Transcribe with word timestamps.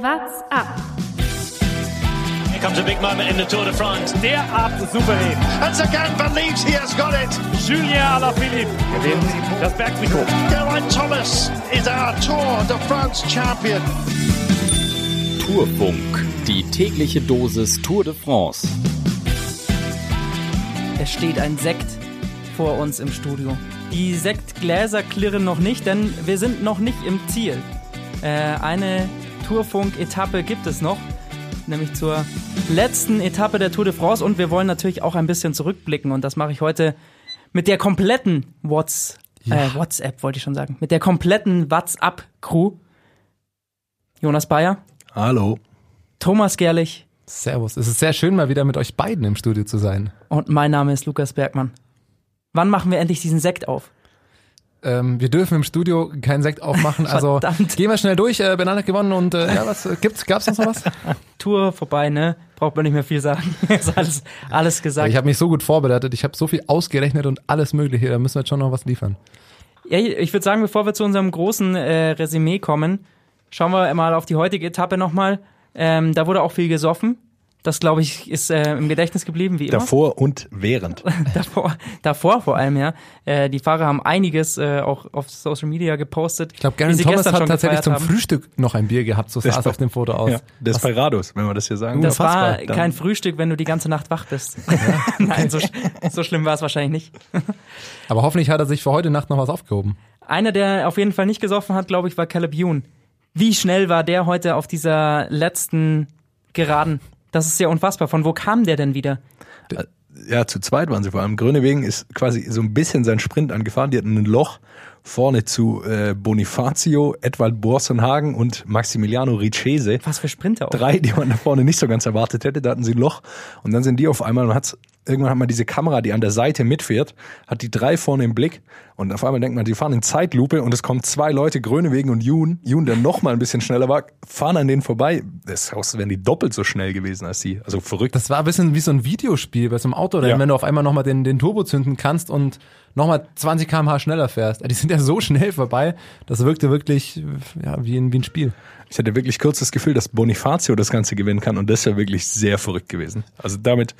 What's 0.00 0.44
up? 0.52 0.78
Here 2.52 2.60
comes 2.60 2.78
a 2.78 2.84
big 2.84 3.02
moment 3.02 3.30
in 3.30 3.36
the 3.36 3.44
Tour 3.44 3.64
de 3.64 3.72
France. 3.72 4.12
Derart 4.22 4.78
souverän. 4.92 5.36
And 5.60 5.74
Sagan 5.74 6.16
believes 6.16 6.62
he 6.62 6.70
has 6.74 6.94
got 6.94 7.14
it. 7.14 7.28
Julien 7.66 8.00
Alaphilippe 8.00 8.70
gewinnt 8.94 9.24
das 9.60 9.76
Bergtrikot. 9.76 10.24
Geraint 10.50 10.88
Thomas 10.92 11.50
is 11.72 11.88
our 11.88 12.14
Tour 12.20 12.64
de 12.68 12.78
France 12.86 13.24
champion. 13.28 13.82
Tourfunk, 15.44 16.24
die 16.46 16.62
tägliche 16.70 17.20
Dosis 17.20 17.82
Tour 17.82 18.04
de 18.04 18.14
France. 18.14 18.68
Es 21.00 21.10
steht 21.12 21.40
ein 21.40 21.58
Sekt 21.58 21.86
vor 22.56 22.78
uns 22.78 23.00
im 23.00 23.10
Studio. 23.10 23.58
Die 23.90 24.14
Sektgläser 24.14 25.02
klirren 25.02 25.42
noch 25.42 25.58
nicht, 25.58 25.86
denn 25.86 26.14
wir 26.24 26.38
sind 26.38 26.62
noch 26.62 26.78
nicht 26.78 26.98
im 27.04 27.18
Ziel. 27.26 27.60
Äh, 28.22 28.60
eine 28.60 29.08
Tourfunk-Etappe 29.48 30.42
gibt 30.42 30.66
es 30.66 30.82
noch, 30.82 30.98
nämlich 31.66 31.94
zur 31.94 32.22
letzten 32.68 33.18
Etappe 33.22 33.58
der 33.58 33.72
Tour 33.72 33.86
de 33.86 33.94
France. 33.94 34.22
Und 34.22 34.36
wir 34.36 34.50
wollen 34.50 34.66
natürlich 34.66 35.00
auch 35.00 35.14
ein 35.14 35.26
bisschen 35.26 35.54
zurückblicken. 35.54 36.12
Und 36.12 36.22
das 36.22 36.36
mache 36.36 36.52
ich 36.52 36.60
heute 36.60 36.94
mit 37.54 37.66
der 37.66 37.78
kompletten 37.78 38.44
What's, 38.62 39.16
äh, 39.48 39.74
WhatsApp, 39.74 40.22
wollte 40.22 40.36
ich 40.36 40.42
schon 40.42 40.54
sagen, 40.54 40.76
mit 40.80 40.90
der 40.90 41.00
kompletten 41.00 41.70
WhatsApp-Crew. 41.70 42.72
Jonas 44.20 44.46
Bayer, 44.46 44.78
Hallo. 45.14 45.58
Thomas 46.18 46.58
Gerlich 46.58 47.06
Servus. 47.24 47.78
Es 47.78 47.88
ist 47.88 48.00
sehr 48.00 48.12
schön, 48.12 48.36
mal 48.36 48.50
wieder 48.50 48.64
mit 48.64 48.76
euch 48.76 48.96
beiden 48.96 49.24
im 49.24 49.34
Studio 49.36 49.64
zu 49.64 49.78
sein. 49.78 50.12
und 50.28 50.50
mein 50.50 50.70
Name 50.70 50.92
ist 50.92 51.06
Lukas 51.06 51.32
Bergmann. 51.32 51.72
Wann 52.52 52.68
machen 52.68 52.90
wir 52.90 52.98
endlich 52.98 53.20
diesen 53.22 53.38
Sekt 53.40 53.66
auf? 53.66 53.92
Ähm, 54.80 55.20
wir 55.20 55.28
dürfen 55.28 55.56
im 55.56 55.64
Studio 55.64 56.12
keinen 56.20 56.42
Sekt 56.42 56.62
aufmachen, 56.62 57.06
also 57.08 57.40
gehen 57.76 57.90
wir 57.90 57.98
schnell 57.98 58.14
durch. 58.14 58.38
Äh, 58.38 58.54
Bernard 58.56 58.78
hat 58.78 58.86
gewonnen 58.86 59.12
und 59.12 59.34
äh, 59.34 59.52
ja, 59.52 59.66
was 59.66 59.88
gibt's? 60.00 60.24
Gab's 60.24 60.46
noch 60.46 60.58
was? 60.58 60.84
Tour 61.38 61.72
vorbei, 61.72 62.10
ne? 62.10 62.36
Braucht 62.56 62.76
man 62.76 62.84
nicht 62.84 62.92
mehr 62.92 63.02
viel 63.02 63.20
sagen. 63.20 63.56
ist 63.68 63.96
alles, 63.96 64.22
alles 64.50 64.82
gesagt. 64.82 65.08
Ich 65.08 65.16
habe 65.16 65.26
mich 65.26 65.36
so 65.36 65.48
gut 65.48 65.64
vorbereitet, 65.64 66.14
ich 66.14 66.22
habe 66.22 66.36
so 66.36 66.46
viel 66.46 66.62
ausgerechnet 66.68 67.26
und 67.26 67.40
alles 67.48 67.72
Mögliche. 67.72 68.08
Da 68.08 68.18
müssen 68.18 68.36
wir 68.36 68.40
jetzt 68.40 68.48
schon 68.48 68.60
noch 68.60 68.70
was 68.70 68.84
liefern. 68.84 69.16
Ja, 69.88 69.98
ich 69.98 70.32
würde 70.32 70.44
sagen, 70.44 70.62
bevor 70.62 70.86
wir 70.86 70.94
zu 70.94 71.04
unserem 71.04 71.30
großen 71.30 71.74
äh, 71.74 72.10
Resümee 72.10 72.58
kommen, 72.60 73.04
schauen 73.50 73.72
wir 73.72 73.92
mal 73.94 74.14
auf 74.14 74.26
die 74.26 74.36
heutige 74.36 74.66
Etappe 74.66 74.96
nochmal. 74.96 75.40
Ähm, 75.74 76.14
da 76.14 76.26
wurde 76.26 76.42
auch 76.42 76.52
viel 76.52 76.68
gesoffen. 76.68 77.18
Das, 77.64 77.80
glaube 77.80 78.02
ich, 78.02 78.30
ist 78.30 78.50
äh, 78.50 78.76
im 78.76 78.88
Gedächtnis 78.88 79.24
geblieben, 79.24 79.58
wie 79.58 79.66
immer. 79.66 79.78
Davor 79.78 80.16
und 80.18 80.46
während. 80.52 81.02
davor, 81.34 81.76
davor 82.02 82.40
vor 82.40 82.56
allem, 82.56 82.76
ja. 82.76 82.94
Äh, 83.24 83.50
die 83.50 83.58
Fahrer 83.58 83.86
haben 83.86 84.00
einiges 84.00 84.58
äh, 84.58 84.80
auch 84.80 85.12
auf 85.12 85.28
Social 85.28 85.68
Media 85.68 85.96
gepostet. 85.96 86.52
Ich 86.52 86.60
glaube, 86.60 86.76
Garen 86.76 86.94
sie 86.94 87.02
Thomas 87.02 87.16
gestern 87.16 87.32
hat 87.32 87.40
schon 87.40 87.48
tatsächlich 87.48 87.80
zum 87.80 87.94
haben. 87.94 88.04
Frühstück 88.04 88.48
noch 88.58 88.74
ein 88.74 88.86
Bier 88.86 89.02
gehabt, 89.02 89.30
so 89.30 89.40
sah 89.40 89.58
es 89.58 89.66
auf 89.66 89.76
dem 89.76 89.90
Foto 89.90 90.12
aus. 90.12 90.30
Ja, 90.30 90.40
Desperados, 90.60 91.34
wenn 91.34 91.46
wir 91.46 91.54
das 91.54 91.66
hier 91.66 91.76
sagen. 91.76 92.00
Das 92.00 92.20
war 92.20 92.52
Unfassbar. 92.52 92.76
kein 92.76 92.92
Frühstück, 92.92 93.38
wenn 93.38 93.50
du 93.50 93.56
die 93.56 93.64
ganze 93.64 93.88
Nacht 93.88 94.08
wach 94.10 94.24
bist. 94.26 94.58
Nein, 95.18 95.50
so, 95.50 95.58
so 96.10 96.22
schlimm 96.22 96.44
war 96.44 96.54
es 96.54 96.62
wahrscheinlich 96.62 97.12
nicht. 97.12 97.14
Aber 98.08 98.22
hoffentlich 98.22 98.50
hat 98.50 98.60
er 98.60 98.66
sich 98.66 98.84
für 98.84 98.92
heute 98.92 99.10
Nacht 99.10 99.30
noch 99.30 99.38
was 99.38 99.48
aufgehoben. 99.48 99.96
Einer, 100.20 100.52
der 100.52 100.86
auf 100.86 100.96
jeden 100.96 101.12
Fall 101.12 101.26
nicht 101.26 101.40
gesoffen 101.40 101.74
hat, 101.74 101.88
glaube 101.88 102.06
ich, 102.06 102.16
war 102.16 102.26
Caleb 102.26 102.54
Youn. 102.54 102.84
Wie 103.34 103.54
schnell 103.54 103.88
war 103.88 104.04
der 104.04 104.26
heute 104.26 104.54
auf 104.54 104.66
dieser 104.66 105.26
letzten 105.30 106.06
Geraden? 106.52 107.00
Das 107.30 107.46
ist 107.46 107.60
ja 107.60 107.68
unfassbar. 107.68 108.08
Von 108.08 108.24
wo 108.24 108.32
kam 108.32 108.64
der 108.64 108.76
denn 108.76 108.94
wieder? 108.94 109.20
Ja, 110.28 110.46
zu 110.46 110.60
zweit 110.60 110.90
waren 110.90 111.02
sie 111.02 111.10
vor 111.10 111.20
allem. 111.20 111.36
Grönewegen 111.36 111.82
ist 111.82 112.12
quasi 112.14 112.50
so 112.50 112.60
ein 112.60 112.74
bisschen 112.74 113.04
sein 113.04 113.18
Sprint 113.18 113.52
angefahren. 113.52 113.90
Die 113.90 113.98
hatten 113.98 114.16
ein 114.16 114.24
Loch 114.24 114.58
vorne 115.08 115.44
zu 115.44 115.82
äh, 115.84 116.14
Bonifacio, 116.14 117.16
Edwald 117.20 117.60
Borsenhagen 117.60 118.34
und 118.34 118.64
Maximiliano 118.68 119.34
Ricchese. 119.34 119.98
Was 120.04 120.18
für 120.18 120.28
Sprinter 120.28 120.66
auch. 120.68 120.70
Drei, 120.70 120.98
die 120.98 121.12
man 121.14 121.30
da 121.30 121.36
vorne 121.36 121.64
nicht 121.64 121.78
so 121.78 121.88
ganz 121.88 122.06
erwartet 122.06 122.44
hätte. 122.44 122.60
Da 122.62 122.70
hatten 122.70 122.84
sie 122.84 122.92
ein 122.92 122.98
Loch 122.98 123.22
und 123.62 123.72
dann 123.72 123.82
sind 123.82 123.98
die 123.98 124.06
auf 124.08 124.22
einmal, 124.22 124.46
man 124.46 124.54
hat's, 124.54 124.76
irgendwann 125.06 125.30
hat 125.30 125.38
man 125.38 125.48
diese 125.48 125.64
Kamera, 125.64 126.02
die 126.02 126.12
an 126.12 126.20
der 126.20 126.30
Seite 126.30 126.62
mitfährt, 126.64 127.14
hat 127.46 127.62
die 127.62 127.70
drei 127.70 127.96
vorne 127.96 128.24
im 128.24 128.34
Blick 128.34 128.60
und 128.96 129.10
auf 129.12 129.24
einmal 129.24 129.40
denkt 129.40 129.56
man, 129.56 129.64
die 129.64 129.74
fahren 129.74 129.92
in 129.94 130.02
Zeitlupe 130.02 130.62
und 130.62 130.74
es 130.74 130.82
kommen 130.82 131.02
zwei 131.02 131.30
Leute, 131.32 131.60
Grönewegen 131.62 132.10
und 132.10 132.22
Jun, 132.22 132.58
Jun, 132.62 132.84
der 132.84 132.96
noch 132.96 133.22
mal 133.22 133.32
ein 133.32 133.38
bisschen 133.38 133.60
schneller 133.62 133.88
war, 133.88 134.04
fahren 134.26 134.56
an 134.58 134.68
denen 134.68 134.82
vorbei. 134.82 135.22
Das 135.46 135.72
Haus 135.72 135.96
wären 135.96 136.10
die 136.10 136.22
doppelt 136.22 136.52
so 136.52 136.64
schnell 136.64 136.92
gewesen 136.92 137.24
als 137.24 137.40
sie. 137.40 137.60
Also 137.64 137.80
verrückt. 137.80 138.14
Das 138.14 138.28
war 138.28 138.40
ein 138.40 138.44
bisschen 138.44 138.74
wie 138.74 138.80
so 138.80 138.90
ein 138.90 139.04
Videospiel 139.06 139.70
bei 139.70 139.78
so 139.78 139.86
einem 139.88 139.94
Autorennen, 139.94 140.30
Ja. 140.32 140.38
wenn 140.38 140.48
du 140.50 140.54
auf 140.54 140.64
einmal 140.64 140.84
nochmal 140.84 141.04
den, 141.04 141.24
den 141.24 141.38
Turbo 141.38 141.64
zünden 141.64 141.96
kannst 141.96 142.28
und 142.28 142.58
nochmal 142.94 143.26
20 143.34 143.68
km/h 143.68 143.98
schneller 144.00 144.28
fährst. 144.28 144.62
Die 144.68 144.74
sind 144.74 144.90
ja 144.90 144.98
so 144.98 145.20
schnell 145.20 145.52
vorbei, 145.52 145.94
das 146.26 146.44
wirkte 146.44 146.70
wirklich 146.70 147.22
ja, 147.64 147.82
wie, 147.84 147.96
ein, 147.96 148.12
wie 148.12 148.18
ein 148.18 148.24
Spiel. 148.24 148.52
Ich 148.90 148.98
hatte 148.98 149.14
wirklich 149.14 149.38
kurz 149.38 149.58
das 149.58 149.70
Gefühl, 149.70 149.94
dass 149.94 150.08
Bonifacio 150.08 150.74
das 150.74 150.90
Ganze 150.90 151.14
gewinnen 151.14 151.40
kann 151.40 151.58
und 151.58 151.68
das 151.68 151.84
wäre 151.86 151.96
wirklich 151.96 152.26
sehr 152.26 152.58
verrückt 152.58 152.88
gewesen. 152.88 153.24
Also 153.36 153.58
damit, 153.58 153.94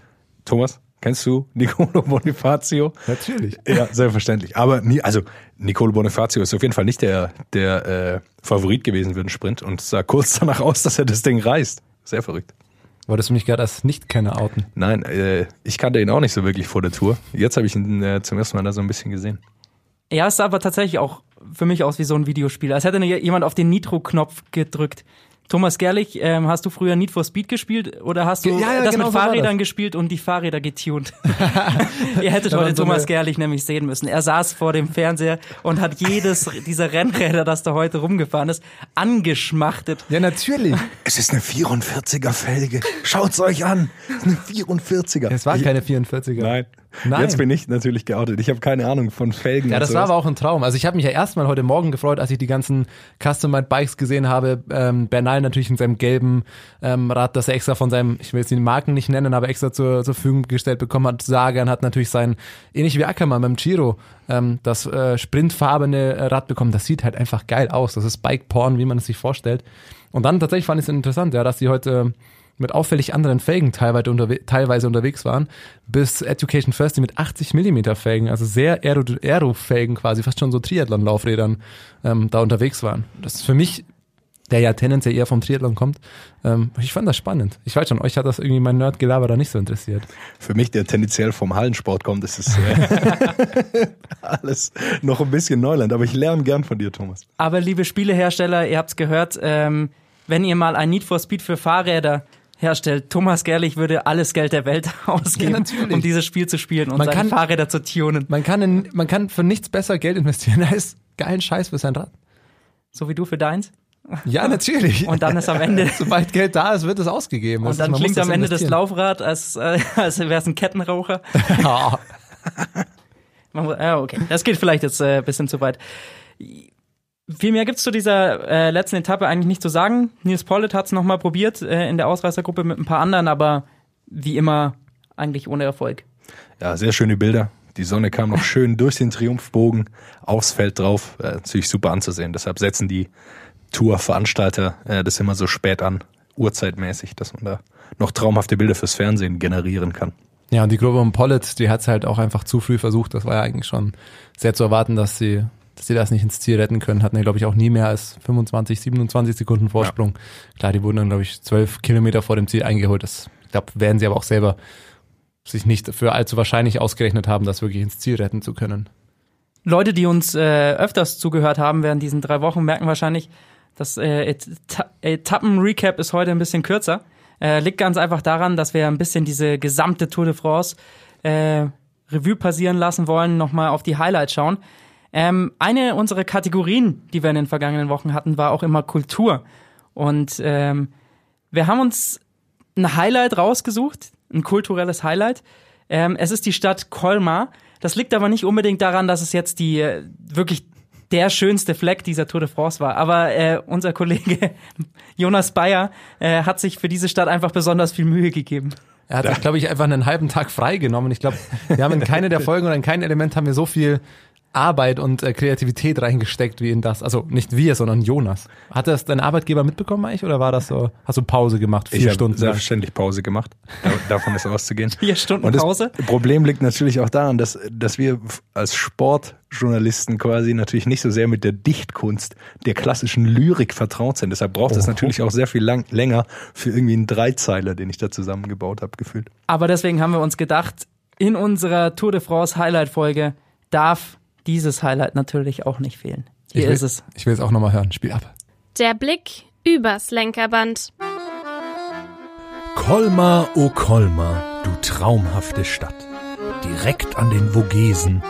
Thomas, 0.45 0.81
kennst 1.01 1.27
du 1.27 1.47
Nicolo 1.55 2.03
Bonifacio? 2.03 2.93
Natürlich. 3.07 3.59
Ja, 3.67 3.87
selbstverständlich. 3.93 4.57
Aber 4.57 4.81
nie, 4.81 5.03
also 5.03 5.23
Nicolo 5.59 5.93
Bonifacio 5.93 6.43
ist 6.43 6.55
auf 6.55 6.63
jeden 6.63 6.75
Fall 6.75 6.85
nicht 6.85 7.03
der, 7.03 7.33
der 7.53 7.87
äh, 7.87 8.21
Favorit 8.43 8.85
gewesen 8.85 9.15
für 9.15 9.23
den 9.23 9.29
Sprint 9.29 9.63
und 9.63 9.81
sah 9.81 10.03
kurz 10.03 10.39
danach 10.41 10.61
aus, 10.61 10.83
dass 10.83 10.99
er 10.99 11.05
das 11.05 11.23
Ding 11.23 11.41
reißt. 11.41 11.83
Sehr 12.05 12.23
verrückt. 12.23 12.55
Wolltest 13.09 13.31
du 13.31 13.33
mich 13.33 13.47
gerade 13.47 13.63
als 13.63 13.85
Nicht-Kenner 13.85 14.39
outen? 14.41 14.67
Nein, 14.75 15.03
äh, 15.03 15.47
ich 15.65 15.79
kannte 15.79 15.99
ihn 15.99 16.11
auch 16.11 16.21
nicht 16.21 16.35
so 16.35 16.45
wirklich 16.45 16.67
vor 16.67 16.83
der 16.83 16.93
Tour. 16.93 17.17
Jetzt 17.33 17.57
habe 17.57 17.67
ich 17.67 17.75
ihn 17.75 18.03
äh, 18.03 18.21
zum 18.23 18.37
ersten 18.37 18.59
Mal 18.59 18.63
da 18.63 18.73
so 18.73 18.83
ein 18.83 18.87
bisschen 18.87 19.11
gesehen. 19.11 19.39
Ja, 20.13 20.27
es 20.27 20.37
sah 20.37 20.45
aber 20.45 20.61
tatsächlich 20.61 20.99
auch 20.99 21.23
für 21.55 21.65
mich 21.65 21.83
aus 21.85 21.99
wie 21.99 22.05
so 22.05 22.15
ein 22.15 22.27
Videospiel. 22.27 22.71
Als 22.71 22.85
hätte 22.85 23.03
jemand 23.03 23.45
auf 23.45 23.55
den 23.55 23.71
Nitro-Knopf 23.71 24.45
gedrückt. 24.53 25.07
Thomas 25.49 25.79
Gerlich, 25.79 26.19
ähm, 26.21 26.47
hast 26.47 26.67
du 26.67 26.71
früher 26.71 26.95
Need 26.95 27.11
for 27.11 27.25
Speed 27.25 27.49
gespielt 27.49 28.03
oder 28.03 28.27
hast 28.27 28.45
du 28.45 28.51
Ja, 28.59 28.75
ja, 28.75 28.85
das 28.85 28.95
genau 28.95 29.07
mit 29.07 29.15
Fahrrädern 29.15 29.57
das. 29.57 29.59
gespielt 29.59 29.97
und 29.97 30.09
die 30.11 30.19
Fahrräder 30.19 30.61
getunt? 30.61 31.15
Ihr 32.21 32.31
hättet 32.31 32.53
heute 32.55 32.77
so 32.77 32.83
Thomas 32.83 33.07
Gerlich 33.07 33.39
nämlich 33.39 33.65
sehen 33.65 33.87
müssen. 33.87 34.09
Er 34.09 34.21
saß 34.21 34.53
vor 34.53 34.75
dem 34.75 34.89
Fernseher 34.89 35.39
und 35.63 35.81
hat 35.81 36.01
jedes 36.01 36.51
dieser 36.67 36.93
Rennräder, 36.93 37.45
das 37.45 37.63
da 37.63 37.73
heute 37.73 37.99
rumgefahren 37.99 38.51
ist, 38.51 38.63
angeschmachtet. 38.95 40.05
Ja, 40.11 40.21
natürlich. 40.21 40.75
Es 41.05 41.19
ist 41.19 41.31
eine 41.31 41.41
44er 41.41 42.33
Felge. 42.33 42.81
Schaut's 43.03 43.41
euch 43.41 43.65
an. 43.65 43.91
Es 44.09 44.17
ist 44.17 44.25
eine 44.27 44.37
44er. 44.67 45.31
Es 45.33 45.47
war 45.47 45.59
keine 45.59 45.81
44er. 45.81 46.43
Nein. 46.43 46.67
Nein. 47.05 47.23
Jetzt 47.23 47.37
bin 47.37 47.51
ich 47.51 47.69
natürlich 47.69 48.05
geoutet. 48.05 48.41
Ich 48.41 48.49
habe 48.49 48.61
keine 48.61 48.87
Ahnung 48.89 49.11
von 49.11 49.33
Felgen. 49.33 49.71
Ja, 49.71 49.79
das 49.79 49.95
war 49.95 50.05
aber 50.05 50.15
auch 50.15 50.27
ein 50.27 50.37
Traum. 50.37 50.63
Also 50.63 50.77
ich 50.77 50.87
habe 50.87 50.97
mich 50.97 51.05
ja 51.05 51.11
erstmal 51.11 51.47
heute 51.47 51.63
Morgen 51.63 51.91
gefreut, 51.91 52.21
als 52.21 52.31
ich 52.31 52.39
die 52.39 52.47
ganzen 52.47 52.87
Custom-Made 53.23 53.67
Bikes 53.69 53.97
gesehen 53.97 54.29
habe. 54.29 54.63
Ähm, 54.71 55.09
Bernal 55.09 55.41
natürlich 55.41 55.71
in 55.71 55.77
seinem 55.77 55.99
gelben 55.99 56.45
ähm, 56.83 57.11
Rad, 57.11 57.37
das 57.37 57.49
er 57.49 57.55
extra 57.55 57.75
von 57.75 57.91
seinem, 57.91 58.19
ich 58.21 58.33
will 58.33 58.41
jetzt 58.41 58.51
die 58.51 58.57
Marken 58.57 58.95
nicht 58.95 59.09
nennen, 59.09 59.35
aber 59.35 59.49
extra 59.49 59.73
zur, 59.73 60.05
zur 60.05 60.15
Verfügung 60.15 60.43
gestellt 60.43 60.79
bekommen 60.79 61.07
hat. 61.07 61.23
Sagan 61.23 61.71
hat 61.71 61.83
natürlich 61.83 62.11
sein, 62.11 62.37
ähnlich 62.75 62.99
wie 62.99 63.05
Ackermann 63.05 63.43
beim 63.43 63.57
Giro, 63.57 63.99
ähm, 64.29 64.59
das 64.63 64.87
äh, 64.87 65.19
sprintfarbene 65.19 66.15
äh, 66.15 66.25
Rad 66.27 66.49
bekommen. 66.49 66.73
Das 66.73 66.85
sieht 66.85 67.05
halt 67.05 67.17
einfach 67.17 67.47
geil 67.47 67.69
aus. 67.69 67.95
Das 67.95 68.05
ist 68.05 68.19
Bike-Porn, 68.19 68.79
wie 68.79 68.85
man 68.85 68.99
es 68.99 69.07
sich 69.07 69.17
vorstellt. 69.17 69.65
Und 70.11 70.25
dann 70.25 70.41
tatsächlich 70.41 70.67
fand 70.67 70.81
ich 70.81 70.85
es 70.85 70.89
interessant, 70.89 71.35
ja, 71.35 71.45
dass 71.45 71.59
die 71.59 71.69
heute 71.69 72.13
mit 72.59 72.73
auffällig 72.75 73.15
anderen 73.15 73.41
Felgen 73.41 73.73
teilweise, 73.73 74.11
unterwe 74.11 74.45
teilweise 74.45 74.87
unterwegs 74.87 75.25
waren, 75.25 75.49
bis 75.87 76.23
Education 76.23 76.73
First, 76.73 76.97
die 76.97 77.01
mit 77.01 77.17
80 77.19 77.55
Millimeter 77.55 77.97
Felgen, 77.97 78.29
also 78.29 78.45
sehr 78.45 78.83
Aero- 78.85 79.17
Aero-Felgen 79.23 79.95
quasi, 79.97 80.23
fast 80.23 80.41
schon 80.41 80.53
so 80.53 80.59
Triathlon-Laufrädern 80.59 81.63
ähm, 82.05 82.29
da 82.31 82.41
unterwegs 82.41 82.83
waren. 82.83 83.05
Das 83.23 83.37
ist 83.37 83.43
für 83.47 83.55
mich, 83.55 83.85
der 84.51 84.61
ja 84.61 84.73
tendenziell 84.73 85.15
eher 85.15 85.27
vom 85.27 85.41
Triathlon 85.43 85.75
kommt, 85.75 85.99
ähm, 86.43 86.71
ich 86.81 86.93
fand 86.93 87.07
das 87.07 87.17
spannend. 87.19 87.59
Ich 87.65 87.77
weiß 87.77 87.89
schon, 87.89 88.01
euch 88.01 88.17
hat 88.17 88.25
das 88.25 88.39
irgendwie 88.39 88.61
mein 88.61 88.79
Nerdgelaber 88.79 89.29
da 89.29 89.37
nicht 89.37 89.51
so 89.51 89.59
interessiert. 89.59 90.03
Für 90.39 90.55
mich, 90.55 90.71
der 90.71 90.85
tendenziell 90.87 91.33
vom 91.33 91.55
Hallensport 91.55 92.03
kommt, 92.03 92.25
ist 92.25 92.39
es 92.39 92.57
äh, 92.57 93.87
alles 94.23 94.73
noch 95.03 95.21
ein 95.21 95.31
bisschen 95.31 95.61
Neuland. 95.61 95.93
Aber 95.93 96.05
ich 96.05 96.15
lerne 96.15 96.43
gern 96.43 96.65
von 96.65 96.79
dir, 96.79 96.91
Thomas. 96.91 97.27
Aber 97.37 97.61
liebe 97.61 97.85
Spielehersteller, 97.85 98.67
ihr 98.67 98.79
habt's 98.79 98.97
gehört, 98.97 99.39
ähm, 99.43 99.91
wenn 100.27 100.45
ihr 100.45 100.57
mal 100.57 100.77
ein 100.77 100.91
Need 100.91 101.05
for 101.05 101.19
Speed 101.19 101.43
für 101.43 101.57
Fahrräder 101.57 102.25
herstellt, 102.59 103.11
Thomas 103.11 103.45
Gerlich 103.45 103.77
würde 103.77 104.07
alles 104.07 104.35
Geld 104.35 104.53
der 104.53 104.65
Welt 104.67 104.89
ausgeben, 105.07 105.53
natürlich. 105.53 105.93
um 105.93 106.03
dieses 106.03 106.25
Spiel 106.25 106.47
zu 106.47 106.59
spielen 106.59 106.91
und 106.91 106.99
Man 106.99 107.07
seine 107.07 107.17
kann- 107.17 107.29
Fahrräder 107.29 107.69
zu 107.69 107.83
tunen. 107.83 108.27
Man 108.29 108.43
kann, 108.45 108.61
in, 108.63 108.89
man 108.93 109.07
kann 109.07 109.29
für 109.31 109.43
nichts 109.45 109.69
besser 109.69 109.99
Geld 109.99 110.17
investieren 110.19 110.63
als 110.63 110.97
geilen 111.17 111.41
Scheiß 111.41 111.71
für 111.71 111.79
sein 111.79 111.97
Rad. 111.97 112.11
So 112.91 113.09
wie 113.09 113.15
du 113.15 113.25
für 113.25 113.39
deins. 113.39 113.73
Ja, 114.25 114.49
natürlich. 114.49 115.07
Und 115.07 115.23
dann 115.23 115.37
ist 115.37 115.49
am 115.49 115.61
Ende 115.61 115.89
Sobald 115.99 116.33
Geld 116.33 116.57
da 116.57 116.73
ist, 116.73 116.85
wird 116.85 116.99
es 116.99 117.07
ausgegeben. 117.07 117.67
Und 117.67 117.79
dann 117.79 117.93
klingt 117.93 118.19
am 118.19 118.31
Ende 118.31 118.49
das. 118.49 118.63
Laufrad, 118.63 119.21
als, 119.23 119.57
äh, 119.57 119.79
als 119.97 120.19
wäre 120.19 120.35
es 120.35 120.47
ein 120.47 120.55
Kettenraucher. 120.55 121.21
Ja. 121.63 121.99
Ja, 123.55 123.99
okay. 123.99 124.19
Das 124.29 124.45
geht 124.45 124.57
vielleicht 124.57 124.83
jetzt 124.83 125.01
äh, 125.01 125.19
ein 125.19 125.25
bisschen 125.25 125.49
zu 125.49 125.61
weit. 125.61 125.79
Viel 127.29 127.53
mehr 127.53 127.65
gibt's 127.65 127.83
zu 127.83 127.91
dieser 127.91 128.49
äh, 128.49 128.71
letzten 128.71 128.97
Etappe 128.97 129.27
eigentlich 129.27 129.47
nicht 129.47 129.63
zu 129.63 129.69
sagen. 129.69 130.11
Nils 130.23 130.45
Pollitt 130.45 130.73
hat's 130.73 130.93
noch 130.93 131.03
mal 131.03 131.19
probiert 131.19 131.61
äh, 131.61 131.89
in 131.89 131.99
der 131.99 132.09
Ausreißergruppe 132.09 132.65
mit 132.65 132.79
ein 132.79 132.85
paar 132.85 133.01
anderen, 133.01 133.29
aber 133.29 133.65
wie 134.07 134.37
immer 134.37 134.75
eigentlich 135.17 135.49
ohne 135.49 135.65
Erfolg. 135.65 136.05
Ja, 136.61 136.77
sehr 136.77 136.93
schöne 136.93 137.17
Bilder. 137.17 137.51
Die 137.77 137.85
Sonne 137.85 138.11
kam 138.11 138.31
noch 138.31 138.43
schön 138.43 138.77
durch 138.77 138.97
den 138.97 139.11
Triumphbogen 139.11 139.91
aufs 140.23 140.53
Feld 140.53 140.79
drauf. 140.79 141.17
Äh, 141.21 141.35
natürlich 141.35 141.69
super 141.69 141.91
anzusehen. 141.91 142.33
Deshalb 142.33 142.59
setzen 142.59 142.89
die 142.89 143.09
Tour-Veranstalter 143.73 144.75
äh, 144.87 145.05
das 145.05 145.21
immer 145.21 145.35
so 145.35 145.47
spät 145.47 145.83
an, 145.83 146.03
uhrzeitmäßig, 146.37 147.15
dass 147.15 147.35
man 147.35 147.45
da 147.45 147.61
noch 147.99 148.11
traumhafte 148.11 148.57
Bilder 148.57 148.75
fürs 148.75 148.95
Fernsehen 148.95 149.39
generieren 149.39 149.93
kann. 149.93 150.13
Ja, 150.51 150.63
und 150.63 150.73
die 150.73 150.79
Gruppe 150.79 150.99
um 150.99 151.13
Pollitt, 151.13 151.59
die 151.59 151.69
hat 151.69 151.81
es 151.81 151.89
halt 151.89 152.07
auch 152.07 152.19
einfach 152.19 152.45
zu 152.45 152.61
früh 152.61 152.79
versucht. 152.79 153.13
Das 153.15 153.25
war 153.25 153.35
ja 153.35 153.43
eigentlich 153.43 153.67
schon 153.67 153.93
sehr 154.37 154.55
zu 154.55 154.65
erwarten, 154.65 154.97
dass 154.97 155.19
sie, 155.19 155.45
dass 155.79 155.87
sie 155.87 155.95
das 155.95 156.11
nicht 156.11 156.25
ins 156.25 156.41
Ziel 156.41 156.61
retten 156.61 156.81
können. 156.81 157.03
Hatten 157.03 157.17
ja, 157.17 157.23
glaube 157.23 157.39
ich, 157.39 157.45
auch 157.45 157.55
nie 157.55 157.71
mehr 157.71 157.87
als 157.87 158.19
25, 158.25 158.81
27 158.81 159.37
Sekunden 159.37 159.69
Vorsprung. 159.69 160.19
Klar, 160.59 160.73
die 160.73 160.83
wurden 160.83 160.97
dann, 160.97 161.09
glaube 161.09 161.23
ich, 161.23 161.41
zwölf 161.41 161.83
Kilometer 161.83 162.21
vor 162.21 162.37
dem 162.37 162.49
Ziel 162.49 162.65
eingeholt. 162.65 163.05
Das, 163.05 163.31
ich 163.45 163.53
glaube, 163.53 163.69
werden 163.75 163.99
sie 163.99 164.07
aber 164.07 164.17
auch 164.17 164.25
selber 164.25 164.57
sich 165.45 165.67
nicht 165.67 165.95
für 165.95 166.13
allzu 166.13 166.37
wahrscheinlich 166.37 166.81
ausgerechnet 166.81 167.29
haben, 167.29 167.45
das 167.45 167.63
wirklich 167.63 167.83
ins 167.83 167.99
Ziel 167.99 168.17
retten 168.17 168.43
zu 168.43 168.55
können. 168.55 168.89
Leute, 169.65 169.93
die 169.93 170.07
uns 170.07 170.35
äh, 170.35 170.75
öfters 170.75 171.19
zugehört 171.19 171.59
haben 171.59 171.83
während 171.83 172.03
diesen 172.03 172.21
drei 172.21 172.41
Wochen, 172.41 172.65
merken 172.65 172.87
wahrscheinlich, 172.87 173.31
das 173.77 173.97
äh, 173.97 174.25
Eta 174.25 174.91
Etappen-Recap 175.01 176.01
ist 176.01 176.13
heute 176.13 176.33
ein 176.33 176.39
bisschen 176.39 176.63
kürzer. 176.63 177.05
Äh, 177.41 177.61
liegt 177.61 177.79
ganz 177.79 177.97
einfach 177.97 178.21
daran, 178.21 178.57
dass 178.57 178.75
wir 178.75 178.89
ein 178.89 178.99
bisschen 178.99 179.25
diese 179.25 179.59
gesamte 179.59 180.09
Tour 180.09 180.25
de 180.25 180.35
France 180.35 180.75
äh, 181.23 181.67
Revue 182.11 182.35
passieren 182.35 182.77
lassen 182.77 183.07
wollen, 183.07 183.37
nochmal 183.37 183.69
auf 183.69 183.85
die 183.85 183.97
Highlights 183.97 184.33
schauen. 184.33 184.59
Ähm, 185.13 185.53
eine 185.59 185.95
unserer 185.95 186.25
Kategorien, 186.25 187.03
die 187.13 187.23
wir 187.23 187.31
in 187.31 187.37
den 187.37 187.47
vergangenen 187.47 187.89
Wochen 187.89 188.13
hatten, 188.13 188.37
war 188.37 188.51
auch 188.51 188.63
immer 188.63 188.83
Kultur. 188.83 189.45
Und 189.95 190.41
ähm, 190.45 190.89
wir 191.51 191.67
haben 191.67 191.81
uns 191.81 192.21
ein 192.77 192.97
Highlight 192.97 193.37
rausgesucht, 193.37 194.13
ein 194.33 194.43
kulturelles 194.43 195.03
Highlight. 195.03 195.43
Ähm, 195.89 196.17
es 196.17 196.31
ist 196.31 196.47
die 196.47 196.53
Stadt 196.53 196.91
Colmar. 196.91 197.51
Das 197.81 197.95
liegt 197.97 198.13
aber 198.13 198.29
nicht 198.29 198.45
unbedingt 198.45 198.83
daran, 198.83 199.09
dass 199.09 199.23
es 199.23 199.33
jetzt 199.33 199.59
die 199.59 199.81
äh, 199.81 200.05
wirklich 200.19 200.67
der 201.11 201.31
schönste 201.31 201.75
Fleck 201.75 202.05
dieser 202.05 202.27
Tour 202.27 202.41
de 202.41 202.49
France 202.49 202.81
war. 202.81 202.97
Aber 202.97 203.35
äh, 203.35 203.61
unser 203.65 203.93
Kollege 203.93 204.51
Jonas 205.17 205.53
Bayer 205.53 205.91
äh, 206.21 206.43
hat 206.43 206.61
sich 206.61 206.79
für 206.79 206.89
diese 206.89 207.09
Stadt 207.09 207.29
einfach 207.29 207.51
besonders 207.51 207.93
viel 207.93 208.05
Mühe 208.05 208.31
gegeben. 208.31 208.71
Er 209.09 209.19
hat 209.19 209.27
sich, 209.27 209.41
glaube 209.41 209.57
ich, 209.57 209.71
einfach 209.71 209.85
einen 209.85 210.05
halben 210.05 210.29
Tag 210.29 210.51
freigenommen. 210.51 211.11
Ich 211.11 211.19
glaube, 211.19 211.39
wir 211.69 211.83
haben 211.83 211.95
in 211.95 212.01
keine 212.01 212.29
der 212.29 212.41
Folgen 212.43 212.67
oder 212.67 212.75
in 212.75 212.83
kein 212.83 213.03
Element 213.03 213.37
haben 213.37 213.47
wir 213.47 213.55
so 213.55 213.65
viel 213.65 214.01
Arbeit 214.53 214.99
und 214.99 215.23
äh, 215.23 215.33
Kreativität 215.35 216.01
reingesteckt 216.03 216.61
wie 216.61 216.71
in 216.71 216.81
das. 216.81 217.03
Also 217.03 217.27
nicht 217.29 217.57
wir, 217.57 217.75
sondern 217.75 218.01
Jonas. 218.03 218.49
Hat 218.71 218.87
das 218.87 219.05
dein 219.05 219.21
Arbeitgeber 219.21 219.63
mitbekommen 219.63 220.05
eigentlich 220.07 220.25
oder 220.25 220.41
war 220.41 220.53
das 220.53 220.69
so? 220.69 220.91
Hast 221.05 221.19
du 221.19 221.23
Pause 221.23 221.59
gemacht? 221.61 221.89
Vier 221.91 222.09
ich 222.09 222.13
Stunden. 222.13 222.37
selbstverständlich 222.39 222.95
Pause 222.95 223.23
gemacht. 223.23 223.55
Da- 223.85 223.91
Davon 224.09 224.35
ist 224.35 224.47
auszugehen. 224.47 224.91
Vier 224.99 225.17
Stunden 225.17 225.47
Und 225.47 225.55
das 225.55 225.63
Pause? 225.63 225.91
Problem 226.07 226.45
liegt 226.45 226.63
natürlich 226.63 226.99
auch 227.01 227.11
daran, 227.11 227.37
dass, 227.39 227.59
dass 227.71 227.99
wir 227.99 228.21
als 228.55 228.75
Sportjournalisten 228.75 230.19
quasi 230.19 230.55
natürlich 230.55 230.87
nicht 230.87 231.01
so 231.01 231.11
sehr 231.11 231.29
mit 231.29 231.45
der 231.45 231.53
Dichtkunst 231.53 232.35
der 232.67 232.75
klassischen 232.75 233.25
Lyrik 233.25 233.75
vertraut 233.75 234.19
sind. 234.19 234.31
Deshalb 234.31 234.53
braucht 234.55 234.77
es 234.77 234.85
Oho. 234.85 234.91
natürlich 234.93 235.23
auch 235.23 235.31
sehr 235.31 235.47
viel 235.47 235.63
lang, 235.63 235.85
länger 235.91 236.25
für 236.55 236.71
irgendwie 236.71 236.95
einen 236.95 237.07
Dreizeiler, 237.07 237.75
den 237.75 237.91
ich 237.91 237.99
da 237.99 238.11
zusammengebaut 238.11 238.83
habe, 238.83 238.93
gefühlt. 238.97 239.29
Aber 239.47 239.69
deswegen 239.69 240.01
haben 240.01 240.13
wir 240.13 240.21
uns 240.21 240.37
gedacht, 240.37 240.87
in 241.19 241.37
unserer 241.37 241.95
Tour 241.97 242.13
de 242.13 242.21
France 242.21 242.57
Highlight-Folge 242.57 243.35
darf 243.71 244.19
dieses 244.49 244.83
Highlight 244.83 245.15
natürlich 245.15 245.67
auch 245.67 245.79
nicht 245.79 245.99
fehlen. 245.99 246.25
Ich 246.49 246.61
Hier 246.61 246.69
will, 246.69 246.75
ist 246.75 246.83
es. 246.83 247.05
Ich 247.15 247.27
will 247.27 247.35
es 247.35 247.41
auch 247.41 247.51
nochmal 247.53 247.73
hören. 247.73 247.93
Spiel 247.93 248.11
ab. 248.11 248.35
Der 248.79 248.95
Blick 248.95 249.45
übers 249.65 250.11
Lenkerband. 250.11 250.89
Colmar, 252.75 253.51
o 253.55 253.69
Colmar, 253.69 254.63
du 254.65 254.71
traumhafte 254.81 255.65
Stadt. 255.65 255.95
Direkt 256.65 257.17
an 257.19 257.29
den 257.29 257.51
Vogesen, 257.51 258.23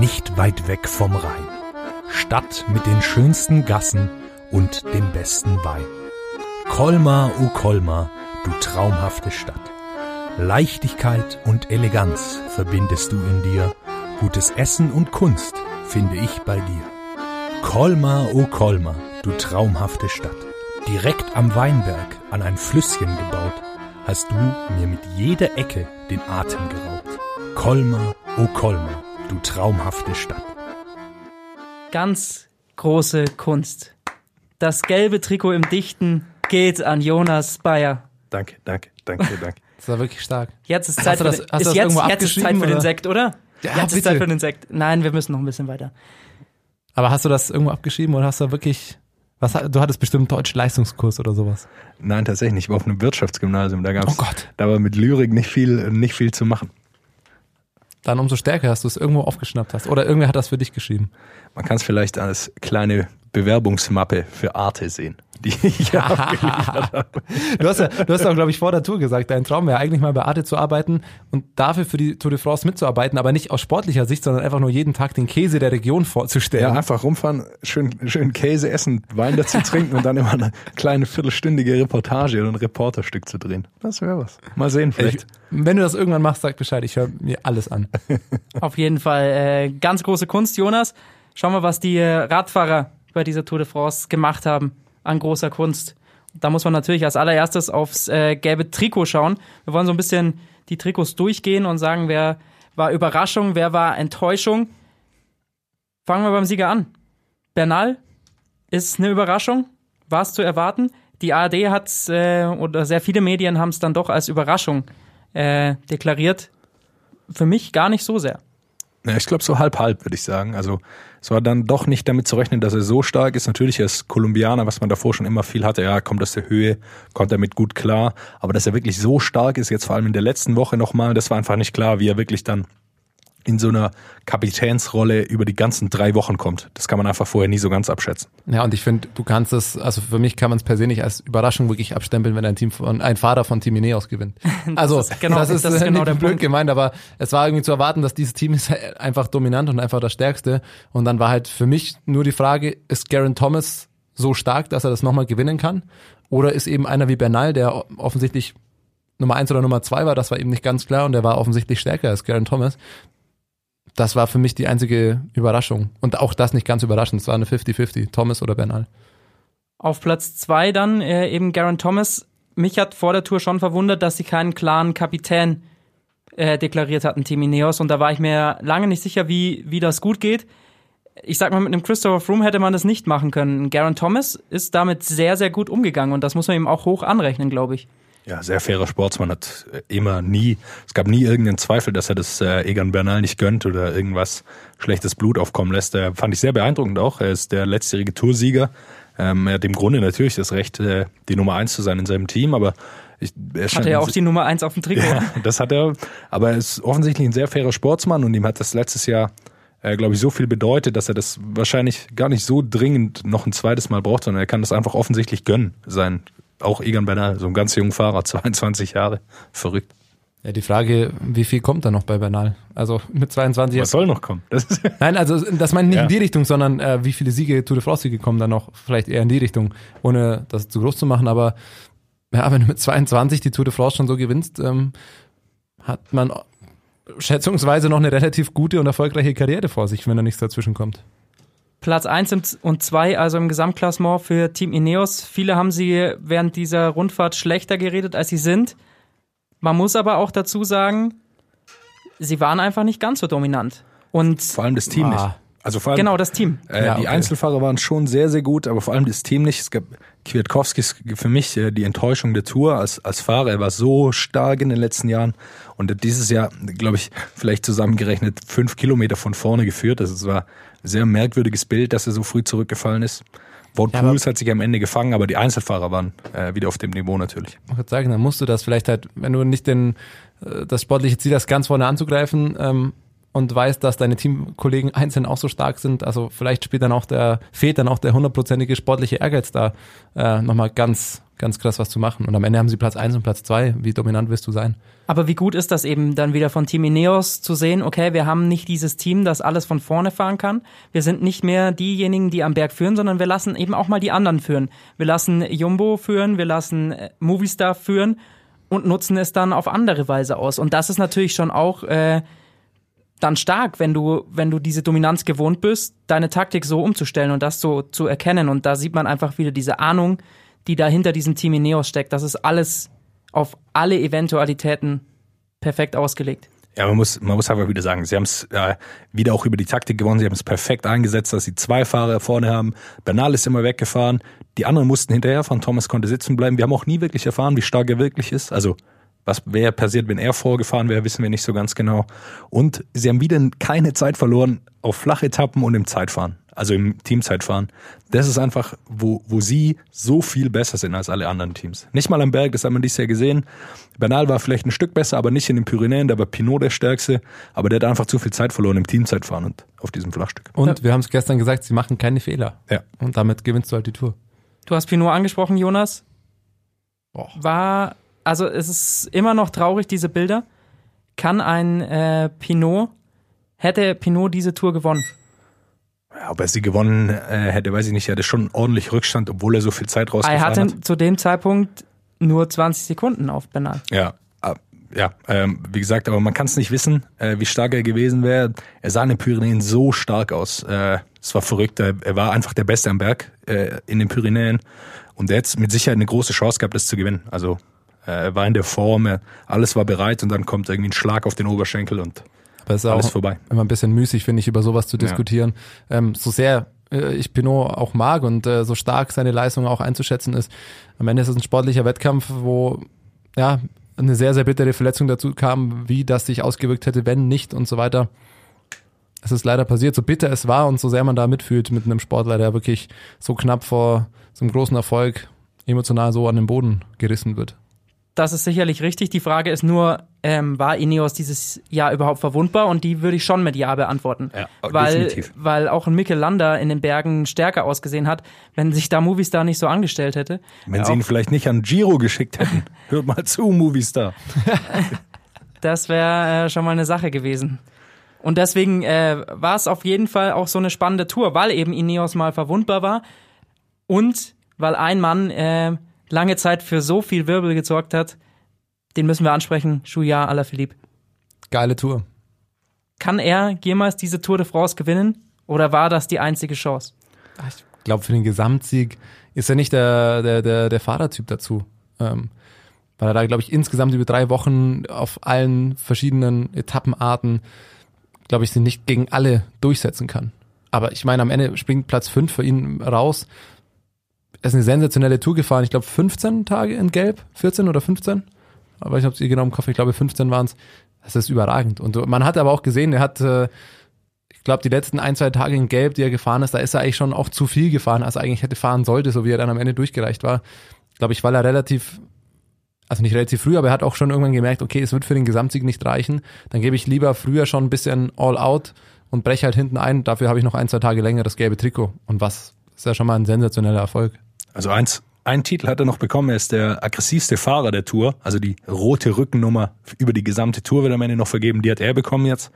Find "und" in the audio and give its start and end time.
4.50-4.82, 11.44-11.70, 14.92-15.10, 71.30-71.44, 79.96-80.04, 101.66-101.78, 138.64-138.74, 149.68-149.80, 150.92-151.04, 161.04-161.12, 166.00-166.18, 177.80-177.88, 186.12-186.22, 208.22-208.32, 238.80-238.86, 242.62-242.82, 254.12-254.42, 265.76-265.90, 283.32-283.54, 292.26-292.34, 293.14-293.22, 308.68-308.86, 310.58-310.74, 317.30-317.42, 318.48-318.66, 342.48-342.84, 345.62-345.74, 359.44-359.66, 360.54-360.82, 362.98-363.16, 395.16-395.30, 400.22-400.30, 402.00-402.22, 408.22-408.46, 417.54-417.68, 420.66-420.80, 432.66-432.84, 448.22-448.38, 453.86-454.34, 491.80-491.96, 509.10-509.24, 512.06-512.20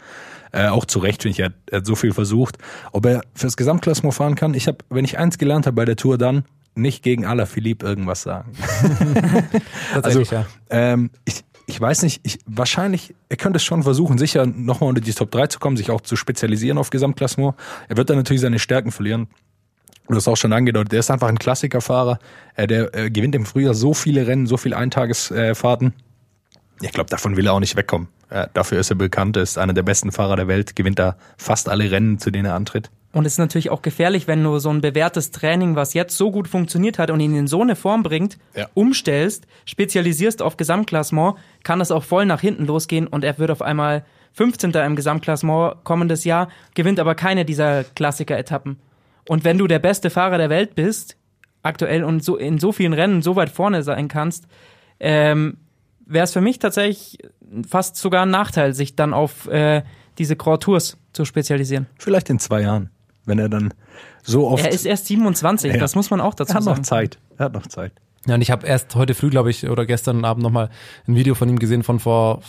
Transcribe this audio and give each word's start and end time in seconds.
Äh, 0.52 0.68
auch 0.68 0.84
zu 0.84 1.00
Recht, 1.00 1.22
finde 1.22 1.32
ich, 1.32 1.40
er 1.40 1.46
hat, 1.46 1.54
er 1.70 1.78
hat 1.78 1.86
so 1.86 1.96
viel 1.96 2.12
versucht. 2.12 2.58
Ob 2.92 3.06
er 3.06 3.22
fürs 3.34 3.56
Gesamtklassement 3.56 4.14
fahren 4.14 4.34
kann, 4.36 4.54
ich 4.54 4.68
habe, 4.68 4.78
wenn 4.88 5.04
ich 5.04 5.18
eins 5.18 5.36
gelernt 5.36 5.66
habe 5.66 5.74
bei 5.74 5.84
der 5.84 5.96
Tour, 5.96 6.16
dann 6.16 6.44
nicht 6.76 7.02
gegen 7.02 7.24
Alaphilippe 7.26 7.86
irgendwas 7.86 8.22
sagen. 8.22 8.52
also, 10.02 10.20
ja. 10.22 10.46
ähm, 10.70 11.10
ich, 11.24 11.44
ich 11.66 11.80
weiß 11.80 12.02
nicht, 12.02 12.20
ich, 12.24 12.38
wahrscheinlich, 12.46 13.14
er 13.28 13.36
könnte 13.36 13.56
es 13.56 13.64
schon 13.64 13.82
versuchen, 13.82 14.18
sicher 14.18 14.46
nochmal 14.46 14.90
unter 14.90 15.00
die 15.00 15.12
Top 15.12 15.30
3 15.30 15.46
zu 15.48 15.58
kommen, 15.58 15.76
sich 15.76 15.90
auch 15.90 16.00
zu 16.00 16.16
spezialisieren 16.16 16.78
auf 16.78 16.90
Gesamtklassement. 16.90 17.54
Er 17.88 17.96
wird 17.96 18.10
dann 18.10 18.16
natürlich 18.16 18.42
seine 18.42 18.58
Stärken 18.58 18.90
verlieren. 18.90 19.28
Du 20.08 20.14
hast 20.14 20.28
auch 20.28 20.36
schon 20.36 20.52
angedeutet, 20.52 20.92
der 20.92 21.00
ist 21.00 21.10
einfach 21.10 21.28
ein 21.28 21.38
Klassikerfahrer. 21.38 22.18
Äh, 22.56 22.66
der 22.66 22.94
äh, 22.94 23.10
gewinnt 23.10 23.34
im 23.34 23.46
Frühjahr 23.46 23.74
so 23.74 23.94
viele 23.94 24.26
Rennen, 24.26 24.46
so 24.46 24.56
viele 24.56 24.76
Eintagesfahrten. 24.76 25.94
Ich 26.82 26.92
glaube, 26.92 27.08
davon 27.08 27.36
will 27.36 27.46
er 27.46 27.54
auch 27.54 27.60
nicht 27.60 27.76
wegkommen. 27.76 28.08
Dafür 28.52 28.80
ist 28.80 28.90
er 28.90 28.96
bekannt, 28.96 29.36
ist 29.36 29.58
einer 29.58 29.74
der 29.74 29.84
besten 29.84 30.10
Fahrer 30.10 30.34
der 30.34 30.48
Welt, 30.48 30.74
gewinnt 30.74 30.98
da 30.98 31.16
fast 31.36 31.68
alle 31.68 31.88
Rennen, 31.92 32.18
zu 32.18 32.32
denen 32.32 32.46
er 32.46 32.54
antritt. 32.54 32.90
Und 33.14 33.26
es 33.26 33.34
ist 33.34 33.38
natürlich 33.38 33.70
auch 33.70 33.80
gefährlich, 33.80 34.26
wenn 34.26 34.42
du 34.42 34.58
so 34.58 34.70
ein 34.70 34.80
bewährtes 34.80 35.30
Training, 35.30 35.76
was 35.76 35.94
jetzt 35.94 36.16
so 36.16 36.32
gut 36.32 36.48
funktioniert 36.48 36.98
hat 36.98 37.12
und 37.12 37.20
ihn 37.20 37.36
in 37.36 37.46
so 37.46 37.62
eine 37.62 37.76
Form 37.76 38.02
bringt, 38.02 38.38
ja. 38.56 38.66
umstellst, 38.74 39.46
spezialisierst 39.66 40.42
auf 40.42 40.56
Gesamtklassement, 40.56 41.36
kann 41.62 41.78
das 41.78 41.92
auch 41.92 42.02
voll 42.02 42.26
nach 42.26 42.40
hinten 42.40 42.66
losgehen 42.66 43.06
und 43.06 43.22
er 43.22 43.38
wird 43.38 43.52
auf 43.52 43.62
einmal 43.62 44.04
15. 44.32 44.72
im 44.72 44.96
Gesamtklassement 44.96 45.84
kommendes 45.84 46.24
Jahr, 46.24 46.48
gewinnt 46.74 46.98
aber 46.98 47.14
keine 47.14 47.44
dieser 47.44 47.84
Klassiker-Etappen. 47.84 48.78
Und 49.28 49.44
wenn 49.44 49.58
du 49.58 49.66
der 49.66 49.78
beste 49.78 50.10
Fahrer 50.10 50.38
der 50.38 50.50
Welt 50.50 50.74
bist, 50.74 51.16
aktuell 51.62 52.04
und 52.04 52.22
so 52.22 52.36
in 52.36 52.58
so 52.58 52.72
vielen 52.72 52.92
Rennen 52.92 53.22
so 53.22 53.36
weit 53.36 53.50
vorne 53.50 53.82
sein 53.82 54.08
kannst, 54.08 54.46
ähm, 55.00 55.56
wäre 56.06 56.24
es 56.24 56.32
für 56.32 56.40
mich 56.40 56.58
tatsächlich 56.58 57.18
fast 57.68 57.96
sogar 57.96 58.26
ein 58.26 58.30
Nachteil, 58.30 58.74
sich 58.74 58.96
dann 58.96 59.14
auf 59.14 59.48
äh, 59.48 59.82
diese 60.18 60.36
Grand 60.36 60.62
Tours 60.62 60.98
zu 61.12 61.24
spezialisieren. 61.24 61.86
Vielleicht 61.98 62.30
in 62.30 62.38
zwei 62.38 62.62
Jahren, 62.62 62.90
wenn 63.24 63.38
er 63.38 63.48
dann 63.48 63.72
so 64.22 64.48
oft. 64.48 64.64
Er 64.64 64.72
ist 64.72 64.84
erst 64.84 65.06
27, 65.06 65.72
ja. 65.72 65.78
das 65.78 65.94
muss 65.94 66.10
man 66.10 66.20
auch 66.20 66.34
dazu 66.34 66.52
sagen. 66.52 66.66
Er 66.66 66.70
hat 66.70 66.78
noch 66.78 66.84
Zeit. 66.84 67.18
Er 67.38 67.44
hat 67.46 67.52
noch 67.54 67.66
Zeit. 67.66 67.92
Ja, 68.26 68.34
und 68.36 68.40
ich 68.40 68.50
habe 68.50 68.66
erst 68.66 68.94
heute 68.94 69.14
früh, 69.14 69.30
glaube 69.30 69.50
ich, 69.50 69.68
oder 69.68 69.84
gestern 69.86 70.24
Abend 70.24 70.42
nochmal 70.42 70.70
ein 71.06 71.14
Video 71.14 71.34
von 71.34 71.48
ihm 71.48 71.58
gesehen 71.58 71.82
von 71.82 72.00
vor 72.00 72.40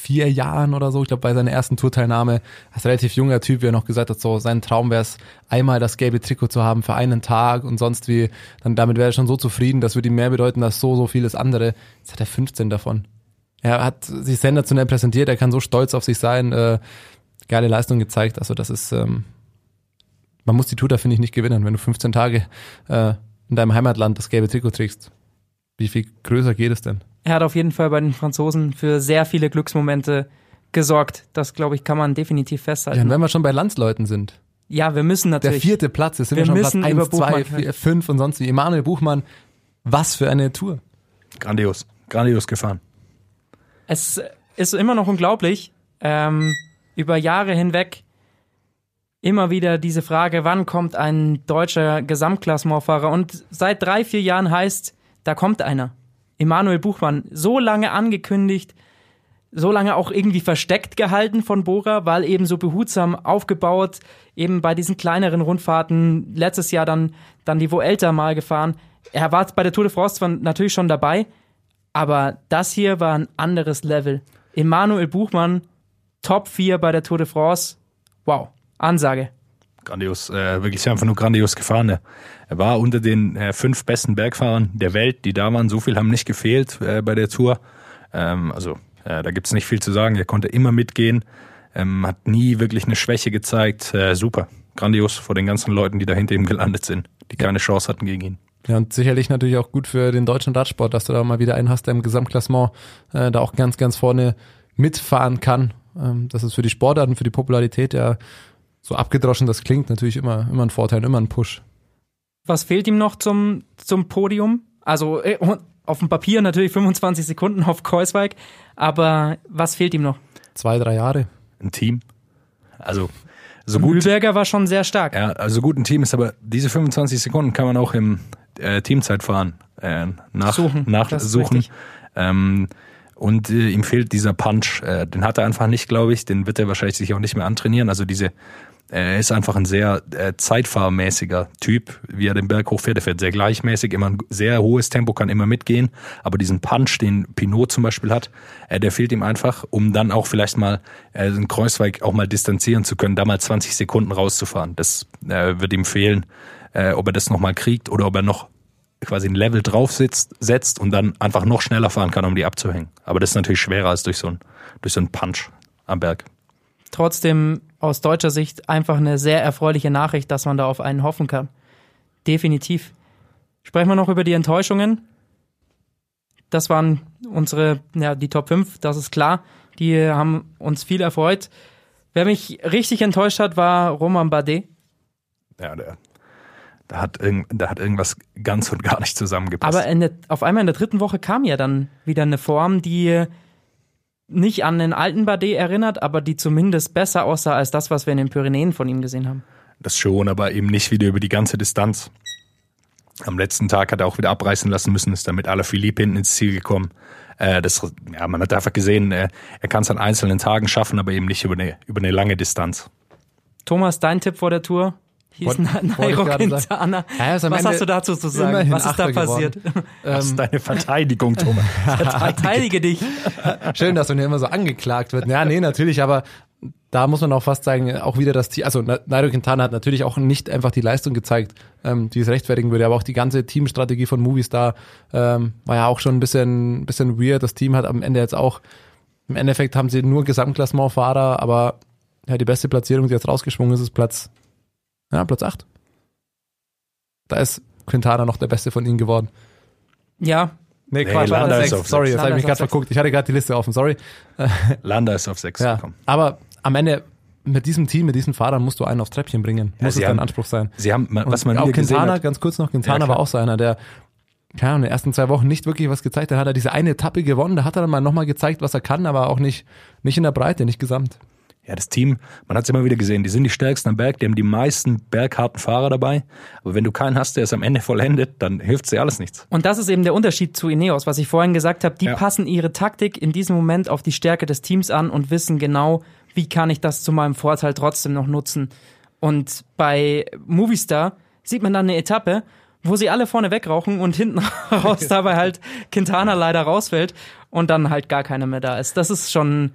vier 0.00 0.32
Jahren 0.32 0.72
oder 0.72 0.92
so, 0.92 1.02
ich 1.02 1.08
glaube 1.08 1.20
bei 1.20 1.34
seiner 1.34 1.50
ersten 1.50 1.76
Tourteilnahme, 1.76 2.40
als 2.72 2.86
relativ 2.86 3.12
junger 3.12 3.40
Typ, 3.40 3.60
wie 3.60 3.66
er 3.66 3.72
noch 3.72 3.84
gesagt 3.84 4.08
hat, 4.08 4.18
so 4.18 4.38
sein 4.38 4.62
Traum 4.62 4.90
wäre 4.90 5.02
es, 5.02 5.18
einmal 5.48 5.78
das 5.78 5.98
gelbe 5.98 6.20
Trikot 6.20 6.48
zu 6.48 6.62
haben 6.62 6.82
für 6.82 6.94
einen 6.94 7.20
Tag 7.20 7.64
und 7.64 7.78
sonst 7.78 8.08
wie, 8.08 8.30
dann 8.62 8.76
damit 8.76 8.96
wäre 8.96 9.10
er 9.10 9.12
schon 9.12 9.26
so 9.26 9.36
zufrieden, 9.36 9.80
das 9.80 9.94
würde 9.94 10.08
ihm 10.08 10.14
mehr 10.14 10.30
bedeuten 10.30 10.62
als 10.62 10.80
so, 10.80 10.96
so 10.96 11.06
vieles 11.06 11.34
andere. 11.34 11.74
Jetzt 11.98 12.12
hat 12.12 12.20
er 12.20 12.26
15 12.26 12.70
davon. 12.70 13.06
Er 13.60 13.84
hat 13.84 14.04
sich 14.04 14.38
sensationell 14.38 14.86
präsentiert, 14.86 15.28
er 15.28 15.36
kann 15.36 15.52
so 15.52 15.60
stolz 15.60 15.92
auf 15.92 16.02
sich 16.02 16.18
sein, 16.18 16.52
äh, 16.52 16.78
geile 17.48 17.68
Leistung 17.68 17.98
gezeigt, 17.98 18.38
also 18.38 18.54
das 18.54 18.70
ist, 18.70 18.92
ähm, 18.92 19.24
man 20.44 20.56
muss 20.56 20.68
die 20.68 20.76
Tour 20.76 20.88
da, 20.88 20.96
finde 20.96 21.14
ich, 21.14 21.20
nicht 21.20 21.34
gewinnen, 21.34 21.64
wenn 21.64 21.74
du 21.74 21.78
15 21.78 22.12
Tage 22.12 22.46
äh, 22.88 23.14
in 23.50 23.56
deinem 23.56 23.74
Heimatland 23.74 24.16
das 24.16 24.30
gelbe 24.30 24.48
Trikot 24.48 24.70
trägst. 24.70 25.10
Wie 25.76 25.88
viel 25.88 26.06
größer 26.22 26.54
geht 26.54 26.72
es 26.72 26.80
denn? 26.80 27.02
Er 27.24 27.34
hat 27.34 27.42
auf 27.42 27.54
jeden 27.54 27.72
Fall 27.72 27.90
bei 27.90 28.00
den 28.00 28.12
Franzosen 28.12 28.72
für 28.72 29.00
sehr 29.00 29.24
viele 29.24 29.50
Glücksmomente 29.50 30.28
gesorgt. 30.72 31.26
Das, 31.32 31.54
glaube 31.54 31.74
ich, 31.74 31.84
kann 31.84 31.98
man 31.98 32.14
definitiv 32.14 32.62
festhalten. 32.62 32.98
Ja, 32.98 33.04
und 33.04 33.10
wenn 33.10 33.20
wir 33.20 33.28
schon 33.28 33.42
bei 33.42 33.52
Landsleuten 33.52 34.06
sind. 34.06 34.40
Ja, 34.68 34.94
wir 34.94 35.02
müssen 35.02 35.30
natürlich. 35.30 35.62
Der 35.62 35.68
vierte 35.68 35.88
Platz, 35.88 36.18
jetzt 36.18 36.28
sind 36.28 36.38
wir, 36.38 36.46
wir 36.54 36.64
schon 36.64 36.82
Platz 36.82 36.94
1, 36.94 37.10
2, 37.10 37.44
4, 37.44 37.74
5 37.74 38.08
und 38.08 38.18
sonst 38.18 38.40
wie. 38.40 38.48
Emanuel 38.48 38.82
Buchmann, 38.82 39.24
was 39.84 40.14
für 40.14 40.30
eine 40.30 40.52
Tour. 40.52 40.78
Grandios, 41.40 41.86
grandios 42.08 42.46
gefahren. 42.46 42.80
Es 43.86 44.20
ist 44.56 44.74
immer 44.74 44.94
noch 44.94 45.08
unglaublich, 45.08 45.72
ähm, 46.00 46.54
über 46.94 47.16
Jahre 47.16 47.54
hinweg 47.54 48.04
immer 49.22 49.50
wieder 49.50 49.78
diese 49.78 50.02
Frage, 50.02 50.44
wann 50.44 50.66
kommt 50.66 50.96
ein 50.96 51.44
deutscher 51.46 52.02
Gesamtklassementfahrer? 52.02 53.10
Und 53.10 53.44
seit 53.50 53.82
drei, 53.82 54.04
vier 54.04 54.22
Jahren 54.22 54.50
heißt, 54.50 54.94
da 55.24 55.34
kommt 55.34 55.62
einer. 55.62 55.92
Emanuel 56.40 56.78
Buchmann 56.78 57.24
so 57.30 57.58
lange 57.58 57.92
angekündigt, 57.92 58.74
so 59.52 59.70
lange 59.70 59.94
auch 59.94 60.10
irgendwie 60.10 60.40
versteckt 60.40 60.96
gehalten 60.96 61.42
von 61.42 61.64
Bora, 61.64 62.06
weil 62.06 62.24
eben 62.24 62.46
so 62.46 62.56
behutsam 62.56 63.14
aufgebaut, 63.14 64.00
eben 64.36 64.62
bei 64.62 64.74
diesen 64.74 64.96
kleineren 64.96 65.42
Rundfahrten, 65.42 66.34
letztes 66.34 66.70
Jahr 66.70 66.86
dann, 66.86 67.14
dann 67.44 67.58
die 67.58 67.70
Vuelta 67.70 68.10
mal 68.12 68.34
gefahren. 68.34 68.76
Er 69.12 69.30
war 69.32 69.46
bei 69.54 69.62
der 69.62 69.72
Tour 69.72 69.84
de 69.84 69.92
France 69.92 70.26
natürlich 70.26 70.72
schon 70.72 70.88
dabei, 70.88 71.26
aber 71.92 72.38
das 72.48 72.72
hier 72.72 73.00
war 73.00 73.18
ein 73.18 73.28
anderes 73.36 73.84
Level. 73.84 74.22
Emanuel 74.54 75.08
Buchmann, 75.08 75.62
Top 76.22 76.48
4 76.48 76.78
bei 76.78 76.92
der 76.92 77.02
Tour 77.02 77.18
de 77.18 77.26
France. 77.26 77.76
Wow, 78.24 78.48
Ansage 78.78 79.30
grandios, 79.84 80.30
äh, 80.30 80.62
wirklich 80.62 80.88
einfach 80.88 81.06
nur 81.06 81.14
grandios 81.14 81.56
gefahren. 81.56 81.88
Er, 81.88 82.00
war 82.58 82.80
unter 82.80 83.00
den 83.00 83.36
äh, 83.36 83.52
fünf 83.52 83.84
besten 83.84 84.14
Bergfahrern 84.14 84.70
der 84.72 84.92
Welt, 84.92 85.24
die 85.24 85.32
da 85.32 85.52
waren. 85.52 85.68
So 85.68 85.80
viel 85.80 85.96
haben 85.96 86.08
nicht 86.08 86.26
gefehlt 86.26 86.80
äh, 86.80 87.02
bei 87.02 87.14
der 87.14 87.28
Tour. 87.28 87.60
Ähm, 88.12 88.52
also 88.52 88.78
äh, 89.04 89.22
da 89.22 89.30
gibt's 89.30 89.52
nicht 89.52 89.66
viel 89.66 89.80
zu 89.80 89.92
sagen. 89.92 90.16
Er 90.16 90.24
konnte 90.24 90.48
immer 90.48 90.72
mitgehen, 90.72 91.24
ähm, 91.74 92.06
hat 92.06 92.26
nie 92.26 92.58
wirklich 92.58 92.84
eine 92.84 92.96
Schwäche 92.96 93.30
gezeigt. 93.30 93.94
Äh, 93.94 94.14
super, 94.14 94.48
grandios 94.76 95.16
vor 95.16 95.34
den 95.34 95.46
ganzen 95.46 95.72
Leuten, 95.72 95.98
die 95.98 96.06
da 96.06 96.14
hinter 96.14 96.34
ihm 96.34 96.46
gelandet 96.46 96.84
sind, 96.84 97.08
die 97.30 97.36
keine 97.36 97.58
Chance 97.58 97.88
hatten 97.88 98.06
gegen 98.06 98.20
ihn. 98.20 98.38
Ja, 98.66 98.76
und 98.76 98.92
sicherlich 98.92 99.30
natürlich 99.30 99.56
auch 99.56 99.72
gut 99.72 99.86
für 99.86 100.12
den 100.12 100.26
deutschen 100.26 100.54
Radsport, 100.54 100.92
dass 100.92 101.04
du 101.04 101.12
da 101.12 101.24
mal 101.24 101.38
wieder 101.38 101.54
einen 101.54 101.70
hast, 101.70 101.86
der 101.86 101.92
im 101.92 102.02
Gesamtklassement 102.02 102.72
äh, 103.12 103.30
da 103.30 103.40
auch 103.40 103.54
ganz, 103.54 103.76
ganz 103.76 103.96
vorne 103.96 104.36
mitfahren 104.76 105.40
kann. 105.40 105.72
Ähm, 105.98 106.28
das 106.28 106.42
ist 106.42 106.54
für 106.54 106.62
die 106.62 106.70
Sportarten, 106.70 107.16
für 107.16 107.24
die 107.24 107.30
Popularität 107.30 107.94
ja 107.94 108.18
so 108.80 108.94
abgedroschen 108.94 109.46
das 109.46 109.62
klingt, 109.62 109.90
natürlich 109.90 110.16
immer, 110.16 110.46
immer 110.50 110.64
ein 110.64 110.70
Vorteil, 110.70 111.04
immer 111.04 111.20
ein 111.20 111.28
Push. 111.28 111.62
Was 112.46 112.64
fehlt 112.64 112.88
ihm 112.88 112.98
noch 112.98 113.16
zum, 113.16 113.64
zum 113.76 114.08
Podium? 114.08 114.62
Also 114.80 115.22
äh, 115.22 115.38
auf 115.84 115.98
dem 115.98 116.08
Papier 116.08 116.42
natürlich 116.42 116.72
25 116.72 117.26
Sekunden 117.26 117.62
auf 117.64 117.82
Kreuzweig, 117.82 118.34
aber 118.76 119.38
was 119.48 119.74
fehlt 119.74 119.94
ihm 119.94 120.02
noch? 120.02 120.18
Zwei, 120.54 120.78
drei 120.78 120.94
Jahre. 120.94 121.26
Ein 121.60 121.70
Team. 121.70 122.00
Also 122.78 123.10
so 123.66 123.78
gut. 123.78 123.90
Mühlberger 123.90 124.34
war 124.34 124.44
schon 124.44 124.66
sehr 124.66 124.84
stark. 124.84 125.14
Ja, 125.14 125.32
also 125.32 125.60
gut 125.60 125.76
ein 125.76 125.84
Team 125.84 126.02
ist, 126.02 126.14
aber 126.14 126.34
diese 126.40 126.68
25 126.68 127.20
Sekunden 127.20 127.52
kann 127.52 127.66
man 127.66 127.76
auch 127.76 127.94
im 127.94 128.20
äh, 128.58 128.82
Teamzeit 128.82 129.22
fahren. 129.22 129.54
Äh, 129.80 130.06
nachsuchen. 130.32 130.84
Nachsuchen. 130.86 131.64
Ähm, 132.16 132.68
und 133.14 133.50
äh, 133.50 133.68
ihm 133.68 133.84
fehlt 133.84 134.12
dieser 134.12 134.32
Punch. 134.32 134.82
Äh, 134.82 135.06
den 135.06 135.24
hat 135.24 135.38
er 135.38 135.44
einfach 135.44 135.66
nicht, 135.66 135.88
glaube 135.88 136.12
ich. 136.12 136.24
Den 136.24 136.46
wird 136.46 136.58
er 136.58 136.68
wahrscheinlich 136.68 136.96
sich 136.96 137.14
auch 137.14 137.18
nicht 137.18 137.36
mehr 137.36 137.46
antrainieren. 137.46 137.88
Also 137.88 138.04
diese 138.04 138.32
er 138.90 139.18
ist 139.18 139.30
einfach 139.30 139.54
ein 139.54 139.66
sehr 139.66 140.02
äh, 140.10 140.32
zeitfahrmäßiger 140.36 141.48
Typ, 141.60 142.00
wie 142.08 142.26
er 142.26 142.34
den 142.34 142.48
Berg 142.48 142.70
hochfährt. 142.70 142.98
Er 142.98 143.02
fährt 143.02 143.20
sehr 143.20 143.30
gleichmäßig, 143.30 143.92
immer 143.92 144.10
ein 144.10 144.18
sehr 144.30 144.60
hohes 144.62 144.90
Tempo, 144.90 145.12
kann 145.12 145.28
immer 145.28 145.46
mitgehen. 145.46 145.90
Aber 146.24 146.38
diesen 146.38 146.60
Punch, 146.60 146.98
den 146.98 147.32
Pinot 147.34 147.70
zum 147.70 147.84
Beispiel 147.84 148.10
hat, 148.10 148.30
äh, 148.68 148.80
der 148.80 148.90
fehlt 148.90 149.12
ihm 149.12 149.22
einfach, 149.22 149.64
um 149.70 149.92
dann 149.92 150.10
auch 150.10 150.26
vielleicht 150.26 150.56
mal 150.58 150.80
äh, 151.12 151.30
den 151.30 151.46
Kreuzweig 151.46 152.02
auch 152.02 152.12
mal 152.12 152.26
distanzieren 152.26 152.84
zu 152.84 152.96
können, 152.96 153.14
da 153.14 153.24
mal 153.24 153.40
20 153.40 153.76
Sekunden 153.76 154.10
rauszufahren. 154.10 154.74
Das 154.74 155.06
äh, 155.28 155.60
wird 155.60 155.72
ihm 155.72 155.84
fehlen, 155.84 156.26
äh, 156.72 156.92
ob 156.92 157.06
er 157.06 157.12
das 157.12 157.30
nochmal 157.30 157.54
kriegt 157.54 157.88
oder 157.88 158.06
ob 158.06 158.16
er 158.16 158.22
noch 158.22 158.48
quasi 159.00 159.28
ein 159.28 159.36
Level 159.36 159.62
drauf 159.62 159.92
sitzt, 159.92 160.34
setzt 160.40 160.80
und 160.80 160.90
dann 160.90 161.14
einfach 161.20 161.44
noch 161.44 161.62
schneller 161.62 161.90
fahren 161.90 162.10
kann, 162.10 162.24
um 162.24 162.34
die 162.34 162.44
abzuhängen. 162.44 162.88
Aber 163.04 163.20
das 163.20 163.30
ist 163.30 163.36
natürlich 163.36 163.60
schwerer 163.60 163.90
als 163.90 164.02
durch 164.02 164.18
so 164.18 164.26
ein, 164.26 164.40
durch 164.82 164.94
so 164.94 165.00
einen 165.00 165.12
Punch 165.12 165.50
am 165.86 166.00
Berg 166.00 166.24
trotzdem 166.90 167.62
aus 167.78 168.00
deutscher 168.00 168.30
Sicht 168.30 168.68
einfach 168.68 168.96
eine 168.96 169.18
sehr 169.18 169.42
erfreuliche 169.42 169.90
Nachricht, 169.90 170.30
dass 170.30 170.44
man 170.44 170.56
da 170.56 170.66
auf 170.66 170.80
einen 170.80 171.02
hoffen 171.02 171.26
kann. 171.26 171.48
Definitiv. 172.26 172.92
Sprechen 173.62 173.88
wir 173.88 173.96
noch 173.96 174.08
über 174.08 174.24
die 174.24 174.32
Enttäuschungen. 174.32 175.06
Das 176.50 176.68
waren 176.68 177.00
unsere, 177.28 177.80
ja, 177.94 178.14
die 178.14 178.28
Top 178.28 178.48
5, 178.48 178.78
das 178.78 178.96
ist 178.96 179.10
klar. 179.10 179.44
Die 179.78 180.08
haben 180.08 180.54
uns 180.58 180.84
viel 180.84 181.00
erfreut. 181.00 181.48
Wer 182.12 182.24
mich 182.24 182.58
richtig 182.64 183.02
enttäuscht 183.02 183.38
hat, 183.38 183.56
war 183.56 183.90
Roman 183.90 184.30
Bardet. 184.30 184.64
ja, 185.60 185.76
der, 185.76 185.96
da 186.88 187.00
hat, 187.00 187.20
irgend, 187.20 187.46
da 187.52 187.70
hat 187.70 187.78
irgendwas 187.78 188.16
ganz 188.42 188.72
und 188.72 188.82
gar 188.82 188.98
nicht 188.98 189.16
zusammengepasst. 189.16 189.78
Aber 189.78 189.94
der, 189.94 190.10
auf 190.26 190.42
einmal 190.42 190.62
in 190.62 190.66
der 190.66 190.74
dritten 190.74 190.98
Woche 190.98 191.20
kam 191.20 191.44
ja 191.44 191.56
dann 191.56 191.88
wieder 192.04 192.22
eine 192.24 192.36
Form, 192.36 192.82
die 192.82 193.26
nicht 194.30 194.64
an 194.64 194.78
den 194.78 194.92
alten 194.92 195.26
Bardet 195.26 195.56
erinnert, 195.56 196.02
aber 196.02 196.20
die 196.20 196.36
zumindest 196.36 196.94
besser 196.94 197.24
aussah 197.24 197.54
als 197.54 197.70
das, 197.70 197.90
was 197.90 198.06
wir 198.06 198.12
in 198.12 198.18
den 198.18 198.28
Pyrenäen 198.28 198.72
von 198.72 198.88
ihm 198.88 199.02
gesehen 199.02 199.28
haben. 199.28 199.42
Das 199.80 199.96
schon, 199.96 200.28
aber 200.28 200.52
eben 200.52 200.66
nicht 200.66 200.90
wieder 200.90 201.08
über 201.08 201.20
die 201.20 201.28
ganze 201.28 201.58
Distanz. 201.58 202.10
Am 203.26 203.38
letzten 203.38 203.68
Tag 203.68 203.92
hat 203.92 204.00
er 204.00 204.06
auch 204.06 204.18
wieder 204.18 204.30
abreißen 204.30 204.70
lassen 204.70 204.92
müssen, 204.92 205.12
ist 205.12 205.28
dann 205.28 205.34
mit 205.34 205.46
Philippe 205.62 206.02
hinten 206.02 206.16
ins 206.16 206.36
Ziel 206.36 206.52
gekommen. 206.52 206.90
Äh, 207.38 207.62
das, 207.62 207.92
ja, 208.12 208.28
man 208.28 208.40
hat 208.40 208.52
einfach 208.52 208.72
gesehen, 208.72 209.12
äh, 209.12 209.28
er 209.60 209.68
kann 209.68 209.82
es 209.82 209.90
an 209.90 209.98
einzelnen 209.98 210.38
Tagen 210.38 210.68
schaffen, 210.68 210.98
aber 210.98 211.12
eben 211.12 211.26
nicht 211.26 211.44
über 211.44 211.54
eine, 211.54 211.78
über 211.86 212.00
eine 212.00 212.10
lange 212.10 212.36
Distanz. 212.36 212.90
Thomas, 213.64 214.00
dein 214.00 214.20
Tipp 214.20 214.36
vor 214.36 214.50
der 214.50 214.62
Tour? 214.62 214.94
Hieß 215.32 215.58
Nairo 215.58 216.24
Quintana. 216.24 217.04
Ja, 217.18 217.32
am 217.32 217.42
Was 217.42 217.44
Ende 217.44 217.64
hast 217.64 217.80
du 217.80 217.86
dazu 217.86 218.16
zu 218.16 218.28
sagen? 218.28 218.70
Was 218.70 218.84
ist 218.84 218.98
da 218.98 219.04
Achter 219.06 219.12
passiert? 219.12 219.62
geworden. 219.62 219.84
Das 220.02 220.24
ist 220.26 220.38
deine 220.38 220.58
Verteidigung, 220.58 221.36
Thomas. 221.36 221.64
Verteidige 221.84 222.80
dich. 222.80 223.00
Schön, 223.74 223.94
dass 223.94 224.08
man 224.08 224.18
hier 224.18 224.26
immer 224.26 224.38
so 224.38 224.46
angeklagt 224.46 225.12
wird. 225.12 225.26
Ja, 225.28 225.44
nee, 225.44 225.60
natürlich, 225.60 226.02
aber 226.02 226.24
da 226.90 227.06
muss 227.06 227.20
man 227.20 227.32
auch 227.32 227.42
fast 227.42 227.64
sagen, 227.64 227.96
auch 227.96 228.18
wieder 228.18 228.32
das 228.32 228.48
Team, 228.48 228.64
also 228.64 228.82
Nairo 228.82 229.30
Quintana 229.30 229.62
hat 229.64 229.72
natürlich 229.72 230.02
auch 230.02 230.16
nicht 230.16 230.50
einfach 230.50 230.72
die 230.72 230.80
Leistung 230.80 231.14
gezeigt, 231.14 231.54
ähm, 231.84 232.10
die 232.10 232.20
es 232.20 232.28
rechtfertigen 232.28 232.70
würde, 232.70 232.84
aber 232.84 232.96
auch 232.96 233.02
die 233.04 233.12
ganze 233.12 233.46
Teamstrategie 233.46 234.06
von 234.06 234.20
Movistar 234.20 234.74
ähm, 235.12 235.52
war 235.64 235.76
ja 235.76 235.86
auch 235.86 236.00
schon 236.00 236.16
ein 236.16 236.20
bisschen, 236.20 236.86
bisschen 236.86 237.20
weird. 237.20 237.42
Das 237.42 237.54
Team 237.54 237.76
hat 237.76 237.86
am 237.86 238.02
Ende 238.02 238.18
jetzt 238.20 238.34
auch, 238.34 238.60
im 239.28 239.36
Endeffekt 239.36 239.76
haben 239.76 239.88
sie 239.88 240.02
nur 240.02 240.24
Gesamtklassementfahrer, 240.24 241.40
aber 241.40 241.78
ja, 242.28 242.36
die 242.36 242.44
beste 242.44 242.68
Platzierung, 242.68 243.06
die 243.06 243.14
jetzt 243.14 243.28
rausgeschwungen 243.28 243.72
ist, 243.72 243.80
ist 243.80 243.90
Platz, 243.90 244.28
ja, 245.12 245.24
Platz 245.24 245.42
8. 245.42 245.66
Da 247.28 247.36
ist 247.36 247.62
Quintana 247.86 248.24
noch 248.24 248.36
der 248.36 248.46
Beste 248.48 248.70
von 248.70 248.84
ihnen 248.86 248.98
geworden. 248.98 249.28
Ja, 250.18 250.52
Nee, 250.92 251.04
Nee, 251.04 251.12
Quatsch, 251.12 251.28
Landa 251.28 251.38
Landa 251.46 251.56
ist 251.58 251.70
sechs. 251.70 251.80
auf 251.82 251.86
Sorry, 251.86 252.06
sechs. 252.08 252.14
jetzt 252.14 252.20
habe 252.20 252.30
ich 252.30 252.34
mich 252.34 252.44
gerade 252.46 252.56
verguckt. 252.56 252.90
Ich 252.90 252.98
hatte 252.98 253.12
gerade 253.12 253.24
die 253.26 253.30
Liste 253.30 253.56
offen, 253.56 253.72
sorry. 253.72 253.96
Landa 254.82 255.12
ist 255.14 255.28
auf 255.28 255.38
sechs 255.38 255.60
Ja, 255.60 255.76
gekommen. 255.76 255.94
aber 256.04 256.38
am 256.64 256.74
Ende 256.74 257.04
mit 257.44 257.64
diesem 257.66 257.86
Team, 257.86 258.06
mit 258.06 258.16
diesen 258.16 258.34
Fahrern 258.34 258.60
musst 258.64 258.80
du 258.80 258.84
einen 258.84 259.00
aufs 259.00 259.10
Treppchen 259.10 259.40
bringen. 259.40 259.72
Muss 259.78 259.94
sie 259.94 260.00
es 260.00 260.06
dein 260.06 260.10
haben- 260.16 260.18
Anspruch 260.18 260.46
sein. 260.46 260.72
Sie 260.76 260.92
haben, 260.92 261.06
was 261.12 261.44
man 261.44 261.58
auch 261.58 261.70
Quintana, 261.70 262.14
hat, 262.14 262.22
ganz 262.22 262.40
kurz 262.40 262.58
noch, 262.58 262.72
Quintana 262.72 263.04
Ja, 263.04 263.08
war 263.08 263.20
auch 263.20 263.28
so 263.28 263.38
einer, 263.38 263.56
der 263.56 263.76
ja, 264.60 264.74
in 264.74 264.82
den 264.82 264.90
ersten 264.90 265.12
zwei 265.12 265.28
Wochen 265.28 265.46
nicht 265.46 265.64
wirklich 265.64 265.88
was 265.88 266.02
gezeigt 266.02 266.32
hat. 266.32 266.36
Da 266.36 266.40
hat 266.40 266.48
er 266.48 266.52
diese 266.54 266.72
eine 266.72 266.90
Etappe 266.90 267.22
gewonnen, 267.22 267.54
da 267.54 267.62
hat 267.62 267.76
er 267.76 267.82
dann 267.82 267.90
mal 267.90 268.00
nochmal 268.00 268.26
gezeigt, 268.26 268.60
was 268.60 268.74
er 268.74 268.80
kann, 268.80 269.06
aber 269.06 269.28
auch 269.30 269.38
nicht, 269.38 269.64
nicht 270.02 270.16
in 270.16 270.24
der 270.24 270.32
Breite, 270.32 270.64
nicht 270.64 270.80
gesamt. 270.80 271.20
Ja, 271.70 271.76
das 271.76 271.88
Team, 271.88 272.18
man 272.48 272.56
hat 272.56 272.64
es 272.64 272.68
immer 272.70 272.84
wieder 272.84 272.96
gesehen, 272.96 273.22
die 273.22 273.28
sind 273.30 273.44
die 273.44 273.50
stärksten 273.50 273.90
am 273.90 273.96
Berg, 273.96 274.18
die 274.18 274.26
haben 274.26 274.34
die 274.34 274.42
meisten 274.42 275.00
bergharten 275.08 275.60
Fahrer 275.60 275.88
dabei. 275.88 276.24
Aber 276.64 276.74
wenn 276.74 276.82
du 276.82 276.90
keinen 276.90 277.16
hast, 277.16 277.36
der 277.36 277.44
es 277.44 277.52
am 277.52 277.62
Ende 277.62 277.80
vollendet, 277.80 278.34
dann 278.40 278.58
hilft 278.58 278.90
dir 278.90 279.00
alles 279.00 279.20
nichts. 279.20 279.46
Und 279.50 279.64
das 279.64 279.78
ist 279.78 279.88
eben 279.88 280.02
der 280.02 280.12
Unterschied 280.12 280.56
zu 280.56 280.68
Ineos, 280.68 281.06
was 281.06 281.18
ich 281.18 281.28
vorhin 281.28 281.54
gesagt 281.54 281.84
habe. 281.84 281.94
Die 281.94 282.06
Ja. 282.06 282.16
passen 282.16 282.48
ihre 282.48 282.72
Taktik 282.72 283.22
in 283.22 283.30
diesem 283.30 283.54
Moment 283.54 283.88
auf 283.88 284.02
die 284.02 284.10
Stärke 284.10 284.46
des 284.46 284.62
Teams 284.62 284.90
an 284.90 285.10
und 285.10 285.30
wissen 285.30 285.60
genau, 285.60 286.02
wie 286.34 286.48
kann 286.48 286.70
ich 286.70 286.80
das 286.80 287.04
zu 287.04 287.12
meinem 287.12 287.36
Vorteil 287.36 287.72
trotzdem 287.72 288.14
noch 288.14 288.26
nutzen. 288.26 288.70
Und 289.20 289.64
bei 289.76 290.24
Movistar 290.46 291.16
sieht 291.44 291.62
man 291.62 291.72
dann 291.72 291.86
eine 291.88 291.96
Etappe, 291.96 292.42
wo 292.82 292.96
sie 292.96 293.10
alle 293.10 293.28
vorne 293.28 293.52
wegrauchen 293.52 294.00
und 294.00 294.16
hinten 294.16 294.40
raus 294.72 295.06
dabei 295.06 295.36
halt 295.36 295.60
Quintana 295.92 296.34
leider 296.34 296.62
rausfällt 296.62 297.14
und 297.50 297.70
dann 297.70 297.90
halt 297.90 298.08
gar 298.08 298.24
keiner 298.24 298.46
mehr 298.46 298.60
da 298.60 298.76
ist. 298.80 298.96
Das 298.96 299.10
ist 299.10 299.30
schon, 299.30 299.70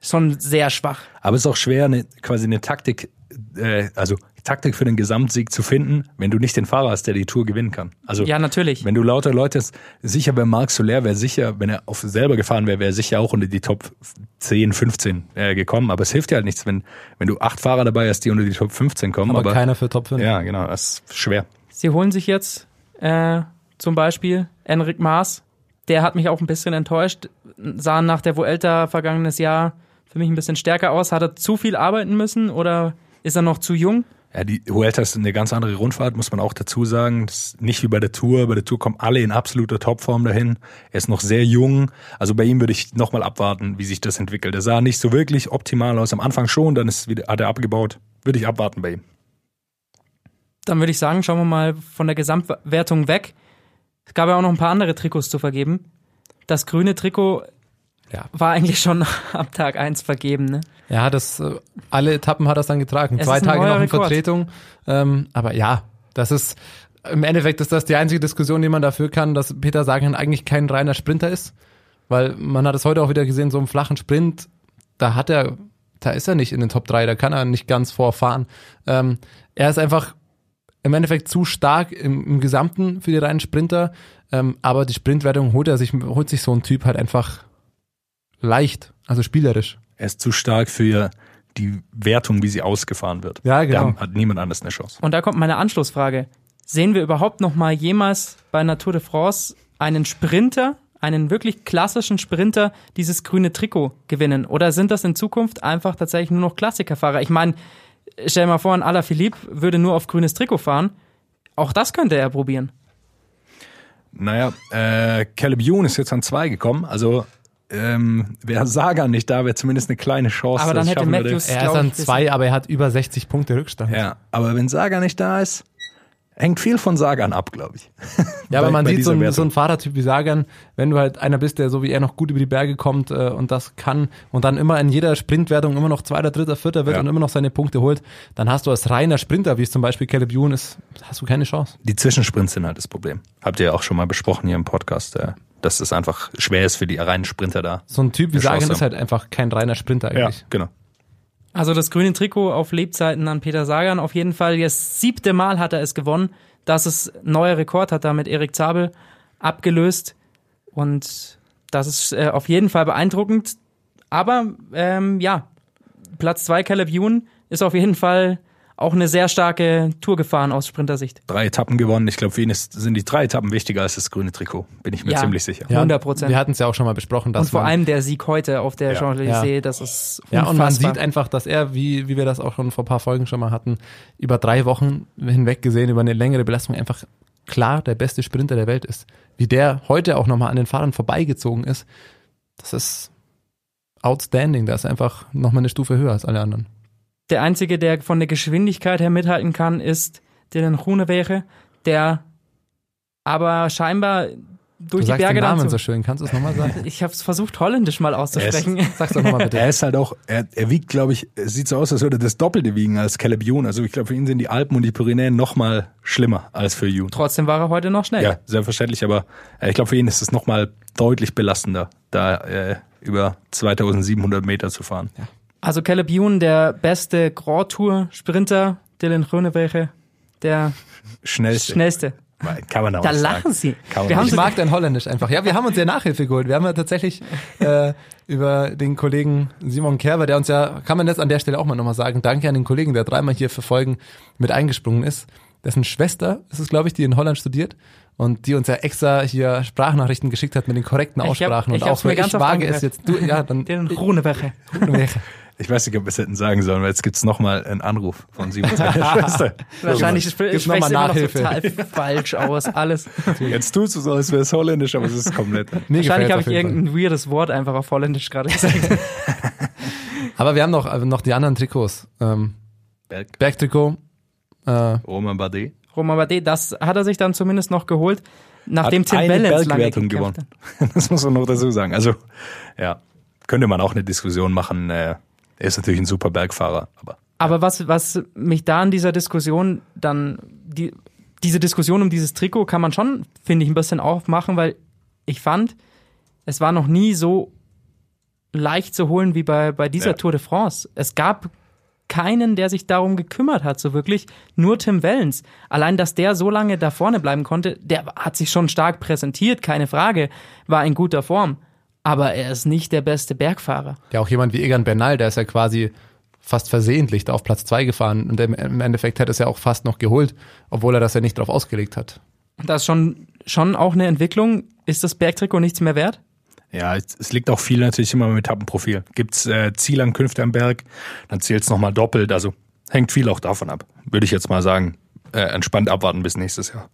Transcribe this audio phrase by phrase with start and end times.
[0.00, 1.00] schon sehr schwach.
[1.20, 3.10] Aber es ist auch schwer, eine, quasi eine Taktik,
[3.56, 7.12] äh, also Taktik für den Gesamtsieg zu finden, wenn du nicht den Fahrer hast, der
[7.12, 7.90] die Tour gewinnen kann.
[8.06, 8.84] Also Ja, natürlich.
[8.84, 12.36] wenn du lauter Leute hast, sicher wäre Marc Soler, wäre sicher, wenn er auf selber
[12.36, 13.92] gefahren wäre, wäre er sicher auch unter die Top
[14.38, 15.90] 10, 15 äh, gekommen.
[15.90, 16.82] Aber es hilft dir halt nichts, wenn,
[17.18, 19.32] wenn du acht Fahrer dabei hast, die unter die Top 15 kommen.
[19.32, 20.22] Aber, Aber, keiner für Top 5.
[20.22, 21.44] ja, genau, das ist schwer.
[21.68, 22.66] Sie holen sich jetzt
[23.00, 23.42] äh,
[23.76, 25.42] zum Beispiel Enric Maas.
[25.88, 27.28] Der hat mich auch ein bisschen enttäuscht.
[27.58, 29.74] Sah nach der Vuelta vergangenes Jahr
[30.10, 31.12] für mich ein bisschen stärker aus.
[31.12, 34.04] Hat er zu viel arbeiten müssen oder ist er noch zu jung?
[34.34, 37.26] Ja, die Vuelta ist eine ganz andere Rundfahrt, muss man auch dazu sagen.
[37.26, 38.46] Das ist nicht wie bei der Tour.
[38.46, 40.58] Bei der Tour kommen alle in absoluter Topform dahin.
[40.90, 41.90] Er ist noch sehr jung.
[42.18, 44.54] Also bei ihm würde ich nochmal abwarten, wie sich das entwickelt.
[44.54, 46.12] Er sah nicht so wirklich optimal aus.
[46.12, 48.00] Am Anfang schon, dann ist wieder, hat er abgebaut.
[48.22, 49.04] Würde ich abwarten bei ihm.
[50.66, 53.32] Dann würde ich sagen, schauen wir mal von der Gesamtwertung weg.
[54.04, 55.90] Es gab ja auch noch ein paar andere Trikots zu vergeben.
[56.46, 57.44] Das grüne Trikot
[58.12, 58.24] Ja.
[58.32, 60.46] war eigentlich schon ab Tag 1 vergeben.
[60.46, 60.60] Ne?
[60.88, 61.56] Ja, das, äh,
[61.90, 63.18] alle Etappen hat er dann getragen.
[63.18, 64.06] Es Zwei Tage noch in Rekord.
[64.06, 64.48] Vertretung.
[64.86, 65.82] Ähm, aber ja,
[66.14, 66.58] das ist,
[67.10, 70.44] im Endeffekt ist das die einzige Diskussion, die man dafür kann, dass Peter Sagan eigentlich
[70.44, 71.54] kein reiner Sprinter ist.
[72.08, 74.48] Weil man hat es heute auch wieder gesehen, so im flachen Sprint,
[74.96, 75.58] da hat er,
[76.00, 78.46] da ist er nicht in den Top 3, da kann er nicht ganz vorfahren.
[78.86, 79.18] Ähm,
[79.54, 80.14] er ist einfach
[80.82, 83.92] im Endeffekt zu stark im, im Gesamten für die reinen Sprinter,
[84.32, 87.44] ähm, aber die Sprintwertung holt er sich, holt sich so ein Typ halt einfach
[88.40, 89.78] leicht, also spielerisch.
[89.96, 91.10] Er ist zu stark für
[91.56, 93.40] die Wertung, wie sie ausgefahren wird.
[93.44, 93.92] Ja, genau.
[93.92, 94.98] Da hat niemand anders eine Chance.
[95.02, 96.28] Und da kommt meine Anschlussfrage.
[96.64, 102.18] Sehen wir überhaupt noch mal jemals bei Tour de France einen Sprinter, einen wirklich klassischen
[102.18, 104.44] Sprinter, dieses grüne Trikot gewinnen?
[104.44, 107.22] Oder sind das in Zukunft einfach tatsächlich nur noch Klassikerfahrer?
[107.22, 107.54] Ich meine,
[108.26, 110.90] stell dir mal vor, ein Alaphilippe würde nur auf grünes Trikot fahren.
[111.56, 112.70] Auch das könnte er probieren.
[114.12, 116.84] Naja, äh, Caleb Youn ist jetzt an zwei gekommen.
[116.84, 117.26] Also
[117.70, 120.62] ähm, wäre Sagan nicht da, wäre zumindest eine kleine Chance.
[120.64, 121.04] Aber dann hätte.
[121.06, 123.90] Matthews- Er ist ich, zwei, aber er hat über 60 Punkte Rückstand.
[123.94, 125.64] Ja, aber wenn Sagan nicht da ist,
[126.34, 127.90] hängt viel von Sagan ab, glaube ich.
[128.48, 129.32] Ja, aber man sieht so Wertung.
[129.34, 132.14] so einen Fahrertyp wie Sagan, wenn du halt einer bist, der so wie er noch
[132.16, 135.76] gut über die Berge kommt äh, und das kann und dann immer in jeder Sprintwertung
[135.76, 137.00] immer noch Zweiter, Dritter, Vierter wird Ja.
[137.00, 138.02] und immer noch seine Punkte holt,
[138.36, 141.26] dann hast du als reiner Sprinter, wie es zum Beispiel Caleb Ewan ist, hast du
[141.26, 141.74] keine Chance.
[141.82, 143.20] Die Zwischensprints sind halt das Problem.
[143.42, 146.64] Habt ihr ja auch schon mal besprochen hier im Podcast, äh, dass es einfach schwer
[146.64, 147.82] ist für die reinen Sprinter da.
[147.86, 150.44] So ein Typ wie Sagan ist halt einfach kein reiner Sprinter eigentlich.
[150.50, 150.68] genau.
[151.52, 154.58] Also das grüne Trikot auf Lebzeiten an Peter Sagan auf jeden Fall.
[154.58, 156.30] Das siebte Mal hat er es gewonnen.
[156.64, 158.92] Das ist neuer Rekord, hat damit Erik Zabel
[159.38, 160.14] abgelöst.
[160.70, 161.38] Und
[161.70, 163.56] das ist äh, auf jeden Fall beeindruckend.
[164.10, 165.48] Aber ähm, ja,
[166.18, 168.38] Platz zwei Caleb Ewan ist auf jeden Fall
[168.80, 171.20] auch eine sehr starke Tour gefahren aus Sprintersicht.
[171.26, 172.06] Drei Etappen gewonnen.
[172.06, 174.66] Ich glaube, für ihn ist, sind die drei Etappen wichtiger als das grüne Trikot.
[174.84, 175.18] Bin ich mir Ja.
[175.18, 175.66] ziemlich sicher.
[175.68, 176.30] Ja, 100 Prozent.
[176.30, 178.26] Wir hatten es ja auch schon mal besprochen, dass Und vor man, allem der Sieg
[178.28, 178.98] heute auf der Ja.
[179.00, 179.60] Champs-Élysées, Ja.
[179.60, 180.94] das ist Ja, und man unfassbar.
[180.94, 183.40] sieht einfach, dass er, wie, wie wir das auch schon vor ein paar Folgen schon
[183.40, 183.78] mal hatten,
[184.16, 187.02] über drei Wochen hinweg gesehen, über eine längere Belastung einfach
[187.46, 189.06] klar der beste Sprinter der Welt ist.
[189.36, 191.84] Wie der heute auch nochmal an den Fahrern vorbeigezogen ist,
[192.58, 193.10] das ist
[194.02, 194.66] outstanding.
[194.66, 196.66] Da ist er einfach nochmal eine Stufe höher als alle anderen.
[197.30, 200.22] Der einzige, der von der Geschwindigkeit her mithalten kann, ist
[200.54, 201.44] Dylan Groenewegen,
[201.84, 202.24] der
[203.24, 204.28] aber scheinbar
[204.80, 205.70] Du durch die sagst Berge den Namen so.
[205.70, 206.04] so schön.
[206.04, 206.72] Kannst du es nochmal sagen?
[206.84, 208.78] Ich habe es versucht, holländisch mal auszusprechen.
[208.96, 209.58] Sag's doch nochmal bitte.
[209.58, 212.16] Er ist halt auch, er, er wiegt, glaube ich, es sieht so aus, als würde
[212.16, 213.66] er das Doppelte wiegen als Caleb Youn.
[213.66, 216.76] Also ich glaube, für ihn sind die Alpen und die Pyrenäen noch mal schlimmer als
[216.76, 217.10] für Youn.
[217.10, 218.22] Trotzdem war er heute noch schnell.
[218.22, 219.24] Ja, selbstverständlich, aber
[219.60, 224.46] äh, ich glaube, für ihn ist es noch mal deutlich belastender, da äh, über 2700
[224.46, 225.10] Meter zu fahren.
[225.60, 229.88] Also Caleb Youn, der beste Grand Tour Sprinter, Dylan Groenewegen,
[230.42, 230.72] der
[231.24, 231.72] Schnellste.
[231.72, 232.12] schnellste.
[232.68, 233.74] Kann man auch Da lachen sie.
[234.06, 235.28] Wir haben Ich mag dein Holländisch einfach.
[235.28, 236.46] Ja, wir haben uns ja Nachhilfe geholt.
[236.46, 237.20] Wir haben ja tatsächlich
[237.58, 237.94] äh,
[238.28, 241.64] über den Kollegen Simon Kerber, der uns ja, kann man jetzt an der Stelle auch
[241.64, 243.98] mal nochmal sagen, danke an den Kollegen, der dreimal hier für Folgen
[244.38, 245.26] mit eingesprungen ist.
[245.64, 247.74] Dessen Schwester ist es, glaube ich, die in Holland studiert
[248.16, 251.74] und die uns ja extra hier Sprachnachrichten geschickt hat mit den korrekten Ich hab- Aussprachen.
[251.74, 253.00] ich und auch mir ich wage es jetzt.
[253.04, 254.52] Du, ja, dann Dylan Groenewegen.
[255.60, 257.80] Ich weiß nicht, ob wir es hätten sagen sollen, weil jetzt gibt's noch mal einen
[257.80, 259.54] Anruf von Simon seiner Schwester.
[259.82, 261.38] Wahrscheinlich Gibt's sp- sprichst noch Nachhilfe.
[261.38, 263.08] total falsch aus, alles.
[263.40, 265.68] Jetzt tust du so, als wäre es holländisch, aber es ist komplett.
[265.90, 266.70] Mir Wahrscheinlich habe ich jeden Fall.
[266.76, 268.76] irgendein weirdes Wort einfach auf Holländisch gerade gesagt.
[270.36, 272.06] Aber wir haben noch, äh, noch die anderen Trikots.
[272.20, 272.54] Ähm,
[273.08, 273.96] Berg, Bergtrikot.
[274.66, 275.72] Äh, Romain Bardet.
[275.96, 278.22] Romain Bardet, das hat er sich dann zumindest noch geholt,
[278.66, 280.34] nachdem Hat Tim eine Wellens lange Bergwertung gewonnen.
[280.80, 280.90] hat.
[280.94, 281.94] Das muss man noch dazu sagen.
[281.94, 282.14] Also,
[282.78, 283.00] ja,
[283.48, 284.90] könnte man auch eine Diskussion machen.
[284.90, 285.16] Äh,
[285.58, 289.82] er ist natürlich ein super Bergfahrer, aber Aber was, was mich da in dieser Diskussion
[289.94, 290.92] dann, die,
[291.42, 294.76] diese Diskussion um dieses Trikot kann man schon, finde ich, ein bisschen aufmachen, weil
[295.26, 295.76] ich fand,
[296.46, 297.52] es war noch nie so
[298.52, 300.12] leicht zu holen wie bei, bei dieser Ja.
[300.14, 300.88] Tour de France.
[300.94, 301.50] Es gab
[302.08, 304.26] keinen, der sich darum gekümmert hat, so wirklich.
[304.56, 305.42] Nur Tim Wellens.
[305.68, 309.60] Allein, dass der so lange da vorne bleiben konnte, der hat sich schon stark präsentiert,
[309.60, 310.30] keine Frage,
[310.66, 311.58] war in guter Form.
[312.08, 313.96] Aber er ist nicht der beste Bergfahrer.
[314.12, 315.92] Ja, auch jemand wie Egan Bernal, der ist ja quasi
[316.40, 319.58] fast versehentlich da auf Platz zwei gefahren und im im Endeffekt hätte es ja auch
[319.58, 320.34] fast noch geholt,
[320.70, 322.20] obwohl er das ja nicht drauf ausgelegt hat.
[322.64, 324.64] Das ist schon, schon auch eine Entwicklung.
[324.86, 326.20] Ist das Bergtrikot nichts mehr wert?
[326.72, 329.04] ja, es, liegt auch viel natürlich immer mit Etappenprofil.
[329.14, 330.84] Gibt's äh, Zielankünfte am Berg,
[331.28, 332.32] dann zählt's nochmal doppelt.
[332.32, 332.54] Also
[332.90, 333.86] hängt viel auch davon ab.
[334.04, 334.96] Würde ich jetzt mal sagen,
[335.32, 336.90] äh, entspannt abwarten bis nächstes Jahr.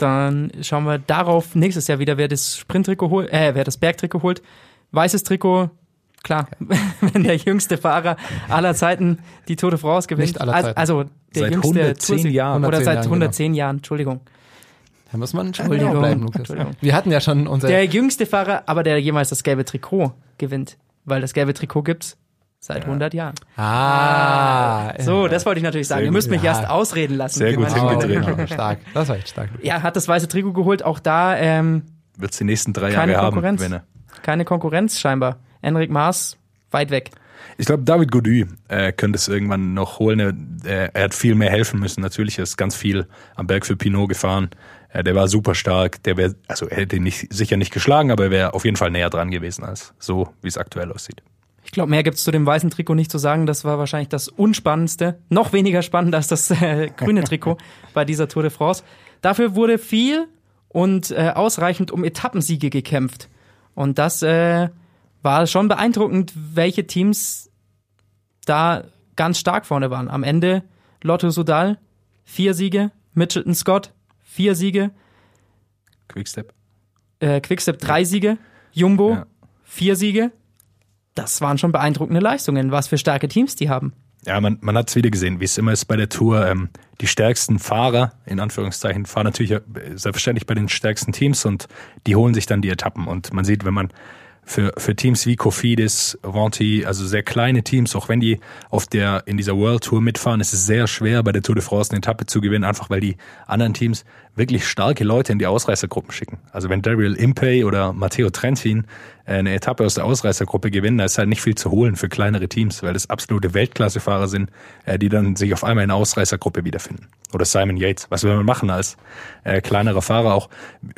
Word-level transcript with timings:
Dann 0.00 0.50
schauen 0.62 0.84
wir 0.84 0.98
darauf 0.98 1.54
nächstes 1.54 1.86
Jahr 1.86 1.98
wieder, 1.98 2.16
wer 2.16 2.28
das 2.28 2.56
Sprinttrikot 2.56 3.10
holt, 3.10 3.30
äh, 3.32 3.54
wer 3.54 3.64
das 3.64 3.76
Bergtrikot 3.76 4.22
holt. 4.22 4.42
Weißes 4.92 5.24
Trikot, 5.24 5.70
klar, 6.22 6.48
wenn 7.00 7.24
der 7.24 7.36
jüngste 7.36 7.76
Fahrer 7.76 8.16
aller 8.48 8.74
Zeiten 8.74 9.18
die 9.48 9.56
Tour 9.56 9.70
de 9.70 9.78
France 9.78 10.08
gewinnt. 10.08 10.28
Nicht 10.28 10.40
aller 10.40 10.54
also, 10.54 10.68
Zeiten. 10.68 10.78
also 10.78 11.04
der 11.34 11.42
Seit 11.42 11.52
jüngste 11.52 11.80
110 11.80 12.16
Toursieg- 12.16 12.32
Jahren. 12.32 12.64
Oder 12.64 12.78
110 12.78 12.84
seit 12.84 12.94
Jahren, 12.94 13.04
110 13.12 13.54
Jahren, 13.54 13.76
Entschuldigung. 13.76 14.20
Da 15.12 15.18
muss 15.18 15.32
man 15.32 15.52
schon 15.54 15.64
Entschuldigung, 15.66 15.90
genau 15.90 16.00
bleiben, 16.00 16.20
Lukas. 16.22 16.38
Entschuldigung. 16.38 16.72
Wir 16.80 16.94
hatten 16.94 17.10
ja 17.10 17.20
schon 17.20 17.46
unser 17.46 17.68
Der 17.68 17.84
jüngste 17.84 18.26
Fahrer, 18.26 18.62
aber 18.66 18.82
der 18.82 18.98
jemals 19.00 19.28
das 19.28 19.42
gelbe 19.42 19.64
Trikot 19.64 20.12
gewinnt. 20.38 20.76
Weil 21.04 21.20
das 21.20 21.32
gelbe 21.34 21.52
Trikot 21.52 21.82
gibt's 21.82 22.16
seit 22.60 22.84
100 22.84 23.14
Jahren. 23.14 23.34
Ah, 23.56 24.92
So, 25.00 25.28
das 25.28 25.46
wollte 25.46 25.58
ich 25.58 25.64
natürlich 25.64 25.88
sagen. 25.88 26.00
Sehr 26.00 26.06
Ihr 26.06 26.12
müsst 26.12 26.28
gut. 26.28 26.36
mich 26.36 26.42
Ja. 26.42 26.52
erst 26.52 26.68
ausreden 26.68 27.16
lassen. 27.16 27.38
Sehr 27.38 27.54
gut 27.54 27.72
hingedreht. 27.72 28.24
Genau, 28.26 28.46
stark. 28.46 28.78
Das 28.94 29.08
war 29.08 29.16
echt 29.16 29.30
stark. 29.30 29.48
Ja, 29.62 29.82
hat 29.82 29.96
das 29.96 30.06
weiße 30.06 30.28
Trikot 30.28 30.52
geholt. 30.52 30.84
Auch 30.84 30.98
da 31.00 31.36
ähm, 31.36 31.82
Wird's 32.16 32.36
die 32.38 32.44
nächsten 32.44 32.72
drei 32.72 32.90
Keine 32.92 33.12
Jahre 33.12 33.24
haben, 33.26 33.34
Konkurrenz. 33.34 33.60
wenn 33.62 33.72
er. 33.72 33.82
keine 34.22 34.44
Konkurrenz 34.44 35.00
scheinbar. 35.00 35.38
Enric 35.62 35.90
Maas 35.90 36.36
weit 36.70 36.90
weg. 36.90 37.10
Ich 37.56 37.66
glaube, 37.66 37.82
David 37.82 38.10
Gody 38.12 38.46
äh, 38.68 38.92
könnte 38.92 39.16
es 39.16 39.28
irgendwann 39.28 39.74
noch 39.74 39.98
holen. 39.98 40.20
Er, 40.64 40.70
äh, 40.70 40.90
er 40.92 41.04
hat 41.04 41.14
viel 41.14 41.34
mehr 41.34 41.50
helfen 41.50 41.80
müssen. 41.80 42.00
Natürlich 42.02 42.38
er 42.38 42.44
ist 42.44 42.56
ganz 42.56 42.74
viel 42.76 43.06
am 43.36 43.46
Berg 43.46 43.66
für 43.66 43.76
Pinot 43.76 44.08
gefahren. 44.10 44.50
Äh, 44.90 45.02
der 45.02 45.14
war 45.14 45.28
super 45.28 45.54
stark. 45.54 46.02
Der 46.04 46.16
wäre, 46.16 46.34
also 46.48 46.66
er 46.68 46.76
hätte 46.78 46.96
ihn 46.96 47.02
nicht, 47.02 47.32
sicher 47.32 47.56
nicht 47.56 47.72
geschlagen, 47.72 48.10
aber 48.10 48.24
er 48.24 48.30
wäre 48.30 48.54
auf 48.54 48.64
jeden 48.64 48.76
Fall 48.76 48.90
näher 48.90 49.08
dran 49.10 49.30
gewesen 49.30 49.64
als 49.64 49.94
so, 49.98 50.28
wie 50.42 50.48
es 50.48 50.58
aktuell 50.58 50.92
aussieht. 50.92 51.22
Ich 51.70 51.74
glaube, 51.74 51.90
mehr 51.90 52.02
gibt's 52.02 52.24
zu 52.24 52.32
dem 52.32 52.44
weißen 52.44 52.68
Trikot 52.70 52.96
nicht 52.96 53.12
zu 53.12 53.18
sagen. 53.18 53.46
Das 53.46 53.64
war 53.64 53.78
wahrscheinlich 53.78 54.08
das 54.08 54.26
Unspannendste. 54.26 55.20
Noch 55.28 55.52
weniger 55.52 55.82
spannend 55.82 56.16
als 56.16 56.26
das 56.26 56.50
äh, 56.50 56.90
grüne 56.96 57.22
Trikot 57.22 57.58
bei 57.94 58.04
dieser 58.04 58.26
Tour 58.26 58.42
de 58.42 58.50
France. 58.50 58.82
Dafür 59.20 59.54
wurde 59.54 59.78
viel 59.78 60.26
und 60.68 61.12
äh, 61.12 61.30
ausreichend 61.32 61.92
um 61.92 62.02
Etappensiege 62.02 62.70
gekämpft. 62.70 63.28
Und 63.76 63.98
das 63.98 64.20
äh, 64.22 64.68
war 65.22 65.46
schon 65.46 65.68
beeindruckend, 65.68 66.32
welche 66.34 66.88
Teams 66.88 67.52
da 68.46 68.82
ganz 69.14 69.38
stark 69.38 69.64
vorne 69.64 69.90
waren. 69.92 70.08
Am 70.08 70.24
Ende 70.24 70.64
Lotto 71.02 71.30
Sudal, 71.30 71.78
vier 72.24 72.54
Siege, 72.54 72.90
Mitchelton 73.14 73.54
Scott, 73.54 73.92
vier 74.24 74.56
Siege, 74.56 74.90
Quickstep. 76.08 76.52
äh, 77.20 77.40
Quickstep 77.40 77.78
drei 77.78 78.02
Siege, 78.02 78.38
Jumbo 78.72 79.12
Ja. 79.12 79.26
vier 79.62 79.94
Siege. 79.94 80.32
Das 81.20 81.42
waren 81.42 81.58
schon 81.58 81.70
beeindruckende 81.70 82.20
Leistungen, 82.20 82.70
was 82.70 82.88
für 82.88 82.96
starke 82.96 83.28
Teams 83.28 83.54
die 83.54 83.68
haben. 83.68 83.92
Ja, 84.24 84.40
man, 84.40 84.56
man 84.62 84.76
hat 84.76 84.88
es 84.88 84.96
wieder 84.96 85.10
gesehen, 85.10 85.38
wie 85.38 85.44
es 85.44 85.58
immer 85.58 85.72
ist 85.72 85.84
bei 85.84 85.96
der 85.96 86.08
Tour. 86.08 86.46
Ähm, 86.46 86.70
die 87.02 87.06
stärksten 87.06 87.58
Fahrer, 87.58 88.12
in 88.24 88.40
Anführungszeichen, 88.40 89.04
fahren 89.04 89.24
natürlich 89.24 89.52
äh, 89.52 89.60
selbstverständlich 89.94 90.46
bei 90.46 90.54
den 90.54 90.70
stärksten 90.70 91.12
Teams 91.12 91.44
und 91.44 91.68
die 92.06 92.16
holen 92.16 92.32
sich 92.32 92.46
dann 92.46 92.62
die 92.62 92.70
Etappen. 92.70 93.06
Und 93.06 93.34
man 93.34 93.44
sieht, 93.44 93.66
wenn 93.66 93.74
man 93.74 93.88
für, 94.50 94.72
für 94.76 94.96
Teams 94.96 95.26
wie 95.26 95.36
Cofidis, 95.36 96.18
Vanti, 96.22 96.84
also 96.84 97.06
sehr 97.06 97.22
kleine 97.22 97.62
Teams, 97.62 97.94
auch 97.94 98.08
wenn 98.08 98.18
die 98.18 98.40
auf 98.68 98.84
der, 98.84 99.22
in 99.26 99.36
dieser 99.36 99.56
World 99.56 99.84
Tour 99.84 100.00
mitfahren, 100.00 100.40
ist 100.40 100.52
es 100.52 100.66
sehr 100.66 100.88
schwer, 100.88 101.22
bei 101.22 101.30
der 101.30 101.42
Tour 101.42 101.54
de 101.54 101.62
France 101.62 101.92
eine 101.92 101.98
Etappe 101.98 102.26
zu 102.26 102.40
gewinnen, 102.40 102.64
einfach 102.64 102.90
weil 102.90 103.00
die 103.00 103.16
anderen 103.46 103.74
Teams 103.74 104.04
wirklich 104.34 104.66
starke 104.66 105.04
Leute 105.04 105.32
in 105.32 105.38
die 105.38 105.46
Ausreißergruppen 105.46 106.10
schicken. 106.10 106.38
Also 106.50 106.68
wenn 106.68 106.82
Daryl 106.82 107.14
Impey 107.14 107.64
oder 107.64 107.92
Matteo 107.92 108.30
Trentin 108.30 108.86
äh, 109.24 109.34
eine 109.34 109.54
Etappe 109.54 109.84
aus 109.84 109.94
der 109.94 110.04
Ausreißergruppe 110.04 110.72
gewinnen, 110.72 110.98
da 110.98 111.04
ist 111.04 111.16
halt 111.18 111.28
nicht 111.28 111.42
viel 111.42 111.54
zu 111.54 111.70
holen 111.70 111.94
für 111.94 112.08
kleinere 112.08 112.48
Teams, 112.48 112.82
weil 112.82 112.92
das 112.92 113.08
absolute 113.08 113.54
Weltklassefahrer 113.54 114.26
sind, 114.26 114.50
äh, 114.84 114.98
die 114.98 115.08
dann 115.08 115.36
sich 115.36 115.52
auf 115.52 115.62
einmal 115.62 115.84
in 115.84 115.90
der 115.90 115.96
Ausreißergruppe 115.96 116.64
wiederfinden. 116.64 117.06
Oder 117.32 117.44
Simon 117.44 117.76
Yates. 117.76 118.08
Was 118.10 118.24
will 118.24 118.34
man 118.34 118.46
machen 118.46 118.70
als 118.70 118.96
äh, 119.44 119.60
kleinerer 119.60 120.02
Fahrer 120.02 120.34
auch? 120.34 120.48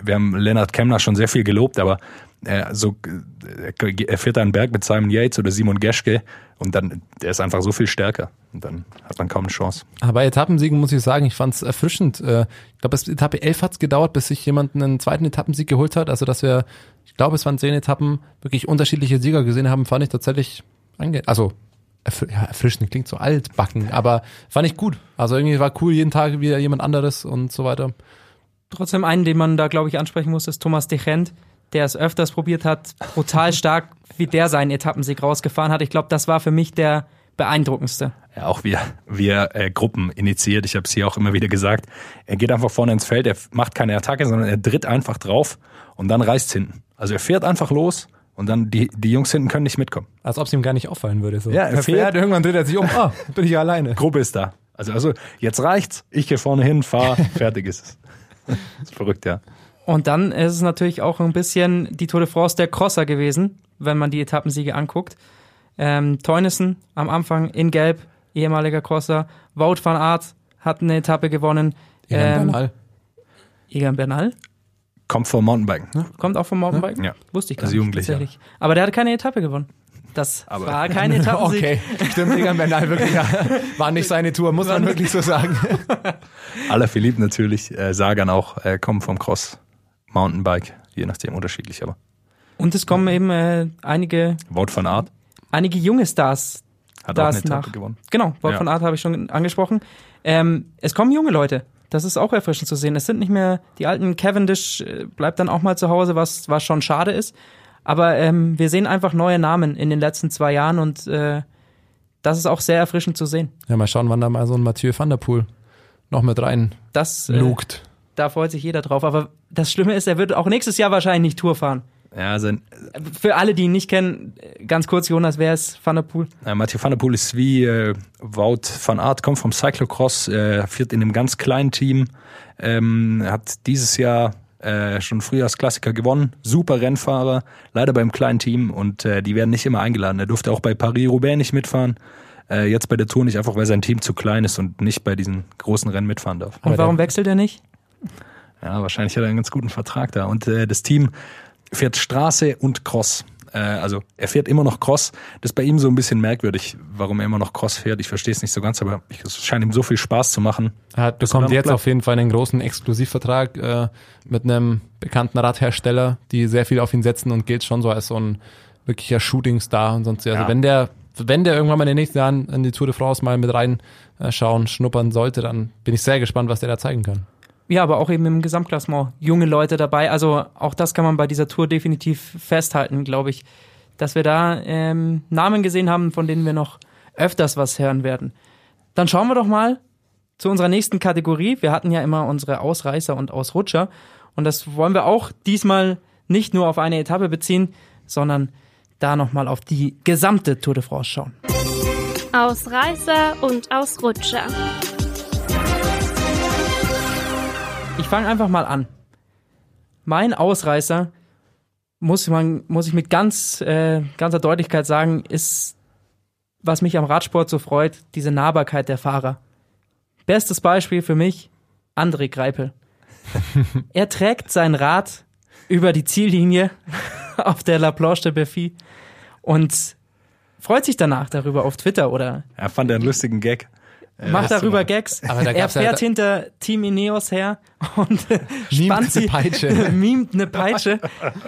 Wir 0.02 0.14
haben 0.14 0.34
Lennart 0.36 0.72
Kemner 0.72 0.98
schon 0.98 1.16
sehr 1.16 1.28
viel 1.28 1.44
gelobt, 1.44 1.78
aber 1.78 1.98
er, 2.44 2.74
so, 2.74 2.96
äh, 3.07 4.05
er 4.07 4.18
fährt 4.18 4.38
einen 4.38 4.52
Berg 4.52 4.72
mit 4.72 4.85
Simon 4.85 5.11
Yates 5.11 5.38
oder 5.38 5.50
Simon 5.50 5.78
Geschke 5.81 6.22
und 6.59 6.74
dann, 6.74 7.02
der 7.20 7.31
ist 7.31 7.40
einfach 7.40 7.62
so 7.62 7.72
viel 7.72 7.87
stärker. 7.87 8.31
Und 8.52 8.64
dann 8.64 8.85
hat 9.05 9.18
man 9.18 9.28
kaum 9.28 9.44
eine 9.44 9.52
Chance. 9.52 9.85
Aber 10.00 10.12
bei 10.14 10.26
Etappensiegen 10.26 10.78
muss 10.78 10.92
ich 10.92 11.02
sagen, 11.02 11.26
ich 11.26 11.35
fand 11.35 11.55
es 11.55 11.62
erfrischend. 11.62 12.20
Äh, 12.20 12.46
Ich 12.74 12.78
glaube, 12.78 12.90
bis 12.90 13.09
Etappe 13.09 13.42
11 13.42 13.62
hat 13.62 13.72
es 13.72 13.78
gedauert, 13.78 14.12
bis 14.12 14.28
sich 14.28 14.44
jemand 14.44 14.74
einen 14.74 15.00
zweiten 15.00 15.24
Etappensieg 15.24 15.68
geholt 15.68 15.96
hat. 15.96 16.11
Also, 16.11 16.24
dass 16.24 16.42
wir, 16.42 16.64
ich 17.05 17.14
glaube, 17.16 17.37
es 17.37 17.46
waren 17.46 17.59
zehn 17.59 17.74
Etappen, 17.74 18.20
wirklich 18.42 18.68
unterschiedliche 18.68 19.18
Sieger 19.18 19.44
gesehen 19.44 19.68
haben, 19.68 19.87
fand 19.87 20.05
ich 20.05 20.11
tatsächlich, 20.11 20.62
ange 20.98 21.22
also 21.26 21.52
erfr 22.05 22.28
ja, 22.31 22.42
erfrischend, 22.44 22.90
klingt 22.90 23.09
so 23.09 23.16
altbacken, 23.16 23.90
aber 23.90 24.22
fand 24.48 24.66
ich 24.66 24.76
gut. 24.76 24.98
Also 25.16 25.37
irgendwie 25.37 25.61
war 25.61 25.72
cool, 25.81 25.92
jeden 25.92 26.11
Tag 26.11 26.40
wieder 26.40 26.59
jemand 26.59 26.83
anderes 26.83 27.24
und 27.24 27.52
so 27.52 27.64
weiter. 27.64 27.92
Trotzdem 28.70 29.05
einen, 29.05 29.24
den 29.24 29.37
man 29.37 29.57
da, 29.57 29.68
glaube 29.68 29.88
ich, 29.88 29.98
ansprechen 29.98 30.31
muss, 30.31 30.48
ist 30.48 30.61
Thomas 30.62 30.88
Dechent, 30.88 31.33
der 31.72 31.85
es 31.85 31.96
öfters 31.96 32.32
probiert 32.32 32.64
hat, 32.64 32.94
brutal 33.14 33.52
stark, 33.52 33.88
wie 34.16 34.26
der 34.26 34.48
seinen 34.48 34.70
Etappensieg 34.70 35.22
rausgefahren 35.22 35.72
hat. 35.72 35.82
Ich 35.82 35.90
glaube, 35.90 36.08
das 36.08 36.28
war 36.28 36.40
für 36.40 36.50
mich 36.50 36.72
der 36.72 37.06
beeindruckendste. 37.37 38.12
Ja, 38.37 38.46
auch 38.46 38.62
wir, 38.64 38.78
wir 39.06 39.50
äh, 39.54 39.70
Gruppen 39.70 40.11
initiiert. 40.11 40.64
Ich 40.66 40.74
habe 40.76 40.85
es 40.85 40.92
hier 40.92 41.06
auch 41.06 41.16
immer 41.16 41.32
wieder 41.32 41.48
gesagt. 41.48 41.87
Er 42.26 42.37
geht 42.37 42.52
einfach 42.52 42.70
vorne 42.70 42.92
ins 42.92 43.04
Feld, 43.04 43.26
er 43.26 43.37
macht 43.50 43.74
keine 43.74 43.96
Attacke, 43.96 44.26
sondern 44.26 44.48
er 44.48 44.61
tritt 44.61 44.87
einfach 44.87 45.18
drauf 45.18 45.58
und 45.96 46.08
dann 46.08 46.20
reißt 46.22 46.52
hinten. 46.52 46.82
Also 46.96 47.14
er 47.14 47.20
fährt 47.20 47.44
einfach 47.44 47.70
los 47.70 48.08
und 48.35 48.48
dann 48.48 48.70
die, 48.70 48.90
die 48.96 49.11
Jungs 49.11 49.32
hinten 49.32 49.48
können 49.48 49.64
nicht 49.64 49.78
mitkommen. 49.78 50.06
Als 50.22 50.38
ob 50.38 50.46
es 50.46 50.52
ihm 50.52 50.62
gar 50.62 50.72
nicht 50.72 50.88
auffallen 50.88 51.22
würde. 51.22 51.40
So. 51.40 51.50
Ja, 51.50 51.62
er 51.64 51.70
er 51.70 51.82
fährt- 51.82 51.98
fährt, 51.98 52.14
irgendwann 52.14 52.42
dreht 52.42 52.54
er 52.54 52.64
sich 52.64 52.76
um, 52.76 52.87
ah, 52.87 53.12
bin 53.35 53.44
ich 53.44 53.58
alleine. 53.58 53.94
Gruppe 53.96 54.20
ist 54.20 54.37
da. 54.37 54.52
Also, 54.74 54.92
also 54.92 55.12
jetzt 55.38 55.61
reicht's. 55.62 56.04
Ich 56.11 56.26
gehe 56.28 56.38
vorne 56.38 56.64
hin, 56.64 56.82
fahr, 56.82 57.16
fertig 57.37 57.66
ist 57.66 57.85
es. 57.85 57.98
Das 58.46 58.56
ist 58.85 58.94
verrückt, 58.94 59.24
ja. 59.26 59.40
Und 59.84 60.06
dann 60.06 60.30
ist 60.32 60.52
es 60.52 60.62
natürlich 60.62 61.02
auch 61.02 61.20
ein 61.20 61.32
bisschen 61.32 61.88
die 61.90 62.06
Tour 62.06 62.20
de 62.20 62.28
France 62.28 62.56
der 62.56 62.68
Crosser 62.68 63.04
gewesen, 63.06 63.58
wenn 63.78 63.98
man 63.98 64.10
die 64.10 64.20
Etappensiege 64.20 64.74
anguckt. 64.74 65.16
Ähm, 65.78 66.18
Teunissen 66.20 66.76
am 66.94 67.08
Anfang 67.10 67.50
in 67.50 67.70
Gelb, 67.70 68.00
ehemaliger 68.34 68.80
Crosser. 68.80 69.26
Wout 69.54 69.76
van 69.82 69.96
Aert 69.96 70.34
hat 70.60 70.82
eine 70.82 70.96
Etappe 70.96 71.30
gewonnen. 71.30 71.74
Egan 72.08 72.20
Ähm, 72.42 72.46
Bernal. 72.46 72.72
Egan 73.70 73.96
Bernal 73.96 74.32
Kommt 75.08 75.28
vom 75.28 75.44
Mountainbiken. 75.44 76.06
kommt 76.18 76.36
auch 76.36 76.46
vom 76.46 76.60
Mountainbiken. 76.60 77.04
Ja. 77.04 77.14
Wusste 77.32 77.52
ich 77.52 77.56
gar 77.58 77.64
Als 77.64 77.72
nicht. 77.72 77.76
Jugendlicher. 77.78 78.12
tatsächlich. 78.14 78.38
Aber 78.60 78.74
der 78.74 78.84
hatte 78.84 78.92
keine 78.92 79.12
Etappe 79.12 79.40
gewonnen. 79.42 79.66
Das 80.14 80.44
Aber- 80.46 80.66
war 80.66 80.88
kein 80.88 81.10
Etappensieg. 81.12 81.58
Okay, 81.58 81.80
stimmt, 82.10 82.36
Egan 82.36 82.56
Bernal 82.56 82.88
wirklich, 82.88 83.12
ja, 83.12 83.26
war 83.78 83.90
nicht 83.90 84.06
seine 84.08 84.32
Tour, 84.32 84.52
muss 84.52 84.68
man 84.68 84.86
wirklich 84.86 85.10
so 85.10 85.20
sagen. 85.22 85.56
Aller 86.70 86.86
Philipp 86.88 87.18
natürlich, 87.18 87.76
äh, 87.76 87.92
Sagan 87.94 88.30
auch, 88.30 88.58
äh, 88.64 88.78
kommen 88.78 89.00
vom 89.00 89.18
Cross 89.18 89.58
Mountainbike, 90.12 90.75
je 90.94 91.07
nachdem 91.07 91.35
unterschiedlich, 91.35 91.83
aber 91.83 91.96
Und 92.59 92.75
es 92.75 92.87
kommen 92.87 93.09
eben 93.09 93.31
äh, 93.31 93.68
einige, 93.83 94.37
Wout 94.51 94.66
van 94.75 94.87
Aert 94.87 95.11
einige 95.51 95.79
junge 95.79 96.07
Stars 96.07 96.62
hat 97.05 97.18
Da 97.18 97.25
auch 97.25 97.29
eine 97.31 97.38
Etappe 97.38 97.66
nach- 97.68 97.72
gewonnen. 97.72 97.96
Genau, 98.11 98.35
Wout 98.42 98.51
Ja. 98.53 98.59
von 98.59 98.68
Art 98.68 98.83
habe 98.83 98.94
ich 98.94 99.01
schon 99.01 99.29
angesprochen. 99.31 99.81
Ähm, 100.25 100.66
es 100.79 100.94
kommen 100.94 101.11
junge 101.12 101.31
Leute. 101.31 101.64
Das 101.90 102.05
ist 102.05 102.16
auch 102.16 102.33
erfrischend 102.33 102.68
zu 102.68 102.77
sehen. 102.77 102.96
Es 102.96 103.05
sind 103.07 103.18
nicht 103.18 103.29
mehr 103.29 103.61
die 103.79 103.87
alten 103.87 104.16
Cavendish, 104.16 104.81
äh, 104.81 105.05
bleibt 105.05 105.38
dann 105.40 105.48
auch 105.51 105.61
mal 105.62 105.77
zu 105.77 105.88
Hause, 105.90 106.14
was, 106.14 106.48
was 106.48 106.62
schon 106.62 106.81
schade 106.81 107.11
ist. 107.11 107.35
Aber 107.85 108.16
ähm, 108.16 108.59
wir 108.59 108.70
sehen 108.70 108.87
einfach 108.87 109.12
neue 109.12 109.38
Namen 109.38 109.77
in 109.77 109.90
den 109.90 109.98
letzten 110.01 110.31
zwei 110.31 110.53
Jahren 110.53 110.79
und 110.79 111.07
äh, 111.09 111.42
das 112.22 112.38
ist 112.38 112.46
auch 112.46 112.61
sehr 112.61 112.79
erfrischend 112.79 113.16
zu 113.16 113.27
sehen. 113.27 113.51
Ja, 113.68 113.77
mal 113.77 113.88
schauen, 113.88 114.09
wann 114.09 114.20
da 114.20 114.31
mal 114.31 114.46
so 114.46 114.55
ein 114.55 114.62
Mathieu 114.62 114.92
van 114.96 115.11
der 115.11 115.16
Poel 115.16 115.44
noch 116.09 116.22
mit 116.22 116.40
rein 116.40 116.72
Das, 116.92 117.29
äh, 117.29 117.37
lugt. 117.37 117.83
da 118.14 118.29
freut 118.29 118.53
sich 118.53 118.62
jeder 118.62 118.81
drauf. 118.81 119.03
Aber 119.03 119.31
das 119.52 119.70
Schlimme 119.70 119.94
ist, 119.94 120.06
er 120.08 120.18
wird 120.18 120.34
auch 120.34 120.46
nächstes 120.46 120.78
Jahr 120.78 120.90
wahrscheinlich 120.90 121.22
nicht 121.22 121.38
Tour 121.38 121.54
fahren. 121.54 121.82
Ja, 122.16 122.38
sein, 122.38 122.60
Für 123.18 123.36
alle, 123.36 123.54
die 123.54 123.64
ihn 123.64 123.72
nicht 123.72 123.88
kennen, 123.88 124.34
äh, 124.38 124.64
ganz 124.64 124.86
kurz, 124.86 125.08
Jonas, 125.08 125.38
wer 125.38 125.54
ist 125.54 125.80
Van 125.82 125.96
der 125.96 126.02
Poel? 126.02 126.26
äh, 126.44 126.54
Mathieu 126.54 126.78
van 126.82 126.90
der 126.90 126.98
Poel 126.98 127.14
ist 127.14 127.34
wie 127.34 127.64
äh, 127.64 127.94
Wout 128.20 128.68
van 128.84 129.00
Aert, 129.00 129.22
kommt 129.22 129.38
vom 129.38 129.52
Cyclocross, 129.52 130.28
äh, 130.28 130.66
fährt 130.66 130.92
in 130.92 131.00
einem 131.00 131.12
ganz 131.12 131.38
kleinen 131.38 131.70
Team, 131.70 132.06
ähm, 132.58 133.22
hat 133.24 133.66
dieses 133.66 133.96
Jahr 133.96 134.32
äh, 134.58 135.00
schon 135.00 135.22
Frühjahrsklassiker 135.22 135.94
gewonnen, 135.94 136.34
super 136.42 136.80
Rennfahrer, 136.82 137.44
leider 137.72 137.94
beim 137.94 138.12
kleinen 138.12 138.38
Team 138.38 138.70
und 138.70 139.06
äh, 139.06 139.22
die 139.22 139.34
werden 139.34 139.50
nicht 139.50 139.64
immer 139.64 139.80
eingeladen. 139.80 140.18
Er 140.18 140.26
durfte 140.26 140.52
auch 140.52 140.60
bei 140.60 140.74
Paris-Roubaix 140.74 141.38
nicht 141.38 141.54
mitfahren, 141.54 141.96
äh, 142.50 142.70
jetzt 142.70 142.90
bei 142.90 142.96
der 142.96 143.06
Tour 143.06 143.24
nicht, 143.24 143.38
einfach 143.38 143.56
weil 143.56 143.66
sein 143.66 143.80
Team 143.80 144.02
zu 144.02 144.12
klein 144.12 144.44
ist 144.44 144.58
und 144.58 144.82
nicht 144.82 145.02
bei 145.02 145.16
diesen 145.16 145.44
großen 145.58 145.90
Rennen 145.90 146.06
mitfahren 146.06 146.40
darf. 146.40 146.60
Und 146.62 146.76
warum 146.76 146.98
wechselt 146.98 147.26
er 147.26 147.34
nicht? 147.36 147.62
Ja, 148.62 148.81
wahrscheinlich 148.83 149.16
hat 149.16 149.22
er 149.25 149.29
einen 149.29 149.37
ganz 149.37 149.51
guten 149.51 149.68
Vertrag 149.68 150.12
da. 150.12 150.25
Und 150.27 150.46
äh, 150.46 150.66
das 150.66 150.83
Team 150.83 151.11
fährt 151.72 151.96
Straße 151.96 152.57
und 152.57 152.85
Cross. 152.85 153.25
Äh, 153.53 153.59
also 153.59 154.03
er 154.16 154.29
fährt 154.29 154.46
immer 154.48 154.62
noch 154.64 154.79
Cross. 154.81 155.12
Das 155.40 155.51
ist 155.51 155.55
bei 155.55 155.62
ihm 155.62 155.79
so 155.79 155.88
ein 155.88 155.94
bisschen 155.94 156.20
merkwürdig, 156.20 156.77
warum 156.96 157.20
er 157.20 157.27
immer 157.27 157.38
noch 157.38 157.53
Cross 157.53 157.79
fährt. 157.79 158.01
Ich 158.01 158.09
verstehe 158.09 158.33
es 158.33 158.40
nicht 158.42 158.53
so 158.53 158.61
ganz, 158.61 158.81
aber 158.83 159.03
es 159.25 159.44
scheint 159.44 159.64
ihm 159.64 159.72
so 159.72 159.83
viel 159.83 159.96
Spaß 159.96 160.33
zu 160.33 160.40
machen. 160.40 160.72
Er 160.94 161.05
hat, 161.05 161.18
bekommt 161.18 161.48
er 161.51 161.55
jetzt 161.55 161.64
bleibt. 161.64 161.75
auf 161.75 161.87
jeden 161.87 162.03
Fall 162.03 162.18
einen 162.18 162.31
großen 162.31 162.61
Exklusivvertrag 162.61 163.57
äh, 163.59 163.88
mit 164.27 164.44
einem 164.44 164.81
bekannten 165.01 165.38
Radhersteller, 165.38 166.18
die 166.31 166.46
sehr 166.46 166.64
viel 166.66 166.79
auf 166.79 166.94
ihn 166.94 167.03
setzen 167.03 167.33
und 167.33 167.46
gilt 167.46 167.64
schon 167.64 167.83
so 167.83 167.90
als 167.90 168.07
so 168.07 168.18
ein 168.18 168.38
wirklicher 168.87 169.20
Shootingstar 169.20 169.94
und 169.96 170.05
sonst. 170.05 170.27
Also 170.27 170.42
Ja. 170.42 170.48
wenn 170.48 170.62
der, 170.62 170.90
wenn 171.16 171.44
der 171.44 171.55
irgendwann 171.55 171.79
mal 171.79 171.85
in 171.85 171.88
den 171.88 171.96
nächsten 171.96 172.18
Jahren 172.18 172.46
in 172.48 172.62
die 172.62 172.70
Tour 172.72 172.87
de 172.87 172.94
France 172.94 173.25
mal 173.25 173.38
mit 173.38 173.53
reinschauen, 173.53 174.66
schnuppern 174.66 175.11
sollte, 175.12 175.40
dann 175.40 175.72
bin 175.85 175.94
ich 175.94 176.03
sehr 176.03 176.20
gespannt, 176.20 176.48
was 176.48 176.61
der 176.61 176.68
da 176.68 176.79
zeigen 176.79 177.03
kann. 177.03 177.27
Ja, 177.72 177.82
aber 177.82 177.96
auch 177.96 178.11
eben 178.11 178.26
im 178.26 178.42
Gesamtklassement 178.42 179.14
junge 179.18 179.46
Leute 179.46 179.78
dabei. 179.78 180.11
Also 180.11 180.44
auch 180.52 180.74
das 180.74 180.92
kann 180.92 181.06
man 181.06 181.16
bei 181.16 181.26
dieser 181.26 181.48
Tour 181.48 181.66
definitiv 181.66 182.37
festhalten, 182.38 183.02
glaube 183.02 183.30
ich, 183.30 183.46
dass 183.96 184.14
wir 184.14 184.22
da 184.22 184.61
ähm, 184.62 185.22
Namen 185.30 185.62
gesehen 185.62 185.88
haben, 185.88 186.12
von 186.12 186.26
denen 186.26 186.44
wir 186.44 186.52
noch 186.52 186.78
öfters 187.14 187.56
was 187.56 187.78
hören 187.78 188.04
werden. 188.04 188.35
Dann 188.92 189.08
schauen 189.08 189.26
wir 189.28 189.35
doch 189.35 189.46
mal 189.46 189.80
zu 190.37 190.50
unserer 190.50 190.68
nächsten 190.68 190.98
Kategorie. 190.98 191.56
Wir 191.62 191.72
hatten 191.72 191.90
ja 191.90 192.02
immer 192.02 192.26
unsere 192.26 192.61
Ausreißer 192.61 193.16
und 193.16 193.30
Ausrutscher 193.30 193.88
und 194.37 194.44
das 194.44 194.76
wollen 194.76 194.92
wir 194.92 195.06
auch 195.06 195.32
diesmal 195.46 195.96
nicht 196.28 196.52
nur 196.52 196.68
auf 196.68 196.76
eine 196.76 196.98
Etappe 196.98 197.30
beziehen, 197.30 197.72
sondern 198.04 198.52
da 198.98 199.16
nochmal 199.16 199.48
auf 199.48 199.62
die 199.62 199.96
gesamte 200.04 200.61
Tour 200.61 200.74
de 200.74 200.82
France 200.82 201.08
schauen. 201.08 201.32
Ausreißer 202.35 203.42
und 203.42 203.72
Ausrutscher. 203.72 204.44
Fange 208.12 208.29
einfach 208.29 208.48
mal 208.48 208.66
an. 208.66 208.87
Mein 210.05 210.35
Ausreißer, 210.35 211.12
muss, 211.98 212.29
man, 212.29 212.62
muss 212.68 212.87
ich 212.87 212.92
mit 212.92 213.09
ganz, 213.09 213.62
äh, 213.62 214.03
ganzer 214.18 214.38
Deutlichkeit 214.38 214.85
sagen, 214.85 215.25
ist, 215.31 215.79
was 216.61 216.83
mich 216.83 216.98
am 216.98 217.07
Radsport 217.07 217.48
so 217.48 217.59
freut, 217.59 217.96
diese 218.14 218.31
Nahbarkeit 218.31 218.90
der 218.90 218.98
Fahrer. 218.98 219.40
Bestes 220.27 220.61
Beispiel 220.61 221.01
für 221.01 221.14
mich, 221.14 221.48
André 221.96 222.29
Greipel. 222.29 222.75
er 223.94 224.11
trägt 224.11 224.53
sein 224.53 224.75
Rad 224.75 225.25
über 225.68 225.94
die 225.94 226.05
Ziellinie 226.05 226.70
auf 227.38 227.64
der 227.64 227.79
La 227.79 227.92
Planche 227.92 228.25
de 228.25 228.33
Bercy 228.33 228.77
und 229.40 229.96
freut 230.61 230.85
sich 230.85 230.98
danach 230.98 231.31
darüber 231.31 231.64
auf 231.64 231.79
Twitter 231.79 232.12
oder 232.12 232.44
Er 232.59 232.68
fand 232.68 232.90
einen 232.90 233.05
lustigen 233.05 233.40
Gag. 233.40 233.70
Äh, 234.18 234.31
macht 234.31 234.51
darüber 234.51 234.79
machen. 234.79 234.87
Gags. 234.87 235.22
Aber 235.29 235.42
da 235.42 235.51
er 235.51 235.59
ja- 235.59 235.68
fährt 235.68 235.98
hinter 235.98 236.46
Team 236.61 236.85
Ineos 236.85 237.33
her 237.33 237.59
und 237.96 238.20
spannt 238.70 238.92
eine 238.92 239.11
sie, 239.11 239.27
Peitsche. 239.27 239.90
mimt 239.92 240.35
eine 240.35 240.46
Peitsche. 240.46 241.01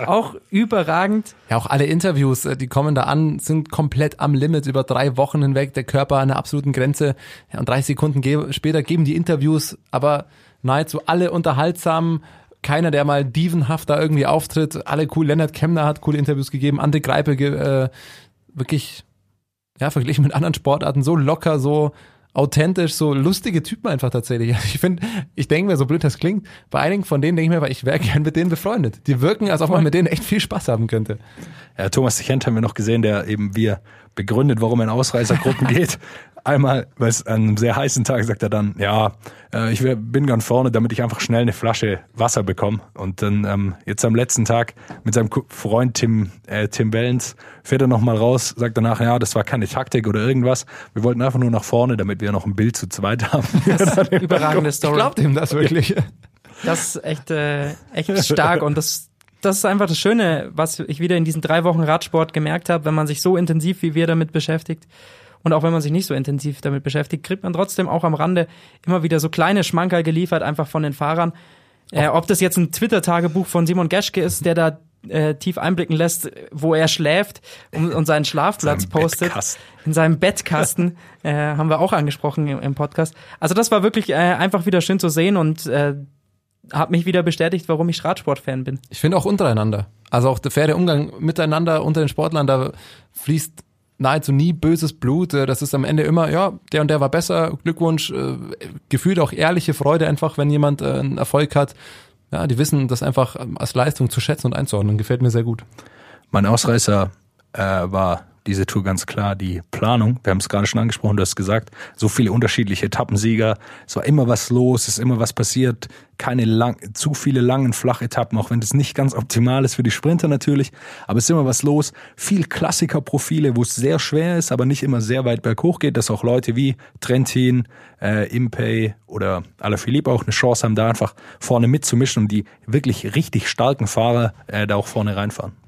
Auch 0.07 0.35
überragend. 0.51 1.35
Ja, 1.51 1.57
auch 1.57 1.67
alle 1.67 1.85
Interviews, 1.85 2.45
äh, 2.45 2.57
die 2.57 2.67
kommen 2.67 2.95
da 2.95 3.03
an, 3.03 3.39
sind 3.39 3.71
komplett 3.71 4.19
am 4.21 4.35
Limit 4.35 4.67
über 4.67 4.83
drei 4.83 5.17
Wochen 5.17 5.43
hinweg, 5.43 5.75
der 5.75 5.85
Körper 5.85 6.19
an 6.19 6.29
der 6.29 6.37
absoluten 6.37 6.73
Grenze. 6.73 7.15
Ja, 7.53 7.61
und 7.61 7.69
30 7.69 7.87
Sekunden 7.87 8.21
ge 8.21 8.53
später 8.53 8.83
geben 8.83 9.05
die 9.05 9.15
Interviews, 9.15 9.79
aber 9.91 10.27
nahezu 10.63 11.03
alle 11.07 11.31
unterhaltsam. 11.31 12.25
Keiner, 12.63 12.91
der 12.91 13.05
mal 13.05 13.27
dievenhaft 13.27 13.91
da 13.91 14.01
irgendwie 14.01 14.25
auftritt. 14.25 14.87
Alle 14.87 15.07
cool. 15.15 15.27
Lennart 15.27 15.53
Kemner 15.53 15.85
hat 15.85 16.01
coole 16.01 16.17
Interviews 16.17 16.51
gegeben. 16.51 16.81
Ante 16.81 17.03
Greipel 17.03 17.37
ge 17.37 17.55
äh, 17.55 17.89
wirklich, 18.55 19.05
ja, 19.79 19.91
verglichen 19.91 20.25
mit 20.25 20.35
anderen 20.35 20.55
Sportarten 20.55 21.03
so 21.03 21.15
locker, 21.15 21.59
so 21.59 21.93
authentisch, 22.35 22.95
so 22.95 23.15
lustige 23.15 23.63
Typen 23.63 23.89
einfach 23.89 24.11
tatsächlich. 24.11 24.55
Ich 24.75 24.81
finde, 24.81 25.07
ich 25.35 25.49
denke 25.49 25.71
mir, 25.71 25.77
so 25.77 25.87
blöd 25.87 26.03
das 26.05 26.19
klingt, 26.19 26.47
bei 26.69 26.81
einigen 26.81 27.05
von 27.05 27.23
denen 27.23 27.37
denke 27.37 27.53
ich 27.53 27.57
mir, 27.57 27.63
weil 27.63 27.71
ich 27.73 27.85
wäre 27.85 27.99
gern 28.01 28.23
mit 28.23 28.37
denen 28.37 28.51
befreundet. 28.51 29.07
Die 29.07 29.21
wirken, 29.21 29.51
als 29.51 29.63
ob 29.63 29.71
man 29.71 29.83
mit 29.85 29.95
denen 29.95 30.09
echt 30.09 30.25
viel 30.25 30.41
Spaß 30.41 30.69
haben 30.69 30.89
könnte. 30.89 31.19
Ja, 31.79 31.89
Thomas 31.89 32.19
Dechent 32.19 32.47
haben 32.47 32.55
wir 32.55 32.61
noch 32.61 32.75
gesehen, 32.75 33.03
der 33.03 33.27
eben 33.29 33.57
wir 33.57 33.81
begründet, 34.15 34.61
warum 34.61 34.81
er 34.81 34.85
in 34.85 34.91
Ausreißergruppen 34.91 35.67
geht. 35.69 35.99
Einmal, 36.47 36.89
weil 36.99 37.09
es 37.09 37.27
an 37.27 37.35
einem 37.35 37.57
sehr 37.57 37.75
heißen 37.75 38.05
Tag 38.05 38.23
sagt 38.25 38.43
er 38.43 38.51
dann, 38.51 38.75
ja, 38.79 39.13
äh, 39.55 39.73
ich 39.73 39.81
bin 39.83 40.27
ganz 40.27 40.45
vorne, 40.45 40.71
damit 40.71 40.93
ich 40.93 41.03
einfach 41.03 41.21
schnell 41.21 41.41
eine 41.41 41.55
Flasche 41.55 42.01
Wasser 42.13 42.43
bekomme. 42.43 42.81
Und 42.93 43.23
dann 43.23 43.47
ähm, 43.47 43.75
jetzt 43.87 44.05
am 44.05 44.15
letzten 44.15 44.45
Tag 44.45 44.75
mit 45.05 45.15
seinem 45.15 45.31
Freund 45.49 45.95
Tim 45.95 46.33
äh, 46.47 46.69
Tim 46.69 46.93
Wellens 46.93 47.37
fährt 47.63 47.81
er 47.81 47.89
nochmal 47.89 48.17
raus, 48.17 48.55
sagt 48.57 48.77
danach, 48.77 49.01
ja, 49.01 49.19
das 49.19 49.35
war 49.35 49.43
keine 49.43 49.67
Taktik 49.67 50.07
oder 50.07 50.21
irgendwas. 50.21 50.67
Wir 50.93 51.03
wollten 51.03 51.23
einfach 51.23 51.39
nur 51.39 51.51
nach 51.51 51.65
vorne, 51.65 51.97
damit 51.97 52.21
wir 52.21 52.31
noch 52.31 52.45
ein 52.45 52.55
Bild 52.55 52.77
zu 52.77 52.89
zweit 52.89 53.33
haben. 53.33 53.47
Überragende 54.11 54.73
Story. 54.73 54.97
Glaubt 54.97 55.19
ihm 55.19 55.35
das 55.35 55.55
wirklich? 55.55 55.95
Das 56.63 56.97
ist 56.97 57.05
echt, 57.05 57.31
äh, 57.31 57.71
echt 57.95 58.25
stark 58.25 58.63
und 58.63 58.77
das 58.77 59.09
das 59.45 59.59
ist 59.59 59.65
einfach 59.65 59.87
das 59.87 59.99
Schöne, 59.99 60.51
was 60.53 60.81
ich 60.81 61.01
wieder 61.01 61.17
in 61.17 61.25
diesen 61.25 61.43
drei 61.43 61.65
Wochen 61.65 61.83
Radsport 61.83 62.33
gemerkt 62.33 62.69
habe, 62.71 62.85
wenn 62.85 62.95
man 62.95 63.07
sich 63.07 63.21
so 63.23 63.37
intensiv 63.37 63.83
wie 63.83 63.95
wir 63.95 64.07
damit 64.07 64.33
beschäftigt. 64.33 64.87
Und 65.43 65.53
auch 65.53 65.63
wenn 65.63 65.73
man 65.73 65.83
sich 65.83 65.93
nicht 65.93 66.07
so 66.07 66.15
intensiv 66.15 66.63
damit 66.63 66.83
beschäftigt, 66.83 67.23
kriegt 67.23 67.43
man 67.43 67.53
trotzdem 67.53 67.89
auch 67.89 68.03
am 68.03 68.15
Rande 68.15 68.49
immer 68.87 69.03
wieder 69.03 69.21
so 69.21 69.29
kleine 69.29 69.63
Schmankerl 69.63 70.03
geliefert, 70.03 70.43
einfach 70.43 70.67
von 70.67 70.83
den 70.83 70.95
Fahrern. 70.95 71.33
Äh, 71.93 72.09
ob 72.09 72.27
das 72.27 72.41
jetzt 72.41 72.57
ein 72.57 72.73
Twitter-Tagebuch 72.73 73.47
von 73.47 73.67
Simon 73.67 73.91
Geschke 73.91 74.23
ist, 74.23 74.47
der 74.47 74.55
da 74.55 74.79
äh, 75.09 75.35
tief 75.35 75.59
einblicken 75.59 75.95
lässt, 75.95 76.31
wo 76.51 76.75
er 76.75 76.89
schläft 76.89 77.43
und, 77.73 77.93
und 77.93 78.07
seinen 78.07 78.25
Schlafplatz 78.25 78.83
Seinem 78.83 78.91
postet. 78.91 79.29
Bettkasten. 79.29 79.63
In 79.85 79.93
seinem 79.93 80.19
Bettkasten 80.19 80.97
äh, 81.23 81.35
haben 81.35 81.69
wir 81.69 81.81
auch 81.81 81.93
angesprochen 81.93 82.49
im, 82.49 82.61
im 82.61 82.75
Podcast. 82.75 83.15
Also 83.39 83.55
das 83.55 83.71
war 83.71 83.83
wirklich 83.83 84.11
äh, 84.11 84.15
einfach 84.15 84.65
wieder 84.65 84.81
schön 84.81 84.99
zu 84.99 85.11
sehen 85.11 85.37
und 85.37 85.67
äh, 85.67 85.95
hat 86.73 86.91
mich 86.91 87.07
wieder 87.07 87.23
bestätigt, 87.23 87.69
warum 87.69 87.89
ich 87.89 88.05
Radsport-Fan 88.05 88.65
bin. 88.65 88.81
Ich 88.91 89.01
finde 89.01 89.17
auch 89.17 89.25
untereinander. 89.25 89.87
Also 90.11 90.29
auch 90.29 90.39
der 90.39 90.51
faire 90.51 90.77
Umgang 90.77 91.13
miteinander 91.19 91.85
unter 91.85 92.01
den 92.01 92.09
Sportlern, 92.09 92.47
da 92.47 92.73
fließt 93.13 93.63
nahezu 93.99 94.33
nie 94.33 94.53
böses 94.53 94.93
Blut. 94.93 95.33
Das 95.33 95.63
ist 95.63 95.75
am 95.75 95.85
Ende 95.85 96.03
immer, 96.03 96.31
ja, 96.31 96.53
der 96.73 96.81
und 96.81 96.89
der 96.89 97.01
war 97.01 97.09
besser, 97.09 97.59
Glückwunsch, 97.63 98.11
äh, 98.11 98.37
gefühlt 98.89 99.19
auch 99.19 99.33
ehrliche 99.33 99.75
Freude 99.75 100.07
einfach, 100.07 100.39
wenn 100.39 100.51
jemand 100.51 100.83
äh, 100.83 100.87
einen 100.87 101.19
Erfolg 101.19 101.55
hat. 101.57 101.75
Ja, 102.31 102.47
die 102.47 102.59
wissen 102.59 102.89
das 102.89 103.03
einfach 103.03 103.37
ähm, 103.39 103.57
als 103.59 103.75
Leistung 103.75 104.11
zu 104.11 104.21
schätzen 104.21 104.49
und 104.49 104.57
einzuordnen. 104.57 104.99
Gefällt 104.99 105.23
mir 105.23 105.31
sehr 105.31 105.45
gut. 105.45 105.65
Mein 106.31 106.47
Ausreißer 106.47 107.11
äh, 107.53 107.61
war 107.61 108.25
diese 108.47 108.67
Tour 108.67 108.85
ganz 108.85 109.07
klar 109.07 109.35
die 109.35 109.63
Planung. 109.71 110.21
Wir 110.23 110.31
haben 110.31 110.39
es 110.39 110.49
gerade 110.49 110.67
schon 110.67 110.81
angesprochen, 110.81 111.17
du 111.17 111.23
hast 111.23 111.37
gesagt, 111.37 111.71
so 111.97 112.09
viele 112.09 112.33
unterschiedliche 112.33 112.87
Etappensieger. 112.87 113.57
Es 113.87 113.97
war 113.97 114.05
immer 114.05 114.29
was 114.29 114.51
los, 114.51 114.83
es 114.83 114.95
ist 114.95 114.99
immer 114.99 115.19
was 115.19 115.33
passiert. 115.33 115.89
Keine 116.19 116.45
lang, 116.45 116.77
zu 116.95 117.15
viele 117.15 117.41
langen 117.41 117.73
Flachetappen, 117.73 118.39
auch 118.39 118.51
wenn 118.51 118.61
das 118.61 118.75
nicht 118.75 118.95
ganz 118.95 119.15
optimal 119.15 119.65
ist 119.65 119.75
für 119.75 119.83
die 119.83 119.91
Sprinter 119.91 120.29
natürlich. 120.29 120.71
Aber 121.07 121.19
es 121.19 121.25
ist 121.25 121.31
immer 121.31 121.45
was 121.45 121.63
los. 121.63 121.93
Viel 122.17 122.45
Klassikerprofile, 122.45 123.57
wo 123.57 123.63
es 123.63 123.75
sehr 123.75 123.99
schwer 123.99 124.39
ist, 124.39 124.53
aber 124.53 124.67
nicht 124.67 124.83
immer 124.83 125.01
sehr 125.01 125.25
weit 125.25 125.43
berghoch 125.43 125.79
geht, 125.79 125.97
dass 125.97 126.11
auch 126.11 126.23
Leute 126.23 126.55
wie 126.55 126.77
Trentin, 127.01 127.67
äh, 128.01 128.29
Impey 128.29 128.95
oder 129.07 129.43
Alaphilippe 129.59 130.11
auch 130.11 130.23
eine 130.23 130.33
Chance 130.33 130.65
haben, 130.65 130.75
da 130.75 130.89
einfach 130.89 131.15
vorne 131.41 131.67
mitzumischen 131.67 132.25
und 132.25 132.29
die 132.33 132.45
wirklich 132.67 133.15
richtig 133.17 133.49
starken 133.49 133.87
Fahrer 133.87 134.35
äh, 134.47 134.67
da 134.67 134.77
auch 134.77 134.87
vorne 134.87 135.17
reinfahren. 135.17 135.64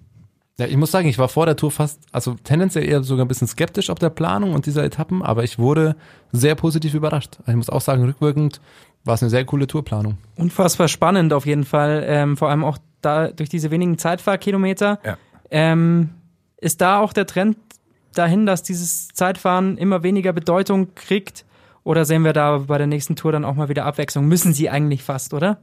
Ja, 0.58 0.66
ich 0.66 0.76
muss 0.76 0.90
sagen, 0.90 1.06
ich 1.06 1.18
war 1.18 1.28
vor 1.28 1.44
der 1.44 1.56
Tour 1.56 1.70
fast, 1.70 2.00
also 2.12 2.34
tendenziell 2.42 2.88
eher 2.88 3.02
sogar 3.02 3.26
ein 3.26 3.28
bisschen 3.28 3.46
skeptisch 3.46 3.90
ob 3.90 3.98
der 3.98 4.08
Planung 4.08 4.54
und 4.54 4.64
dieser 4.64 4.84
Etappen, 4.84 5.22
aber 5.22 5.44
ich 5.44 5.58
wurde 5.58 5.96
sehr 6.32 6.54
positiv 6.54 6.94
überrascht. 6.94 7.36
Also 7.40 7.50
ich 7.50 7.56
muss 7.56 7.68
auch 7.68 7.82
sagen, 7.82 8.04
rückwirkend 8.04 8.60
war 9.04 9.14
es 9.14 9.22
eine 9.22 9.30
sehr 9.30 9.44
coole 9.44 9.66
Tourplanung. 9.66 10.16
Unfassbar 10.36 10.88
spannend 10.88 11.34
auf 11.34 11.44
jeden 11.44 11.64
Fall, 11.64 12.04
ähm, 12.06 12.36
vor 12.38 12.48
allem 12.48 12.64
auch 12.64 12.78
da 13.02 13.28
durch 13.28 13.50
diese 13.50 13.70
wenigen 13.70 13.98
Zeitfahrkilometer. 13.98 14.98
Ja. 15.04 15.18
Ähm, 15.50 16.10
ist 16.56 16.80
da 16.80 17.00
auch 17.00 17.12
der 17.12 17.26
Trend 17.26 17.58
dahin, 18.14 18.46
dass 18.46 18.62
dieses 18.62 19.08
Zeitfahren 19.08 19.76
immer 19.76 20.02
weniger 20.02 20.32
Bedeutung 20.32 20.94
kriegt? 20.94 21.44
Oder 21.84 22.04
sehen 22.04 22.24
wir 22.24 22.32
da 22.32 22.58
bei 22.66 22.78
der 22.78 22.86
nächsten 22.86 23.14
Tour 23.14 23.30
dann 23.30 23.44
auch 23.44 23.54
mal 23.54 23.68
wieder 23.68 23.84
Abwechslung? 23.84 24.26
Müssen 24.26 24.52
sie 24.52 24.70
eigentlich 24.70 25.04
fast, 25.04 25.34
oder? 25.34 25.58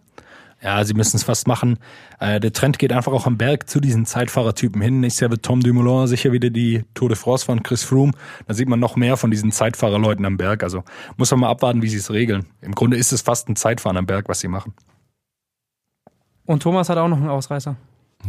Ja, 0.64 0.82
sie 0.86 0.94
müssen 0.94 1.18
es 1.18 1.24
fast 1.24 1.46
machen. 1.46 1.78
Äh, 2.20 2.40
der 2.40 2.54
Trend 2.54 2.80
geht 2.80 2.94
einfach 2.94 3.12
auch 3.12 3.28
am 3.28 3.38
Berg 3.38 3.70
zu 3.70 3.82
diesen 3.82 4.06
Zeitfahrertypen 4.06 4.82
hin. 4.82 5.02
Nächstes 5.02 5.20
Jahr 5.20 5.30
wird 5.30 5.44
Tom 5.44 5.60
Dumoulin 5.60 6.08
sicher 6.08 6.32
wieder 6.32 6.50
die 6.50 6.86
Tour 6.94 7.10
de 7.10 7.18
France 7.18 7.46
fahren, 7.46 7.64
Chris 7.64 7.84
Froome. 7.84 8.14
Da 8.48 8.54
sieht 8.54 8.70
man 8.70 8.80
noch 8.80 8.96
mehr 8.96 9.18
von 9.18 9.30
diesen 9.30 9.52
Zeitfahrerleuten 9.52 10.26
am 10.26 10.38
Berg. 10.38 10.64
Also 10.64 10.84
muss 11.18 11.30
man 11.32 11.42
mal 11.42 11.50
abwarten, 11.50 11.82
wie 11.82 11.90
sie 11.90 11.98
es 11.98 12.12
regeln. 12.12 12.46
Im 12.62 12.74
Grunde 12.74 12.96
ist 12.96 13.12
es 13.12 13.22
fast 13.22 13.50
ein 13.50 13.58
Zeitfahren 13.58 13.98
am 13.98 14.06
Berg, 14.06 14.30
was 14.30 14.40
sie 14.40 14.48
machen. 14.48 14.74
Und 16.46 16.64
Thomas 16.64 16.88
hat 16.88 16.98
auch 16.98 17.10
noch 17.10 17.18
einen 17.18 17.30
Ausreißer. 17.30 17.76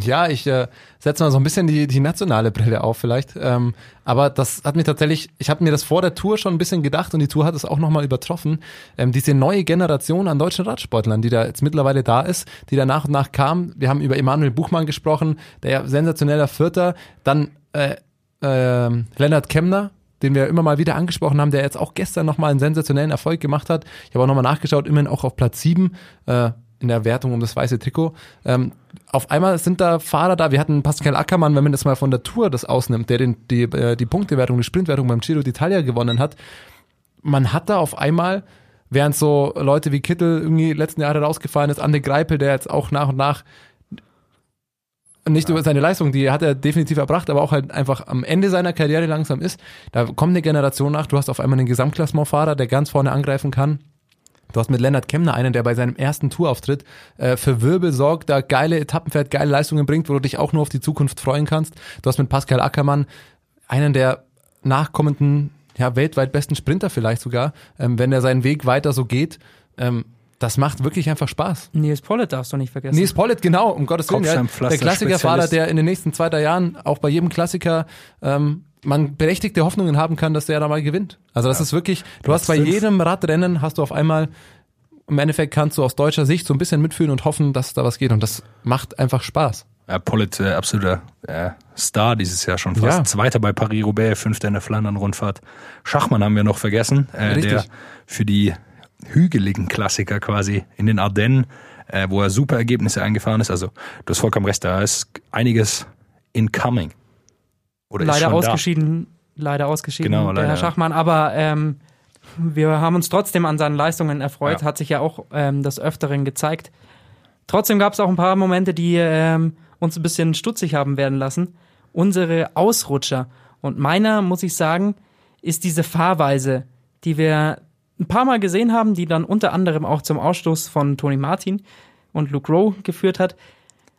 Ja, 0.00 0.28
ich 0.28 0.46
äh, 0.46 0.66
setze 0.98 1.22
mal 1.22 1.30
so 1.30 1.38
ein 1.38 1.44
bisschen 1.44 1.66
die, 1.66 1.86
die 1.86 2.00
nationale 2.00 2.50
Brille 2.50 2.82
auf 2.82 2.98
vielleicht. 2.98 3.34
Ähm, 3.40 3.74
aber 4.04 4.28
das 4.28 4.62
hat 4.64 4.74
mir 4.74 4.82
tatsächlich, 4.82 5.30
ich 5.38 5.50
habe 5.50 5.62
mir 5.62 5.70
das 5.70 5.84
vor 5.84 6.02
der 6.02 6.14
Tour 6.14 6.36
schon 6.36 6.52
ein 6.54 6.58
bisschen 6.58 6.82
gedacht 6.82 7.14
und 7.14 7.20
die 7.20 7.28
Tour 7.28 7.44
hat 7.44 7.54
es 7.54 7.64
auch 7.64 7.78
nochmal 7.78 8.04
übertroffen. 8.04 8.58
Ähm, 8.98 9.12
diese 9.12 9.34
neue 9.34 9.62
Generation 9.62 10.26
an 10.26 10.38
deutschen 10.38 10.64
Radsportlern, 10.64 11.22
die 11.22 11.30
da 11.30 11.46
jetzt 11.46 11.62
mittlerweile 11.62 12.02
da 12.02 12.22
ist, 12.22 12.48
die 12.70 12.76
da 12.76 12.86
nach 12.86 13.04
und 13.04 13.12
nach 13.12 13.30
kam. 13.30 13.72
Wir 13.76 13.88
haben 13.88 14.00
über 14.00 14.16
Emanuel 14.16 14.50
Buchmann 14.50 14.86
gesprochen, 14.86 15.38
der 15.62 15.70
ja 15.70 15.86
sensationeller 15.86 16.48
Vierter. 16.48 16.94
Dann 17.22 17.52
äh, 17.72 17.94
äh, 18.42 18.90
Lennart 19.16 19.48
Kemner, 19.48 19.90
den 20.22 20.34
wir 20.34 20.48
immer 20.48 20.62
mal 20.62 20.78
wieder 20.78 20.96
angesprochen 20.96 21.40
haben, 21.40 21.52
der 21.52 21.62
jetzt 21.62 21.76
auch 21.76 21.94
gestern 21.94 22.26
nochmal 22.26 22.50
einen 22.50 22.58
sensationellen 22.58 23.12
Erfolg 23.12 23.40
gemacht 23.40 23.70
hat. 23.70 23.84
Ich 24.08 24.14
habe 24.14 24.24
auch 24.24 24.28
nochmal 24.28 24.42
nachgeschaut, 24.42 24.88
immerhin 24.88 25.06
auch 25.06 25.22
auf 25.22 25.36
Platz 25.36 25.60
sieben 25.60 25.92
äh, 26.26 26.50
in 26.80 26.88
der 26.88 27.04
Wertung 27.04 27.32
um 27.32 27.40
das 27.40 27.56
weiße 27.56 27.78
Trikot. 27.78 28.14
Ähm, 28.44 28.72
auf 29.10 29.30
einmal 29.30 29.58
sind 29.58 29.80
da 29.80 29.98
Fahrer 29.98 30.36
da. 30.36 30.50
Wir 30.50 30.60
hatten 30.60 30.82
Pascal 30.82 31.16
Ackermann, 31.16 31.54
wenn 31.54 31.64
man 31.64 31.72
das 31.72 31.84
mal 31.84 31.96
von 31.96 32.10
der 32.10 32.22
Tour 32.22 32.50
das 32.50 32.64
ausnimmt, 32.64 33.10
der 33.10 33.18
den, 33.18 33.36
die, 33.48 33.62
äh, 33.62 33.96
die 33.96 34.06
Punktewertung, 34.06 34.56
die 34.56 34.64
Sprintwertung 34.64 35.06
beim 35.06 35.20
Giro 35.20 35.40
d'Italia 35.40 35.82
gewonnen 35.82 36.18
hat. 36.18 36.36
Man 37.22 37.52
hat 37.52 37.68
da 37.68 37.78
auf 37.78 37.96
einmal, 37.96 38.44
während 38.90 39.16
so 39.16 39.52
Leute 39.56 39.92
wie 39.92 40.00
Kittel 40.00 40.42
irgendwie 40.42 40.72
letzten 40.72 41.00
Jahre 41.00 41.20
rausgefallen 41.20 41.70
ist, 41.70 41.80
Ande 41.80 42.00
Greipel, 42.00 42.38
der 42.38 42.52
jetzt 42.52 42.68
auch 42.68 42.90
nach 42.90 43.08
und 43.08 43.16
nach 43.16 43.44
nicht 45.28 45.48
über 45.48 45.62
seine 45.62 45.80
Leistung, 45.80 46.12
die 46.12 46.30
hat 46.30 46.42
er 46.42 46.54
definitiv 46.54 46.98
erbracht, 46.98 47.30
aber 47.30 47.40
auch 47.40 47.52
halt 47.52 47.70
einfach 47.70 48.06
am 48.06 48.24
Ende 48.24 48.50
seiner 48.50 48.72
Karriere 48.72 49.06
langsam 49.06 49.40
ist. 49.40 49.58
Da 49.92 50.04
kommt 50.04 50.30
eine 50.30 50.42
Generation 50.42 50.92
nach. 50.92 51.06
Du 51.06 51.16
hast 51.16 51.30
auf 51.30 51.40
einmal 51.40 51.58
einen 51.58 51.66
Gesamtklassementfahrer, 51.66 52.54
der 52.54 52.66
ganz 52.66 52.90
vorne 52.90 53.10
angreifen 53.10 53.50
kann. 53.50 53.78
Du 54.54 54.60
hast 54.60 54.70
mit 54.70 54.80
Lennart 54.80 55.08
Kemner 55.08 55.34
einen, 55.34 55.52
der 55.52 55.64
bei 55.64 55.74
seinem 55.74 55.96
ersten 55.96 56.30
Tourauftritt 56.30 56.84
äh, 57.18 57.36
für 57.36 57.60
Wirbel 57.60 57.92
sorgt, 57.92 58.30
da 58.30 58.40
geile 58.40 58.78
Etappen 58.78 59.10
fährt, 59.10 59.32
geile 59.32 59.50
Leistungen 59.50 59.84
bringt, 59.84 60.08
wo 60.08 60.12
du 60.12 60.20
dich 60.20 60.38
auch 60.38 60.52
nur 60.52 60.62
auf 60.62 60.68
die 60.68 60.78
Zukunft 60.78 61.20
freuen 61.20 61.44
kannst. 61.44 61.74
Du 62.02 62.08
hast 62.08 62.18
mit 62.18 62.28
Pascal 62.28 62.60
Ackermann 62.60 63.06
einen 63.66 63.92
der 63.92 64.22
nachkommenden, 64.62 65.50
ja, 65.76 65.96
weltweit 65.96 66.30
besten 66.30 66.54
Sprinter 66.54 66.88
vielleicht 66.88 67.20
sogar, 67.20 67.52
ähm, 67.80 67.98
wenn 67.98 68.12
er 68.12 68.20
seinen 68.20 68.44
Weg 68.44 68.64
weiter 68.64 68.92
so 68.92 69.04
geht. 69.04 69.40
Ähm, 69.76 70.04
das 70.38 70.56
macht 70.56 70.84
wirklich 70.84 71.10
einfach 71.10 71.26
Spaß. 71.26 71.70
Nils 71.72 72.00
Pollitt 72.00 72.32
darfst 72.32 72.52
du 72.52 72.56
nicht 72.56 72.70
vergessen. 72.70 72.94
Nils 72.94 73.12
Pollitt, 73.12 73.42
genau, 73.42 73.70
um 73.70 73.86
Gottes 73.86 74.08
Willen. 74.10 74.22
Ja, 74.24 74.68
der 74.68 74.78
Klassikerfahrer, 74.78 75.48
der 75.48 75.66
in 75.66 75.76
den 75.76 75.84
nächsten 75.84 76.12
zwei, 76.12 76.28
drei 76.28 76.42
Jahren 76.42 76.76
auch 76.84 76.98
bei 76.98 77.08
jedem 77.08 77.28
Klassiker 77.28 77.86
ähm, 78.22 78.64
man 78.84 79.16
berechtigte 79.16 79.64
Hoffnungen 79.64 79.96
haben 79.96 80.16
kann, 80.16 80.34
dass 80.34 80.46
der 80.46 80.60
da 80.60 80.68
mal 80.68 80.82
gewinnt. 80.82 81.18
Also 81.32 81.48
das 81.48 81.60
ist 81.60 81.72
wirklich, 81.72 82.04
du 82.22 82.32
hast 82.32 82.46
bei 82.46 82.56
jedem 82.56 83.00
Radrennen 83.00 83.62
hast 83.62 83.78
du 83.78 83.82
auf 83.82 83.92
einmal, 83.92 84.28
im 85.08 85.18
Endeffekt 85.18 85.52
kannst 85.52 85.78
du 85.78 85.84
aus 85.84 85.96
deutscher 85.96 86.26
Sicht 86.26 86.46
so 86.46 86.54
ein 86.54 86.58
bisschen 86.58 86.80
mitfühlen 86.80 87.10
und 87.10 87.24
hoffen, 87.24 87.52
dass 87.52 87.74
da 87.74 87.84
was 87.84 87.98
geht. 87.98 88.12
Und 88.12 88.22
das 88.22 88.42
macht 88.62 88.98
einfach 88.98 89.22
Spaß. 89.22 89.66
Ja, 89.88 89.98
Pollitt, 89.98 90.40
äh, 90.40 90.52
absoluter 90.52 91.02
äh, 91.26 91.50
Star 91.76 92.16
dieses 92.16 92.46
Jahr 92.46 92.56
schon 92.56 92.74
fast. 92.74 92.98
Ja. 92.98 93.04
Zweiter 93.04 93.38
bei 93.38 93.52
Paris-Roubaix, 93.52 94.18
Fünfter 94.18 94.48
in 94.48 94.54
der 94.54 94.62
Flandern-Rundfahrt. 94.62 95.42
Schachmann 95.82 96.24
haben 96.24 96.36
wir 96.36 96.44
noch 96.44 96.56
vergessen, 96.56 97.08
äh, 97.12 97.24
Richtig. 97.24 97.50
der 97.50 97.64
für 98.06 98.24
die 98.24 98.54
hügeligen 99.06 99.68
Klassiker 99.68 100.20
quasi 100.20 100.64
in 100.76 100.86
den 100.86 100.98
Ardennen, 100.98 101.46
äh, 101.88 102.06
wo 102.08 102.22
er 102.22 102.30
super 102.30 102.56
Ergebnisse 102.56 103.02
eingefahren 103.02 103.42
ist. 103.42 103.50
Also 103.50 103.66
du 103.66 104.10
hast 104.10 104.20
vollkommen 104.20 104.46
recht, 104.46 104.64
da 104.64 104.80
ist 104.80 105.08
einiges 105.30 105.86
incoming. 106.32 106.92
Oder 107.94 108.04
leider 108.04 108.30
schon 108.30 108.32
da. 108.32 108.48
ausgeschieden, 108.48 109.06
leider 109.36 109.66
ausgeschieden, 109.68 110.12
Genau, 110.12 110.24
der 110.26 110.34
leider, 110.34 110.48
Herr. 110.48 110.56
Schachmann. 110.56 110.92
Aber 110.92 111.32
ähm, 111.34 111.76
wir 112.36 112.80
haben 112.80 112.96
uns 112.96 113.08
trotzdem 113.08 113.46
an 113.46 113.58
seinen 113.58 113.76
Leistungen 113.76 114.20
erfreut, 114.20 114.60
Ja. 114.60 114.66
hat 114.66 114.78
sich 114.78 114.88
ja 114.88 115.00
auch 115.00 115.24
ähm, 115.32 115.62
des 115.62 115.78
Öfteren 115.78 116.24
gezeigt. 116.24 116.70
Trotzdem 117.46 117.78
gab 117.78 117.92
es 117.92 118.00
auch 118.00 118.08
ein 118.08 118.16
paar 118.16 118.36
Momente, 118.36 118.74
die 118.74 118.96
ähm, 118.96 119.56
uns 119.78 119.96
ein 119.96 120.02
bisschen 120.02 120.34
stutzig 120.34 120.74
haben 120.74 120.96
werden 120.96 121.18
lassen. 121.18 121.54
Unsere 121.92 122.50
Ausrutscher. 122.54 123.28
Und 123.60 123.78
meiner, 123.78 124.22
muss 124.22 124.42
ich 124.42 124.56
sagen, 124.56 124.94
ist 125.42 125.62
diese 125.64 125.82
Fahrweise, 125.82 126.64
die 127.04 127.16
wir 127.18 127.58
ein 128.00 128.06
paar 128.06 128.24
Mal 128.24 128.40
gesehen 128.40 128.72
haben, 128.72 128.94
die 128.94 129.06
dann 129.06 129.24
unter 129.24 129.52
anderem 129.52 129.84
auch 129.84 130.02
zum 130.02 130.18
Ausstoß 130.18 130.68
von 130.68 130.96
Tony 130.96 131.16
Martin 131.16 131.62
und 132.12 132.30
Luke 132.30 132.50
Rowe 132.50 132.74
geführt 132.82 133.20
hat. 133.20 133.36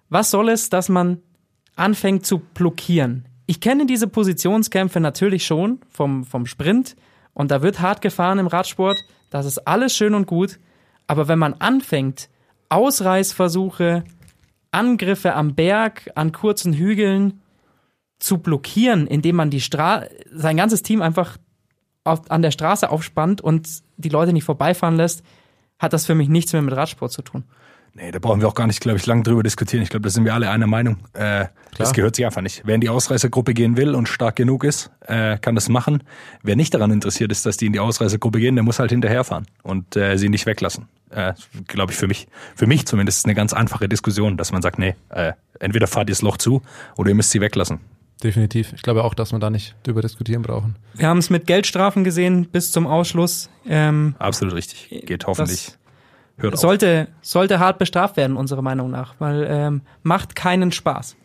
Was 0.10 0.32
soll 0.32 0.50
es, 0.50 0.70
dass 0.70 0.90
man 0.90 1.20
anfängt 1.76 2.26
zu 2.26 2.40
blockieren? 2.40 3.26
Ich 3.48 3.62
kenne 3.62 3.86
diese 3.86 4.08
Positionskämpfe 4.08 5.00
natürlich 5.00 5.46
schon 5.46 5.80
vom, 5.90 6.24
vom 6.24 6.46
Sprint 6.46 6.96
und 7.34 7.52
da 7.52 7.62
wird 7.62 7.80
hart 7.80 8.02
gefahren 8.02 8.40
im 8.40 8.48
Radsport. 8.48 8.98
Das 9.30 9.46
ist 9.46 9.60
alles 9.60 9.96
schön 9.96 10.16
und 10.16 10.26
gut. 10.26 10.60
Aber 11.08 11.28
wenn 11.28 11.38
man 11.38 11.54
anfängt, 11.54 12.30
Ausreißversuche, 12.70 14.04
Angriffe 14.72 15.36
am 15.36 15.54
Berg, 15.54 16.12
an 16.16 16.32
kurzen 16.32 16.74
Hügeln 16.74 17.42
zu 18.20 18.40
blockieren, 18.40 19.06
indem 19.08 19.36
man 19.36 19.50
die 19.50 19.62
Stra 19.62 20.06
sein 20.32 20.58
ganzes 20.58 20.82
Team 20.82 21.02
einfach 21.02 21.38
auf, 22.04 22.30
an 22.32 22.42
der 22.42 22.52
Straße 22.52 22.90
aufspannt 22.90 23.42
und 23.42 23.68
die 23.98 24.10
Leute 24.10 24.34
nicht 24.34 24.44
vorbeifahren 24.44 24.96
lässt, 24.96 25.24
hat 25.78 25.94
das 25.94 26.06
für 26.06 26.16
mich 26.16 26.30
nichts 26.30 26.54
mehr 26.54 26.62
mit 26.62 26.76
Radsport 26.76 27.12
zu 27.12 27.22
tun. 27.22 27.44
Nee, 27.98 28.12
da 28.12 28.20
brauchen 28.20 28.42
wir 28.42 28.48
auch 28.50 28.56
gar 28.56 28.68
nicht, 28.68 28.82
glaube 28.82 28.98
ich, 28.98 29.06
lang 29.06 29.24
drüber 29.24 29.42
diskutieren. 29.42 29.82
Ich 29.82 29.90
glaube, 29.90 30.04
da 30.04 30.10
sind 30.10 30.26
wir 30.26 30.34
alle 30.34 30.50
einer 30.50 30.68
Meinung. 30.68 30.98
Äh, 31.14 31.46
das 31.78 31.94
gehört 31.94 32.18
sich 32.18 32.26
einfach 32.26 32.42
nicht. 32.42 32.64
Wer 32.66 32.76
in 32.76 32.82
die 32.82 32.90
Ausreißergruppe 32.90 33.54
gehen 33.54 33.78
will 33.78 33.96
und 33.96 34.10
stark 34.10 34.36
genug 34.36 34.66
ist, 34.66 34.92
äh, 35.08 35.38
kann 35.38 35.56
das 35.56 35.70
machen. 35.70 36.04
Wer 36.44 36.58
nicht 36.58 36.74
daran 36.74 36.92
interessiert 36.92 37.32
ist, 37.32 37.46
dass 37.46 37.56
die 37.56 37.68
in 37.68 37.74
die 37.74 37.80
Ausreißergruppe 37.80 38.40
gehen, 38.40 38.56
der 38.56 38.64
muss 38.64 38.80
halt 38.80 38.92
hinterherfahren 38.92 39.46
und 39.64 39.96
äh, 39.96 40.18
sie 40.18 40.28
nicht 40.28 40.46
weglassen. 40.46 40.90
Äh, 41.10 41.34
glaube 41.68 41.94
ich 41.94 41.98
für 41.98 42.08
mich, 42.08 42.28
für 42.56 42.68
mich 42.68 42.86
zumindest 42.86 43.20
ist 43.20 43.26
eine 43.26 43.36
ganz 43.36 43.54
einfache 43.54 43.88
Diskussion, 43.88 44.36
dass 44.36 44.52
man 44.52 44.62
sagt, 44.62 44.78
nee, 44.78 44.96
äh, 45.10 45.32
entweder 45.60 45.88
fahrt 45.88 46.10
ihr 46.10 46.14
das 46.14 46.22
Loch 46.22 46.36
zu 46.36 46.62
oder 46.98 47.10
ihr 47.10 47.16
müsst 47.16 47.32
sie 47.32 47.40
weglassen. 47.40 47.80
Definitiv. 48.22 48.74
Ich 48.74 48.82
glaube 48.82 49.06
auch, 49.06 49.14
dass 49.14 49.32
wir 49.32 49.40
da 49.40 49.50
nicht 49.50 49.76
drüber 49.84 50.02
diskutieren 50.02 50.42
brauchen. 50.42 50.76
Wir 50.96 51.08
haben 51.08 51.20
es 51.20 51.30
mit 51.30 51.48
Geldstrafen 51.48 52.04
gesehen 52.04 52.48
bis 52.48 52.74
zum 52.74 52.88
Ausschluss. 52.88 53.50
Ähm, 53.66 54.16
Absolut 54.20 54.54
richtig. 54.54 54.90
Geht 55.06 55.28
hoffentlich. 55.28 55.78
Das 56.38 56.44
Hört 56.44 56.54
auf. 56.56 56.60
sollte, 56.60 57.08
sollte 57.22 57.60
hart 57.60 57.78
bestraft 57.80 58.18
werden, 58.18 58.38
unserer 58.38 58.62
Meinung 58.62 58.92
nach, 58.92 59.16
weil 59.20 59.46
ähm, 59.50 59.82
macht 60.04 60.36
keinen 60.36 60.72
Spaß. 60.72 61.16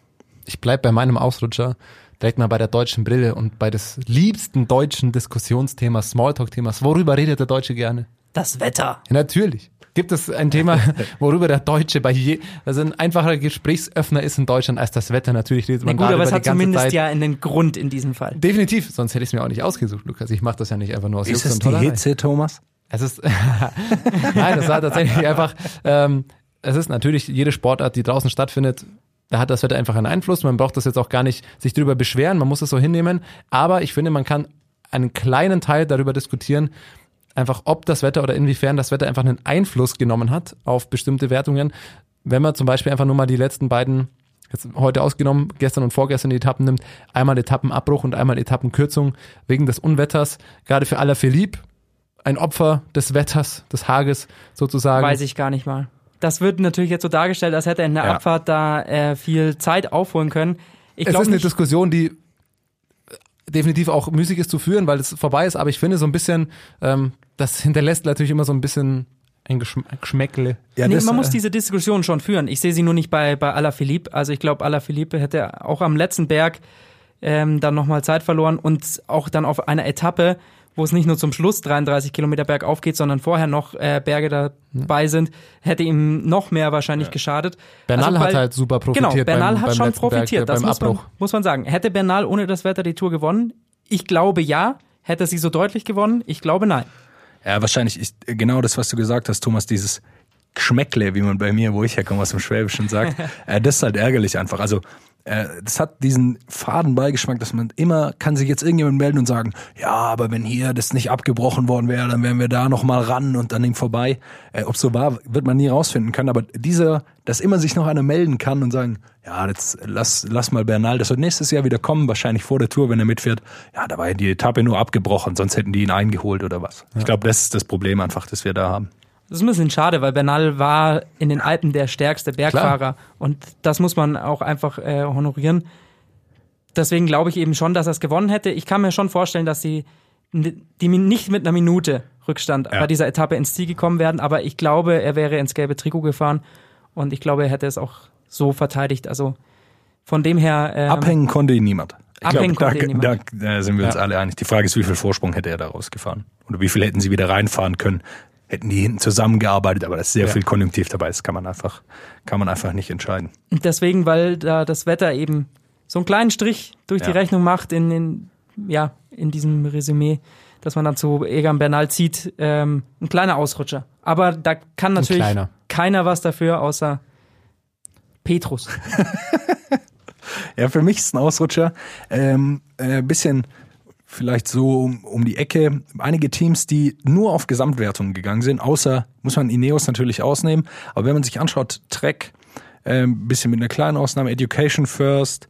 Ich 0.47 0.61
bleib 0.61 0.83
bei 0.83 0.93
meinem 0.93 1.17
Ausrutscher 1.17 1.77
direkt 2.21 2.39
mal 2.39 2.47
bei 2.49 2.59
der 2.59 2.69
deutschen 2.69 3.05
Brille 3.05 3.35
und 3.35 3.59
bei 3.59 3.71
des 3.71 3.99
liebsten 4.07 4.69
deutschen 4.69 5.13
Diskussionsthemas, 5.13 6.11
Smalltalk-Themas. 6.11 6.83
Worüber 6.83 7.17
redet 7.17 7.39
der 7.39 7.47
Deutsche 7.47 7.75
gerne? 7.75 8.07
Das 8.33 8.61
Wetter. 8.61 9.03
Ja, 9.09 9.15
natürlich. 9.15 9.71
Gibt 9.95 10.13
es 10.13 10.31
ein 10.31 10.51
Thema, 10.53 10.79
worüber 11.19 11.49
der 11.49 11.59
Deutsche 11.59 12.01
bei 12.01 12.13
je, 12.13 12.39
also 12.65 12.81
ein 12.81 12.93
einfacher 12.99 13.37
Gesprächsöffner 13.39 14.23
ist 14.23 14.39
in 14.39 14.47
Deutschland 14.47 14.79
als 14.79 14.93
das 14.93 15.11
Wetter? 15.11 15.33
Natürlich 15.33 15.69
redet 15.69 15.83
Na 15.83 15.87
man 15.87 15.97
gut, 15.97 16.07
aber 16.07 16.23
es 16.23 16.33
hat 16.33 16.45
zumindest 16.45 16.85
Zeit. 16.85 16.93
ja 16.93 17.07
einen 17.07 17.41
Grund 17.41 17.77
in 17.77 17.91
diesem 17.91 18.15
Fall. 18.15 18.37
Definitiv, 18.37 18.91
sonst 18.91 19.15
hätte 19.15 19.25
ich 19.25 19.31
es 19.31 19.33
mir 19.33 19.43
auch 19.43 19.49
nicht 19.49 19.63
ausgesucht, 19.63 20.05
Lukas. 20.05 20.31
Ich 20.31 20.43
mache 20.43 20.57
das 20.57 20.71
ja 20.71 20.77
nicht 20.77 20.95
einfach 20.95 21.09
nur 21.09 21.21
aus 21.21 21.27
Ist 21.27 21.45
Jux 21.45 21.57
es 21.57 21.67
und 21.67 21.81
die. 21.81 21.87
Hitze, 21.87 22.17
Thomas? 22.17 22.63
Es 22.91 23.01
ist, 23.01 23.23
nein, 24.35 24.57
das 24.57 24.69
war 24.69 24.81
tatsächlich 24.81 25.27
einfach, 25.27 25.55
ähm, 25.85 26.25
es 26.61 26.77
ist 26.77 26.89
natürlich 26.89 27.29
jede 27.29 27.53
Sportart, 27.53 27.97
die 27.97 28.03
draußen 28.03 28.29
stattfindet, 28.29 28.85
da 29.31 29.39
hat 29.39 29.49
das 29.49 29.63
Wetter 29.63 29.77
einfach 29.77 29.95
einen 29.95 30.07
Einfluss. 30.07 30.43
Man 30.43 30.57
braucht 30.57 30.77
das 30.77 30.85
jetzt 30.85 30.99
auch 30.99 31.09
gar 31.09 31.23
nicht 31.23 31.47
sich 31.59 31.73
drüber 31.73 31.95
beschweren, 31.95 32.37
man 32.37 32.49
muss 32.49 32.63
es 32.63 32.71
so 32.71 32.79
hinnehmen. 32.79 33.21
Aber 33.49 33.83
ich 33.83 33.95
finde, 33.95 34.11
man 34.11 34.25
kann 34.25 34.49
einen 34.91 35.13
kleinen 35.13 35.61
Teil 35.61 35.87
darüber 35.87 36.13
diskutieren, 36.13 36.71
einfach 37.37 37.63
ob 37.65 37.87
das 37.87 38.03
Wetter 38.03 38.25
oder 38.25 38.35
inwiefern 38.35 38.77
das 38.77 38.91
Wetter 38.91 39.07
einfach 39.07 39.25
einen 39.25 39.39
Einfluss 39.45 39.99
genommen 39.99 40.31
hat 40.31 40.57
auf 40.65 40.91
bestimmte 40.91 41.31
Wertungen. 41.31 41.73
Wenn 42.25 42.43
man 42.43 42.57
zum 42.57 42.67
Beispiel 42.67 42.91
einfach 42.91 43.05
nur 43.05 43.15
mal 43.15 43.27
die 43.27 43.37
letzten 43.37 43.69
beiden, 43.69 44.09
jetzt 44.53 44.69
heute 44.75 45.01
ausgenommen, 45.01 45.53
gestern 45.61 45.85
und 45.85 45.93
vorgestern 45.93 46.31
die 46.31 46.37
Etappen 46.37 46.65
nimmt, 46.65 46.83
einmal 47.13 47.39
Etappenabbruch 47.39 48.03
und 48.03 48.17
einmal 48.17 48.37
Etappenkürzung 48.37 49.15
wegen 49.47 49.65
des 49.67 49.79
Unwetters, 49.79 50.39
gerade 50.67 50.87
für 50.87 50.99
Alaphilippe, 50.99 51.61
ein 52.25 52.39
Opfer 52.39 52.83
des 52.95 53.15
Wetters, 53.15 53.65
des 53.73 53.89
Hages 53.89 54.29
sozusagen. 54.55 55.05
Weiß 55.07 55.21
ich 55.21 55.35
gar 55.35 55.51
nicht 55.51 55.67
mal. 55.67 55.89
Das 56.21 56.41
wird 56.41 56.61
natürlich 56.61 56.91
jetzt 56.91 57.03
so 57.03 57.09
dargestellt, 57.09 57.55
als 57.55 57.67
hätte 57.67 57.83
er 57.83 57.87
in 57.87 57.95
der 57.95 58.05
Ja. 58.05 58.15
Abfahrt 58.17 58.49
da 58.49 58.83
äh, 58.83 59.17
viel 59.17 59.57
Zeit 59.59 59.93
aufholen 59.93 60.29
können. 60.29 60.57
Ich 60.97 61.07
es 61.07 61.09
ist 61.09 61.15
glaube 61.15 61.27
eine 61.27 61.37
nicht. 61.37 61.45
Diskussion, 61.45 61.91
die 61.91 62.13
definitiv 63.49 63.89
auch 63.89 64.11
müßig 64.11 64.39
ist 64.39 64.51
zu 64.51 64.59
führen, 64.59 64.87
weil 64.87 65.01
es 65.01 65.15
vorbei 65.19 65.47
ist, 65.47 65.57
aber 65.57 65.71
ich 65.71 65.79
finde 65.79 65.99
so 65.99 66.07
ein 66.07 66.13
bisschen, 66.13 66.51
ähm, 66.83 67.13
das 67.37 67.61
hinterlässt 67.61 68.05
natürlich 68.05 68.31
immer 68.31 68.45
so 68.45 68.53
ein 68.53 68.61
bisschen 68.61 69.07
ein 69.45 69.59
Geschm 69.59 69.83
Geschmäckle. 70.01 70.57
Ja, 70.77 70.87
nee, 70.87 70.95
das, 70.95 71.05
man 71.05 71.17
muss 71.17 71.29
äh, 71.29 71.33
diese 71.33 71.51
Diskussion 71.51 72.03
schon 72.05 72.21
führen. 72.21 72.47
Ich 72.47 72.61
sehe 72.61 72.73
sie 72.73 72.83
nur 72.83 72.95
nicht 72.95 73.11
bei, 73.11 73.35
bei 73.37 73.53
Alaphilippe. 73.53 74.13
Also 74.13 74.33
ich 74.33 74.39
glaube, 74.39 74.65
Alaphilippe 74.65 75.19
hätte 75.19 75.65
auch 75.65 75.81
am 75.81 75.97
letzten 75.97 76.29
Berg 76.29 76.61
ähm, 77.23 77.59
dann 77.61 77.75
nochmal 77.75 78.05
Zeit 78.05 78.23
verloren 78.23 78.59
und 78.59 79.03
auch 79.07 79.29
dann 79.29 79.45
auf 79.45 79.67
einer 79.67 79.87
Etappe, 79.87 80.37
wo 80.81 80.85
es 80.85 80.93
nicht 80.93 81.05
nur 81.05 81.19
zum 81.19 81.33
Schluss 81.35 81.61
33 81.61 82.11
Kilometer 82.13 82.45
bergauf 82.45 82.81
geht, 82.81 82.97
sondern 82.97 83.19
vorher 83.19 83.47
noch 83.47 83.75
äh, 83.75 84.01
Berge 84.03 84.51
dabei 84.73 85.07
sind, 85.09 85.31
hätte 85.61 85.83
ihm 85.83 86.27
noch 86.27 86.51
mehr 86.51 86.73
wahrscheinlich 86.73 87.11
geschadet. 87.11 87.59
Bernal 87.87 88.07
Also, 88.07 88.19
hat 88.19 88.27
weil- 88.29 88.35
halt 88.35 88.55
super 88.55 88.81
profitiert 88.81 89.13
Genau, 89.13 89.25
Bernal 89.25 89.53
beim, 89.55 89.61
hat 89.61 89.69
beim 89.69 89.77
schon 89.77 89.87
letzten 89.87 90.01
Berg, 90.01 90.11
profitiert, 90.13 90.43
äh, 90.43 90.47
das 90.47 90.63
muss 90.63 90.81
man, 90.81 90.99
muss 91.19 91.33
man 91.35 91.43
sagen. 91.43 91.65
Hätte 91.67 91.91
Bernal 91.91 92.25
ohne 92.25 92.47
das 92.47 92.65
Wetter 92.65 92.83
die 92.83 92.95
Tour 92.95 93.11
gewonnen? 93.11 93.53
Ich 93.91 94.07
glaube 94.07 94.41
ja. 94.41 94.79
Hätte 95.03 95.25
er 95.25 95.27
sie 95.27 95.39
so 95.39 95.51
deutlich 95.51 95.85
gewonnen? 95.85 96.25
Ich 96.27 96.41
glaube 96.41 96.67
nein. 96.67 96.85
Ja, 97.45 97.61
wahrscheinlich 97.61 97.99
ist 98.01 98.17
genau 98.27 98.63
das, 98.63 98.79
was 98.79 98.89
du 98.89 98.97
gesagt 98.97 99.29
hast, 99.29 99.41
Thomas, 99.41 99.67
dieses 99.67 100.01
Geschmäckle, 100.55 101.15
wie 101.15 101.21
man 101.23 101.37
bei 101.39 101.53
mir, 101.53 101.75
wo 101.75 101.85
ich 101.85 101.97
herkomme, 101.97 102.23
aus 102.23 102.31
dem 102.31 102.41
Schwäbischen 102.41 102.89
sagt, 102.89 103.17
äh, 103.47 103.61
das 103.61 103.77
ist 103.77 103.83
halt 103.83 103.97
ärgerlich 103.97 104.39
einfach. 104.39 104.61
Also 104.61 104.81
das 105.25 105.79
hat 105.79 106.03
diesen 106.03 106.39
faden 106.49 106.95
Beigeschmack, 106.95 107.39
dass 107.39 107.53
man 107.53 107.73
immer, 107.77 108.13
kann 108.19 108.37
sich 108.37 108.49
jetzt 108.49 108.63
irgendjemand 108.63 108.99
melden 108.99 109.19
und 109.19 109.27
sagen, 109.27 109.53
ja, 109.79 109.91
aber 109.91 110.31
wenn 110.31 110.45
hier 110.45 110.73
das 110.73 110.93
nicht 110.95 111.11
abgebrochen 111.11 111.69
worden 111.69 111.89
wäre, 111.89 112.09
dann 112.09 112.23
wären 112.23 112.39
wir 112.39 112.49
da 112.49 112.69
noch 112.69 112.83
mal 112.83 113.03
ran 113.03 113.37
und 113.37 113.53
an 113.53 113.63
ihm 113.63 113.75
vorbei. 113.75 114.19
Äh, 114.53 114.65
Ob 114.65 114.77
so 114.77 114.95
war, 114.95 115.19
wird 115.25 115.47
man 115.47 115.57
nie 115.57 115.69
rausfinden 115.69 116.13
können, 116.13 116.31
aber 116.31 116.43
dieser, 116.43 117.05
dass 117.25 117.41
immer 117.41 117.59
sich 117.59 117.77
noch 117.77 117.87
einer 117.87 118.03
melden 118.03 118.39
kann 118.39 118.63
und 118.63 118.71
sagen, 118.71 118.99
ja, 119.25 119.47
jetzt 119.47 119.79
lass, 119.85 120.27
lass 120.29 120.53
mal 120.53 120.65
Bernal, 120.65 120.99
das 120.99 121.11
wird 121.11 121.21
nächstes 121.21 121.51
Jahr 121.51 121.65
wieder 121.65 121.79
kommen, 121.79 122.09
wahrscheinlich 122.09 122.43
vor 122.43 122.59
der 122.59 122.69
Tour, 122.69 122.89
wenn 122.89 122.99
er 122.99 123.05
mitfährt. 123.05 123.43
Ja, 123.75 123.87
da 123.87 123.99
war 123.99 124.09
ja 124.09 124.15
die 124.15 124.31
Etappe 124.31 124.63
nur 124.63 124.79
abgebrochen, 124.79 125.37
sonst 125.37 125.57
hätten 125.57 125.73
die 125.73 125.83
ihn 125.83 125.91
eingeholt 125.91 126.43
oder 126.43 126.63
was. 126.63 126.87
Ich 126.97 127.05
glaube, 127.05 127.29
das 127.29 127.43
ist 127.43 127.55
das 127.55 127.65
Problem 127.65 128.01
einfach, 128.01 128.27
das 128.27 128.45
wir 128.45 128.55
da 128.55 128.71
haben. 128.71 128.89
Das 129.31 129.39
ist 129.39 129.43
ein 129.43 129.47
bisschen 129.47 129.71
schade, 129.71 130.03
weil 130.03 130.13
Bernal 130.13 130.59
war 130.59 131.03
in 131.19 131.29
den 131.31 131.41
Alpen 131.41 131.73
der 131.73 131.87
stärkste 131.87 132.33
Bergfahrer 132.33 132.97
und 133.19 133.39
das 133.63 133.79
muss 133.81 133.97
man 133.97 134.17
auch 134.17 134.43
einfach 134.43 134.79
äh, 134.79 135.05
honorieren. 135.05 135.65
Deswegen 136.77 137.07
glaube 137.07 137.31
ich 137.31 137.37
eben 137.37 137.55
schon, 137.55 137.73
dass 137.75 137.87
er 137.87 137.93
es 137.93 138.01
gewonnen 138.01 138.29
hätte. 138.29 138.51
Ich 138.51 138.67
kann 138.67 138.81
mir 138.81 138.93
schon 138.93 139.09
vorstellen, 139.09 139.47
dass 139.47 139.63
sie 139.63 139.85
die 140.33 140.89
nicht 140.89 141.31
mit 141.31 141.43
einer 141.45 141.53
Minute 141.53 142.03
Rückstand 142.29 142.69
Ja. 142.73 142.81
bei 142.81 142.87
dieser 142.87 143.07
Etappe 143.07 143.35
ins 143.35 143.55
Ziel 143.55 143.67
gekommen 143.67 143.99
wären, 143.99 144.21
aber 144.21 144.43
ich 144.43 144.57
glaube, 144.57 145.01
er 145.03 145.17
wäre 145.17 145.39
ins 145.39 145.55
gelbe 145.55 145.75
Trikot 145.75 146.03
gefahren 146.03 146.43
und 146.95 147.13
ich 147.13 147.21
glaube, 147.21 147.45
er 147.45 147.49
hätte 147.51 147.67
es 147.67 147.79
auch 147.79 147.95
so 148.29 148.53
verteidigt. 148.53 149.09
Also 149.09 149.35
von 150.05 150.23
dem 150.23 150.39
her 150.39 150.73
ähm, 150.77 150.91
Abhängen 150.91 151.27
konnte 151.27 151.55
ihn 151.55 151.65
niemand. 151.65 151.97
Ich 152.21 152.27
Abhängen 152.27 152.55
glaube, 152.55 152.73
konnte 152.79 152.87
da, 152.87 152.93
ihn 152.93 153.01
da, 153.01 153.11
niemand. 153.13 153.31
da 153.33 153.63
sind 153.63 153.79
wir 153.79 153.87
uns 153.87 153.95
Ja. 153.95 154.01
alle 154.03 154.19
einig. 154.19 154.37
Die 154.37 154.45
Frage 154.45 154.67
ist, 154.67 154.77
wie 154.77 154.83
viel 154.85 154.95
Vorsprung 154.95 155.33
hätte 155.33 155.51
er 155.51 155.57
da 155.57 155.69
rausgefahren? 155.69 156.25
Oder 156.49 156.61
wie 156.61 156.69
viel 156.69 156.85
hätten 156.85 157.01
sie 157.01 157.11
wieder 157.11 157.29
reinfahren 157.29 157.79
können? 157.79 158.03
Hätten 158.51 158.69
die 158.69 158.81
hinten 158.81 158.99
zusammengearbeitet, 158.99 159.85
aber 159.85 159.95
da 159.95 160.01
ist 160.01 160.13
sehr 160.13 160.27
Ja. 160.27 160.33
viel 160.33 160.43
Konjunktiv 160.43 160.89
dabei. 160.89 161.07
Das 161.07 161.23
kann 161.23 161.37
man 161.37 161.47
einfach, 161.47 161.83
kann 162.27 162.41
man 162.41 162.49
einfach 162.49 162.73
nicht 162.73 162.91
entscheiden. 162.91 163.31
Deswegen, 163.53 164.07
weil 164.07 164.37
da 164.37 164.65
das 164.65 164.87
Wetter 164.87 165.13
eben 165.13 165.47
so 165.87 166.01
einen 166.01 166.07
kleinen 166.07 166.33
Strich 166.33 166.73
durch 166.89 167.01
die 167.01 167.11
Ja. 167.11 167.15
Rechnung 167.15 167.43
macht 167.45 167.73
in, 167.73 167.91
in, 167.93 168.31
ja, 168.67 168.91
in 169.13 169.31
diesem 169.31 169.67
Resümee, 169.67 170.19
dass 170.63 170.75
man 170.75 170.85
dann 170.85 170.97
zu 170.97 171.25
Egan 171.25 171.59
Bernal 171.61 171.89
zieht, 171.93 172.35
ähm, 172.39 172.83
ein 173.01 173.09
kleiner 173.09 173.37
Ausrutscher. 173.37 173.85
Aber 174.03 174.33
da 174.33 174.57
kann 174.77 174.95
natürlich 174.95 175.25
keiner 175.69 176.05
was 176.05 176.21
dafür, 176.21 176.61
außer 176.61 176.99
Petrus. 178.25 178.69
Ja, 180.57 180.69
für 180.69 180.83
mich 180.83 180.99
ist 180.99 181.15
ein 181.15 181.19
Ausrutscher 181.19 181.73
ähm, 182.11 182.61
äh, 182.77 183.03
bisschen 183.03 183.47
vielleicht 184.11 184.49
so 184.49 184.83
um, 184.83 185.05
um 185.05 185.25
die 185.25 185.37
Ecke. 185.37 185.83
Einige 185.99 186.31
Teams, 186.31 186.67
die 186.67 186.99
nur 187.05 187.33
auf 187.33 187.47
Gesamtwertungen 187.47 188.13
gegangen 188.13 188.43
sind, 188.43 188.61
außer, 188.61 189.07
muss 189.23 189.37
man 189.37 189.51
Ineos 189.51 189.87
natürlich 189.87 190.21
ausnehmen, 190.23 190.69
aber 190.95 191.07
wenn 191.07 191.15
man 191.15 191.23
sich 191.23 191.41
anschaut, 191.41 191.81
Trek, 191.91 192.33
äh, 192.85 193.03
ein 193.05 193.29
bisschen 193.29 193.53
mit 193.53 193.61
einer 193.61 193.69
kleinen 193.69 193.97
Ausnahme, 193.97 194.31
Education 194.33 194.87
First, 194.87 195.49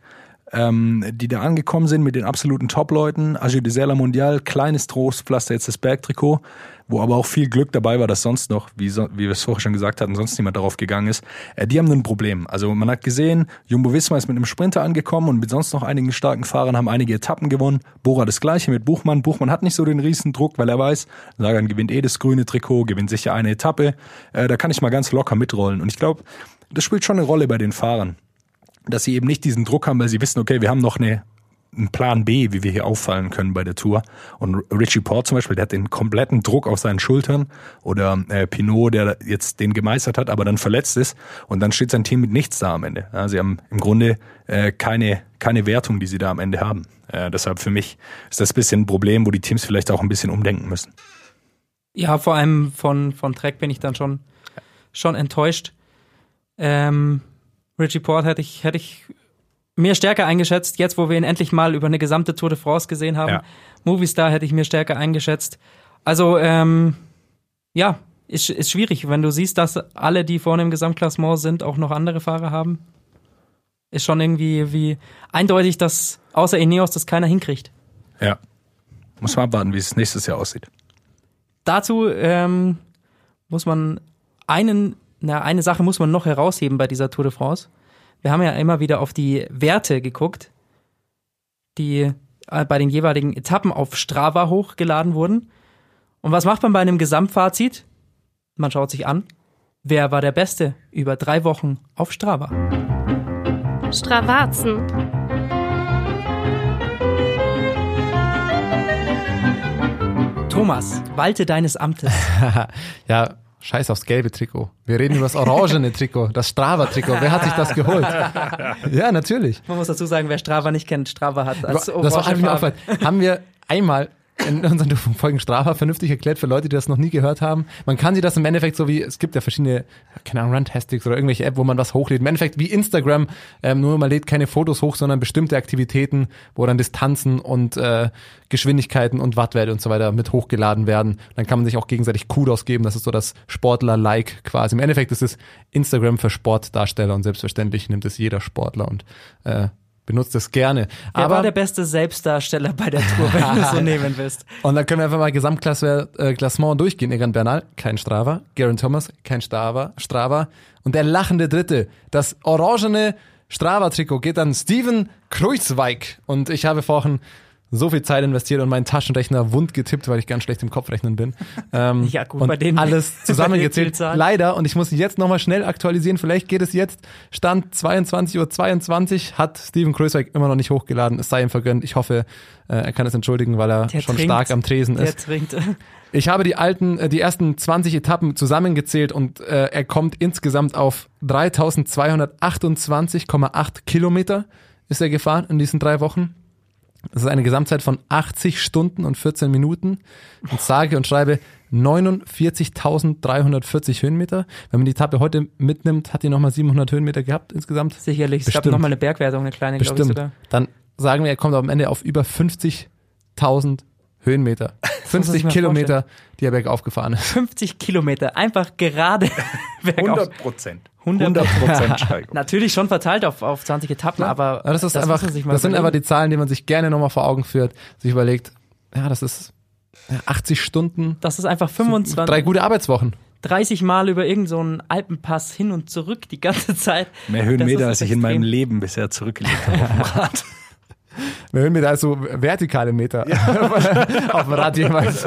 ähm, 0.53 1.05
die 1.12 1.28
da 1.28 1.40
angekommen 1.40 1.86
sind 1.86 2.03
mit 2.03 2.14
den 2.14 2.24
absoluten 2.24 2.68
Top-Leuten, 2.68 3.36
Agile 3.36 3.62
de 3.62 3.94
Mondial, 3.94 4.40
kleines 4.40 4.86
Trostpflaster, 4.86 5.55
jetzt 5.55 5.68
das 5.68 5.78
Bergtrikot, 5.78 6.40
wo 6.88 7.01
aber 7.01 7.16
auch 7.16 7.26
viel 7.26 7.48
Glück 7.48 7.70
dabei 7.72 8.01
war, 8.01 8.07
dass 8.07 8.22
sonst 8.22 8.51
noch, 8.51 8.68
wie, 8.76 8.88
so, 8.88 9.09
wie 9.12 9.24
wir 9.24 9.30
es 9.30 9.44
vorher 9.44 9.61
schon 9.61 9.72
gesagt 9.72 10.01
hatten, 10.01 10.16
sonst 10.16 10.36
niemand 10.38 10.57
darauf 10.57 10.76
gegangen 10.76 11.07
ist. 11.07 11.22
Äh, 11.55 11.66
die 11.66 11.78
haben 11.78 11.90
ein 11.90 12.03
Problem. 12.03 12.46
Also 12.48 12.74
man 12.74 12.90
hat 12.90 13.05
gesehen, 13.05 13.46
Jumbo 13.66 13.92
Visma 13.92 14.16
ist 14.16 14.26
mit 14.26 14.36
einem 14.36 14.44
Sprinter 14.44 14.82
angekommen 14.82 15.28
und 15.28 15.38
mit 15.38 15.51
sonst 15.51 15.72
noch 15.72 15.82
einigen 15.82 16.12
starken 16.12 16.44
Fahrern 16.44 16.76
haben 16.76 16.88
einige 16.88 17.14
Etappen 17.14 17.48
gewonnen. 17.48 17.80
Bora 18.03 18.24
das 18.24 18.40
gleiche 18.40 18.70
mit 18.70 18.84
Buchmann. 18.84 19.22
Buchmann 19.22 19.51
hat 19.51 19.62
nicht 19.62 19.74
so 19.74 19.84
den 19.84 20.01
riesen 20.01 20.32
Druck, 20.32 20.59
weil 20.59 20.68
er 20.68 20.78
weiß, 20.78 21.07
Sagan 21.38 21.68
gewinnt 21.68 21.92
eh 21.92 22.01
das 22.01 22.18
grüne 22.18 22.44
Trikot, 22.44 22.84
gewinnt 22.84 23.11
sicher 23.11 23.34
eine 23.34 23.51
Etappe. 23.51 23.94
Äh, 24.32 24.48
da 24.48 24.57
kann 24.57 24.70
ich 24.70 24.82
mal 24.82 24.90
ganz 24.90 25.12
locker 25.12 25.36
mitrollen. 25.36 25.80
Und 25.80 25.92
ich 25.92 25.98
glaube, 25.98 26.24
das 26.72 26.82
spielt 26.82 27.05
schon 27.05 27.18
eine 27.18 27.26
Rolle 27.26 27.46
bei 27.46 27.59
den 27.59 27.72
Fahrern 27.72 28.16
dass 28.87 29.05
sie 29.05 29.14
eben 29.14 29.26
nicht 29.26 29.45
diesen 29.45 29.64
Druck 29.64 29.87
haben, 29.87 29.99
weil 29.99 30.09
sie 30.09 30.20
wissen, 30.20 30.41
okay, 30.41 30.61
wir 30.61 30.70
haben 30.70 30.81
noch 30.81 30.97
eine, 30.97 31.22
einen 31.76 31.89
Plan 31.89 32.24
B, 32.24 32.49
wie 32.53 32.62
wir 32.62 32.72
hier 32.72 32.85
auffallen 32.85 33.31
können 33.31 33.55
bei 33.55 33.64
der 33.64 33.74
Tour. 33.74 34.03
Und 34.39 34.62
Richie 34.72 35.01
Port 35.01 35.26
zum 35.26 35.37
Beispiel, 35.37 35.57
der 35.57 35.64
hat 35.64 35.72
den 35.72 35.91
kompletten 35.91 36.43
Druck 36.43 36.66
auf 36.66 36.78
seinen 36.78 36.99
Schultern. 36.99 37.47
Oder 37.83 38.24
äh, 38.28 38.47
Pinot, 38.47 38.95
der 38.95 39.18
jetzt 39.24 39.61
den 39.61 39.72
gemeistert 39.72 40.18
hat, 40.18 40.31
aber 40.31 40.45
dann 40.45 40.59
verletzt 40.59 40.97
ist. 40.97 41.16
Und 41.47 41.61
dann 41.61 41.72
steht 41.72 41.91
sein 41.91 42.05
Team 42.05 42.20
mit 42.20 42.33
nichts 42.33 42.59
da 42.59 42.74
am 42.74 42.85
Ende. 42.85 43.09
Ja, 43.12 43.28
sie 43.28 43.39
haben 43.39 43.59
im 43.70 43.78
Grunde 43.78 44.18
äh, 44.47 44.72
keine, 44.72 45.22
keine 45.39 45.66
Wertung, 45.66 46.01
die 46.01 46.07
sie 46.07 46.18
da 46.18 46.31
am 46.31 46.39
Ende 46.39 46.61
haben. 46.61 46.87
Äh, 47.09 47.31
deshalb 47.31 47.59
für 47.59 47.70
mich 47.70 47.99
ist 48.31 48.41
das 48.41 48.53
ein 48.53 48.55
bisschen 48.55 48.81
ein 48.83 48.87
Problem, 48.87 49.26
wo 49.26 49.31
die 49.31 49.41
Teams 49.41 49.64
vielleicht 49.64 49.91
auch 49.91 50.01
ein 50.01 50.09
bisschen 50.09 50.31
umdenken 50.31 50.68
müssen. 50.68 50.93
Ja, 51.93 52.18
vor 52.18 52.35
allem 52.35 52.72
von, 52.72 53.12
von 53.12 53.35
Trek 53.35 53.59
bin 53.59 53.70
ich 53.70 53.81
dann 53.81 53.95
schon, 53.95 54.20
schon 54.93 55.14
enttäuscht. 55.14 55.72
Ähm, 56.57 57.22
Richie 57.81 58.01
Port 58.01 58.24
hätte 58.24 58.41
ich, 58.41 58.64
hätte 58.64 58.76
ich 58.76 59.05
mir 59.76 59.95
stärker 59.95 60.26
eingeschätzt, 60.26 60.78
jetzt 60.78 60.99
wo 60.99 61.09
wir 61.09 61.16
ihn 61.16 61.24
endlich 61.24 61.53
mal 61.53 61.74
über 61.74 61.87
eine 61.87 61.99
gesamte 61.99 62.35
Tour 62.35 62.51
de 62.51 62.59
France 62.59 62.89
gesehen 62.89 63.16
haben. 63.16 63.31
Ja. 63.31 63.43
Movistar 63.85 64.31
hätte 64.31 64.45
ich 64.45 64.53
mir 64.53 64.64
stärker 64.64 64.97
eingeschätzt. 64.97 65.59
Also, 66.05 66.39
ähm, 66.39 66.97
ja, 67.74 67.99
ist, 68.28 68.51
ist 68.51 68.70
schwierig, 68.70 69.09
wenn 69.09 69.22
du 69.22 69.31
siehst, 69.31 69.59
dass 69.59 69.76
alle, 69.95 70.24
die 70.24 70.39
vorne 70.39 70.62
im 70.62 70.70
Gesamtklassement 70.70 71.39
sind, 71.39 71.62
auch 71.62 71.76
noch 71.76 71.91
andere 71.91 72.20
Fahrer 72.20 72.51
haben. 72.51 72.78
Ist 73.91 74.05
schon 74.05 74.20
irgendwie 74.20 74.72
wie 74.72 74.99
eindeutig, 75.33 75.78
dass 75.78 76.20
außer 76.33 76.59
Ineos 76.59 76.93
das 76.93 77.07
keiner 77.07 77.26
hinkriegt. 77.26 77.72
Ja. 78.20 78.39
Muss 79.20 79.37
man 79.37 79.47
abwarten, 79.47 79.72
wie 79.72 79.78
es 79.78 79.97
nächstes 79.97 80.26
Jahr 80.26 80.39
aussieht. 80.39 80.68
Dazu 81.64 82.09
ähm, 82.09 82.78
muss 83.49 83.66
man 83.66 84.01
einen, 84.47 84.97
na, 85.21 85.43
eine 85.43 85.62
Sache 85.62 85.83
muss 85.83 85.99
man 85.99 86.11
noch 86.11 86.27
herausheben 86.27 86.79
bei 86.79 86.87
dieser 86.87 87.11
Tour 87.11 87.25
de 87.25 87.33
France. 87.33 87.68
Wir 88.23 88.33
haben 88.33 88.43
ja 88.43 88.53
immer 88.53 88.81
wieder 88.81 89.01
auf 89.01 89.12
die 89.12 89.47
Werte 89.51 90.01
geguckt, 90.01 90.51
die 91.79 92.12
äh, 92.49 92.64
bei 92.64 92.79
den 92.79 92.89
jeweiligen 92.89 93.35
Etappen 93.35 93.73
auf 93.73 93.97
Strava 93.97 94.49
hochgeladen 94.49 95.14
wurden. 95.14 95.51
Und 96.23 96.33
was 96.33 96.45
macht 96.45 96.62
man 96.62 96.73
bei 96.73 96.81
einem 96.81 96.99
Gesamtfazit? 96.99 97.85
Man 98.57 98.71
schaut 98.71 98.91
sich 98.91 99.07
an, 99.07 99.25
wer 99.83 100.11
war 100.11 100.21
der 100.23 100.33
Beste 100.33 100.75
über 100.91 101.16
drei 101.16 101.45
Wochen 101.45 101.79
auf 101.95 102.12
Strava. 102.12 102.51
Stravazen. 103.93 104.87
Thomas, 110.49 111.03
walte 111.14 111.47
deines 111.47 111.77
Amtes. 111.77 112.12
ja, 113.09 113.39
scheiß 113.61 113.90
aufs 113.90 114.04
gelbe 114.04 114.30
Trikot. 114.30 114.70
Wir 114.86 114.98
reden 114.98 115.14
über 115.16 115.24
das 115.24 115.36
orangene 115.36 115.92
Trikot, 115.92 116.28
das 116.28 116.48
Strava-Trikot. 116.48 117.16
Wer 117.20 117.30
hat 117.32 117.44
sich 117.44 117.52
das 117.52 117.74
geholt? 117.74 118.06
Ja, 118.90 119.12
natürlich. 119.12 119.62
Man 119.66 119.76
muss 119.76 119.86
dazu 119.86 120.06
sagen, 120.06 120.28
wer 120.28 120.38
Strava 120.38 120.70
nicht 120.70 120.88
kennt, 120.88 121.08
Strava 121.08 121.44
hat 121.44 121.64
als 121.64 121.86
das 121.86 122.14
war 122.14 122.26
einfach. 122.26 122.72
Haben 123.04 123.20
wir 123.20 123.40
einmal 123.68 124.08
in 124.49 124.64
unseren 124.64 124.97
Folgen 124.97 125.41
Strava 125.41 125.74
vernünftig 125.74 126.11
erklärt 126.11 126.38
für 126.38 126.47
Leute, 126.47 126.68
die 126.68 126.74
das 126.74 126.88
noch 126.88 126.97
nie 126.97 127.11
gehört 127.11 127.41
haben. 127.41 127.66
Man 127.86 127.97
kann 127.97 128.14
sich 128.14 128.22
das 128.22 128.36
im 128.36 128.45
Endeffekt 128.45 128.76
so 128.76 128.88
wie, 128.88 129.03
es 129.03 129.18
gibt 129.18 129.34
ja 129.34 129.41
verschiedene, 129.41 129.84
keine 130.24 130.43
Ahnung, 130.43 130.55
Runtastics 130.55 131.07
oder 131.07 131.16
irgendwelche 131.16 131.45
App, 131.45 131.57
wo 131.57 131.64
man 131.64 131.78
was 131.78 131.95
hochlädt. 131.95 132.20
Im 132.20 132.26
Endeffekt 132.26 132.59
wie 132.59 132.66
Instagram, 132.66 133.28
ähm, 133.62 133.80
nur 133.80 133.99
man 133.99 134.11
lädt 134.11 134.26
keine 134.26 134.47
Fotos 134.47 134.82
hoch, 134.82 134.97
sondern 134.97 135.20
bestimmte 135.20 135.57
Aktivitäten, 135.57 136.28
wo 136.55 136.66
dann 136.66 136.78
Distanzen 136.78 137.41
und 137.41 137.76
äh, 137.76 138.11
Geschwindigkeiten 138.49 139.20
und 139.20 139.36
Wattwerte 139.36 139.72
und 139.72 139.80
so 139.80 139.91
weiter 139.91 140.12
mit 140.12 140.32
hochgeladen 140.32 140.86
werden. 140.86 141.20
Dann 141.36 141.47
kann 141.47 141.61
man 141.61 141.66
sich 141.66 141.76
auch 141.76 141.86
gegenseitig 141.86 142.28
Kudos 142.28 142.64
geben. 142.64 142.84
Das 142.84 142.97
ist 142.97 143.05
so 143.05 143.11
das 143.11 143.34
Sportler-like 143.47 144.45
quasi. 144.45 144.74
Im 144.74 144.80
Endeffekt 144.80 145.12
ist 145.12 145.22
es 145.22 145.38
Instagram 145.70 146.18
für 146.18 146.30
Sportdarsteller 146.30 147.14
und 147.14 147.22
selbstverständlich 147.22 147.88
nimmt 147.88 148.05
es 148.05 148.18
jeder 148.18 148.41
Sportler 148.41 148.88
und 148.88 149.05
äh, 149.45 149.68
benutzt 150.11 150.34
es 150.34 150.50
gerne. 150.50 150.88
Wer 151.14 151.24
Aber 151.24 151.36
war 151.36 151.42
der 151.42 151.52
beste 151.52 151.84
Selbstdarsteller 151.84 152.72
bei 152.72 152.90
der 152.90 153.00
Tour, 153.00 153.32
wenn 153.32 153.54
du 153.54 153.68
so 153.68 153.80
nehmen 153.80 154.14
willst? 154.16 154.44
Und 154.62 154.74
dann 154.74 154.84
können 154.84 155.00
wir 155.00 155.04
einfach 155.04 155.18
mal 155.18 155.30
Gesamtklassement 155.30 156.80
durchgehen. 156.80 157.12
Egan 157.12 157.30
Bernal, 157.32 157.62
kein 157.76 157.96
Strava. 157.96 158.40
Garen 158.56 158.76
Thomas, 158.76 159.08
kein 159.22 159.40
Strava. 159.40 159.92
Strava. 159.96 160.48
Und 160.82 160.96
der 160.96 161.04
lachende 161.04 161.48
Dritte, 161.48 161.88
das 162.11 162.36
orangene 162.42 163.14
Strava-Trikot 163.48 164.20
geht 164.20 164.38
an 164.38 164.52
Steven 164.52 165.08
Kreuzweig. 165.30 166.18
Und 166.26 166.50
ich 166.50 166.66
habe 166.66 166.82
vorhin 166.82 167.20
so 167.73 167.89
viel 167.91 168.03
Zeit 168.03 168.25
investiert 168.25 168.61
und 168.61 168.68
meinen 168.68 168.85
Taschenrechner 168.85 169.53
wund 169.53 169.75
getippt, 169.75 170.09
weil 170.09 170.18
ich 170.18 170.27
ganz 170.27 170.43
schlecht 170.45 170.62
im 170.62 170.71
Kopfrechnen 170.71 171.16
bin. 171.16 171.35
Ähm, 171.73 172.05
Ja, 172.11 172.25
gut, 172.25 172.41
und 172.41 172.49
bei 172.49 172.57
den- 172.57 172.79
alles 172.79 173.21
zusammengezählt. 173.25 173.97
Leider, 174.01 174.57
und 174.57 174.64
ich 174.64 174.75
muss 174.75 174.91
jetzt 174.91 175.18
nochmal 175.18 175.39
schnell 175.39 175.64
aktualisieren, 175.64 176.18
vielleicht 176.18 176.49
geht 176.49 176.62
es 176.62 176.73
jetzt, 176.73 176.99
Stand 177.31 177.73
22.22 177.75 179.33
Uhr, 179.33 179.39
hat 179.39 179.59
Steven 179.59 179.93
Kreuzweig 179.93 180.31
immer 180.35 180.49
noch 180.49 180.57
nicht 180.57 180.71
hochgeladen, 180.71 181.21
es 181.21 181.29
sei 181.29 181.43
ihm 181.43 181.51
vergönnt. 181.51 181.85
Ich 181.85 181.95
hoffe, 181.95 182.25
äh, 182.68 182.75
er 182.77 182.93
kann 182.93 183.07
es 183.07 183.14
entschuldigen, 183.14 183.57
weil 183.57 183.71
er 183.71 183.87
Der 183.87 184.01
schon 184.01 184.16
trinkt. 184.16 184.33
stark 184.33 184.51
am 184.51 184.62
Tresen 184.62 184.97
Der 184.97 185.07
ist. 185.07 185.25
trinkt. 185.25 185.55
Ich 186.12 186.29
habe 186.29 186.43
die 186.43 186.57
alten, 186.57 186.99
äh, 186.99 187.09
die 187.09 187.21
ersten 187.21 187.57
20 187.57 187.95
Etappen 187.95 188.35
zusammengezählt 188.35 189.12
und 189.12 189.39
äh, 189.39 189.66
er 189.66 189.85
kommt 189.85 190.16
insgesamt 190.18 190.75
auf 190.75 191.09
3228,8 191.25 193.85
Kilometer 193.87 194.47
ist 194.89 195.01
er 195.01 195.09
gefahren 195.09 195.47
in 195.49 195.61
diesen 195.61 195.79
drei 195.79 196.01
Wochen. 196.01 196.35
Das 197.12 197.22
ist 197.22 197.28
eine 197.28 197.42
Gesamtzeit 197.42 197.82
von 197.82 197.98
80 198.09 198.62
Stunden 198.62 199.05
und 199.05 199.16
14 199.16 199.51
Minuten 199.51 199.98
und 200.51 200.61
sage 200.61 200.96
und 200.96 201.07
schreibe 201.07 201.38
49.340 201.72 204.03
Höhenmeter. 204.03 204.46
Wenn 204.70 204.80
man 204.80 204.84
die 204.84 204.90
Etappe 204.90 205.20
heute 205.20 205.48
mitnimmt, 205.59 206.12
hat 206.12 206.22
die 206.22 206.28
nochmal 206.28 206.51
700 206.51 206.92
Höhenmeter 206.92 207.22
gehabt 207.22 207.53
insgesamt. 207.53 207.94
Sicherlich. 207.94 208.42
Es 208.42 208.46
gab 208.46 208.62
Bestimmt. 208.62 208.72
nochmal 208.72 208.88
eine 208.88 208.96
Bergwertung, 208.96 209.40
eine 209.40 209.51
kleine, 209.51 209.78
glaube 209.78 209.94
ich 209.94 209.98
Bestimmt. 209.98 210.18
sogar. 210.18 210.32
Dann 210.51 210.68
sagen 210.96 211.24
wir, 211.24 211.30
er 211.30 211.36
kommt 211.36 211.55
am 211.55 211.68
Ende 211.68 211.88
auf 211.88 212.03
über 212.03 212.22
50.000 212.22 213.80
Höhenmeter. 214.23 214.75
muss 214.83 215.12
man 215.12 215.23
50 215.23 215.33
sich 215.33 215.45
mal 215.45 215.51
Kilometer, 215.51 216.05
die 216.39 216.45
er 216.47 216.51
bergauf 216.51 216.83
gefahren 216.83 217.14
ist. 217.14 217.25
50 217.25 217.79
Kilometer, 217.79 218.37
einfach 218.37 218.77
gerade 218.77 219.29
bergauf. 219.83 220.31
Prozent. 220.39 220.83
100 221.05 221.47
Prozent 221.59 222.01
Steigerung. 222.05 222.35
Natürlich 222.35 222.73
schon 222.73 222.89
verteilt 222.89 223.25
auf, 223.25 223.43
auf 223.43 223.64
20 223.64 223.91
Etappen, 223.91 224.25
aber 224.25 224.62
Ja, 224.64 224.73
das 224.73 224.83
ist 224.83 224.95
muss 224.95 225.03
einfach, 225.03 225.23
man 225.23 225.33
sich 225.33 225.45
mal 225.45 225.53
das 225.53 225.62
sind 225.62 225.75
einfach 225.75 225.91
die 225.91 226.03
Zahlen, 226.03 226.31
die 226.31 226.37
man 226.37 226.47
sich 226.49 226.66
gerne 226.66 226.91
nochmal 226.91 227.11
vor 227.11 227.27
Augen 227.27 227.45
führt, 227.45 227.73
sich 227.99 228.11
überlegt, 228.12 228.53
ja, 228.95 229.09
das 229.09 229.23
ist 229.23 229.53
ja, 230.11 230.18
80 230.27 230.61
Stunden, 230.61 231.16
Das 231.21 231.39
ist 231.39 231.47
einfach 231.47 231.71
25, 231.71 232.27
drei 232.27 232.43
gute 232.43 232.62
Arbeitswochen. 232.62 233.14
30 233.43 233.81
Mal 233.81 234.11
über 234.11 234.27
irgendeinen 234.27 234.47
so 234.49 234.61
einen 234.61 234.83
Alpenpass 234.89 235.53
hin 235.53 235.73
und 235.73 235.89
zurück 235.89 236.29
die 236.29 236.41
ganze 236.41 236.77
Zeit. 236.77 237.07
Mehr 237.29 237.43
Das 237.43 237.51
Höhenmeter, 237.51 237.87
als 237.87 238.03
ich 238.03 238.11
in 238.11 238.21
meinem 238.21 238.43
extrem. 238.43 238.51
Leben 238.51 238.81
bisher 238.81 239.09
zurückgelegt 239.11 239.66
habe 239.66 239.83
auf 239.83 239.89
dem 239.89 240.01
Rad. 240.03 240.45
Wir 241.52 241.62
hören 241.62 241.72
mir 241.72 241.82
da 241.82 241.96
so 241.96 242.16
vertikale 242.20 242.92
Meter 242.92 243.26
auf 244.32 244.44
dem 244.44 244.52
Rad 244.52 244.76
jemals 244.76 245.26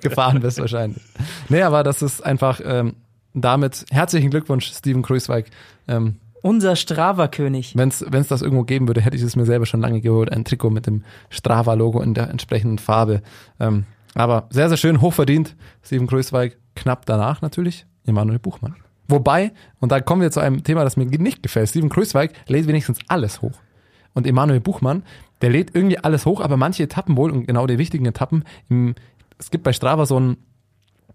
gefahren 0.00 0.40
bist 0.40 0.58
wahrscheinlich. 0.58 1.02
Nee, 1.48 1.62
aber 1.62 1.82
das 1.82 2.02
ist 2.02 2.24
einfach 2.24 2.60
ähm, 2.64 2.94
damit 3.34 3.86
herzlichen 3.90 4.30
Glückwunsch, 4.30 4.70
Steven 4.70 5.02
Kreuzweig. 5.02 5.46
Ähm, 5.88 6.16
Unser 6.42 6.76
Strava-König. 6.76 7.74
Wenn 7.76 7.88
es 7.88 8.28
das 8.28 8.42
irgendwo 8.42 8.64
geben 8.64 8.86
würde, 8.86 9.00
hätte 9.00 9.16
ich 9.16 9.22
es 9.22 9.36
mir 9.36 9.46
selber 9.46 9.66
schon 9.66 9.80
lange 9.80 10.00
geholt. 10.00 10.30
Ein 10.32 10.44
Trikot 10.44 10.70
mit 10.70 10.86
dem 10.86 11.04
Strava-Logo 11.30 12.02
in 12.02 12.14
der 12.14 12.28
entsprechenden 12.30 12.78
Farbe. 12.78 13.22
Ähm, 13.58 13.84
aber 14.14 14.46
sehr, 14.50 14.68
sehr 14.68 14.76
schön, 14.76 15.00
hochverdient. 15.00 15.56
Steven 15.82 16.06
Kreuzweig 16.06 16.58
knapp 16.74 17.06
danach 17.06 17.40
natürlich. 17.40 17.86
Emanuel 18.04 18.38
Buchmann. 18.38 18.76
Wobei, 19.08 19.52
und 19.80 19.92
da 19.92 20.00
kommen 20.00 20.22
wir 20.22 20.30
zu 20.30 20.40
einem 20.40 20.64
Thema, 20.64 20.84
das 20.84 20.96
mir 20.96 21.06
nicht 21.06 21.42
gefällt. 21.42 21.68
Steven 21.68 21.88
Kreuzweig 21.88 22.32
lädt 22.46 22.66
wenigstens 22.66 22.98
alles 23.08 23.42
hoch. 23.42 23.58
Und 24.14 24.26
Emanuel 24.26 24.60
Buchmann, 24.60 25.02
der 25.40 25.50
lädt 25.50 25.74
irgendwie 25.74 25.98
alles 25.98 26.26
hoch, 26.26 26.40
aber 26.40 26.56
manche 26.56 26.82
Etappen 26.82 27.16
wohl, 27.16 27.30
und 27.30 27.46
genau 27.46 27.66
die 27.66 27.78
wichtigen 27.78 28.06
Etappen, 28.06 28.44
im, 28.68 28.94
es 29.38 29.50
gibt 29.50 29.64
bei 29.64 29.72
Strava 29.72 30.06
so 30.06 30.16
einen 30.16 30.36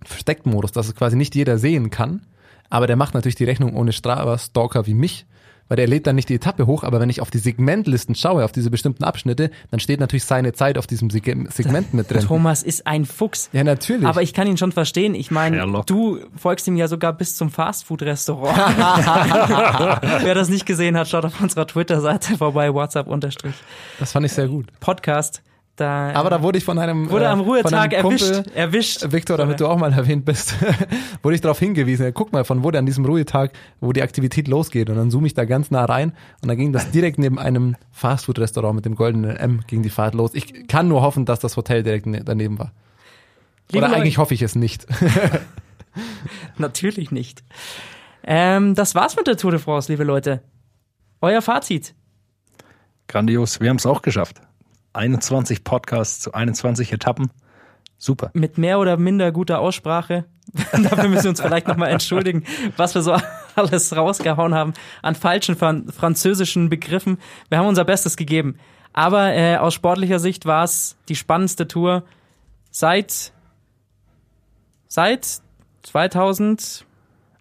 Versteckten-Modus, 0.04 0.72
dass 0.72 0.88
es 0.88 0.95
quasi 0.95 1.16
nicht 1.16 1.36
jeder 1.36 1.58
sehen 1.58 1.89
kann. 1.89 2.26
Aber 2.70 2.88
der 2.88 2.95
macht 2.95 3.14
natürlich 3.14 3.36
die 3.36 3.45
Rechnung 3.45 3.76
ohne 3.76 3.93
Strava-Stalker 3.93 4.86
wie 4.86 4.93
mich, 4.93 5.26
weil 5.68 5.76
der 5.78 5.88
lädt 5.88 6.07
dann 6.07 6.15
nicht 6.15 6.30
die 6.30 6.36
Etappe 6.36 6.65
hoch, 6.68 6.84
aber 6.84 6.99
wenn 6.99 7.09
ich 7.09 7.22
auf 7.22 7.30
die 7.32 7.38
Segmentlisten 7.39 8.15
schaue, 8.15 8.43
auf 8.45 8.51
diese 8.51 8.70
bestimmten 8.70 9.03
Abschnitte, 9.03 9.51
dann 9.72 9.80
steht 9.80 9.99
natürlich 9.99 10.26
seine 10.26 10.53
Zeit 10.53 10.78
auf 10.78 10.88
diesem 10.88 11.09
Seg- 11.09 11.51
Segment 11.51 11.93
mit 11.93 12.09
drin. 12.11 12.22
Thomas 12.22 12.63
ist 12.63 12.88
ein 12.88 13.05
Fuchs. 13.05 13.49
Ja, 13.53 13.63
natürlich. 13.63 14.05
Aber 14.07 14.22
ich 14.22 14.34
kann 14.34 14.47
ihn 14.47 14.57
schon 14.57 14.72
verstehen. 14.72 15.15
Ich 15.15 15.32
meine, 15.32 15.57
Sherlock. 15.57 15.86
du 15.88 16.20
folgst 16.36 16.68
ihm 16.68 16.76
ja 16.78 16.88
sogar 16.88 17.13
bis 17.13 17.36
zum 17.36 17.49
Fastfood-Restaurant. 17.51 18.57
Wer 20.24 20.36
das 20.36 20.49
nicht 20.49 20.65
gesehen 20.65 20.97
hat, 20.97 21.07
schaut 21.07 21.26
auf 21.26 21.39
unserer 21.41 21.68
Twitter-Seite 21.68 22.38
vorbei, 22.38 22.74
WhatsApp 22.74 23.07
unterstrich 23.07 23.55
das 23.99 24.11
fand 24.11 24.26
ich 24.26 24.32
sehr 24.34 24.47
gut. 24.47 24.68
Podcast. 24.80 25.41
Da, 25.78 26.12
Aber 26.14 26.32
da 26.32 26.42
wurde 26.42 26.58
ich 26.58 26.64
von 26.66 26.80
einem 26.80 27.08
wurde 27.12 27.26
äh, 27.26 27.28
am 27.28 27.38
von 27.42 27.48
Ruhetag 27.50 27.94
einem 27.94 28.02
Kumpel, 28.02 28.32
erwischt. 28.32 28.56
Erwischt. 28.56 29.12
Victor, 29.12 29.38
damit 29.38 29.60
du 29.60 29.68
auch 29.68 29.78
mal 29.78 29.94
erwähnt 29.94 30.26
bist, 30.26 30.56
wurde 31.22 31.36
ich 31.36 31.42
darauf 31.42 31.60
hingewiesen. 31.60 32.04
Ja, 32.04 32.12
guck 32.12 32.34
mal, 32.34 32.44
von 32.46 32.64
wo 32.64 32.72
der 32.72 32.80
an 32.80 32.88
diesem 32.88 33.06
Ruhetag, 33.06 33.52
wo 33.80 33.94
die 33.94 34.02
Aktivität 34.02 34.48
losgeht. 34.48 34.90
Und 34.90 34.96
dann 34.96 35.12
zoome 35.12 35.28
ich 35.28 35.36
da 35.36 35.46
ganz 35.46 35.70
nah 35.70 35.86
rein 35.86 36.14
und 36.42 36.48
dann 36.50 36.58
ging 36.58 36.74
das 36.74 36.90
direkt 36.90 37.20
neben 37.20 37.38
einem 37.38 37.76
Fastfood-Restaurant 37.92 38.74
mit 38.76 38.86
dem 38.86 38.96
goldenen 38.96 39.36
M 39.38 39.62
ging 39.68 39.84
die 39.84 39.92
Fahrt 39.92 40.16
los. 40.16 40.32
Ich 40.34 40.68
kann 40.68 40.88
nur 40.88 41.04
hoffen, 41.04 41.26
dass 41.26 41.38
das 41.40 41.56
Hotel 41.58 41.84
direkt 41.84 42.08
ne- 42.08 42.24
daneben 42.26 42.58
war. 42.58 42.72
Liebe 43.72 43.78
Oder 43.78 43.90
Leute- 43.90 44.02
eigentlich 44.02 44.18
hoffe 44.18 44.34
ich 44.34 44.42
es 44.42 44.56
nicht. 44.56 44.88
Natürlich 46.58 47.12
nicht. 47.12 47.44
Ähm, 48.24 48.74
das 48.74 48.96
war's 48.96 49.16
mit 49.16 49.28
der 49.28 49.38
Tour 49.38 49.52
de 49.52 49.60
France, 49.60 49.92
liebe 49.92 50.04
Leute. 50.04 50.42
Euer 51.22 51.44
Fazit. 51.44 51.94
Grandios, 53.08 53.60
wir 53.62 53.70
haben 53.70 53.78
es 53.78 53.86
auch 53.86 54.02
geschafft. 54.02 54.42
21 54.94 55.64
Podcasts 55.64 56.20
zu 56.20 56.34
21 56.34 56.92
Etappen. 56.94 57.30
Super. 57.98 58.30
Mit 58.34 58.58
mehr 58.58 58.80
oder 58.80 58.98
minder 58.98 59.32
guter 59.32 59.60
Aussprache. 59.60 60.26
Dafür 60.72 61.10
müssen 61.10 61.24
wir 61.24 61.30
uns 61.32 61.42
vielleicht 61.42 61.68
nochmal 61.68 61.90
entschuldigen, 61.90 62.44
was 62.78 62.96
wir 62.96 63.02
so 63.02 63.18
alles 63.56 63.96
rausgehauen 63.96 64.54
haben 64.54 64.74
an 65.02 65.16
falschen 65.16 65.56
fran 65.56 65.92
französischen 65.92 66.70
Begriffen. 66.70 67.18
Wir 67.50 67.58
haben 67.58 67.68
unser 67.68 67.86
Bestes 67.86 68.18
gegeben. 68.18 68.58
Aber 68.94 69.34
äh, 69.34 69.58
aus 69.58 69.74
sportlicher 69.74 70.20
Sicht 70.20 70.46
war 70.46 70.64
es 70.64 70.98
die 71.10 71.16
spannendste 71.16 71.68
Tour 71.68 72.04
seit 72.72 73.32
seit 74.88 75.42
2000, 75.84 76.87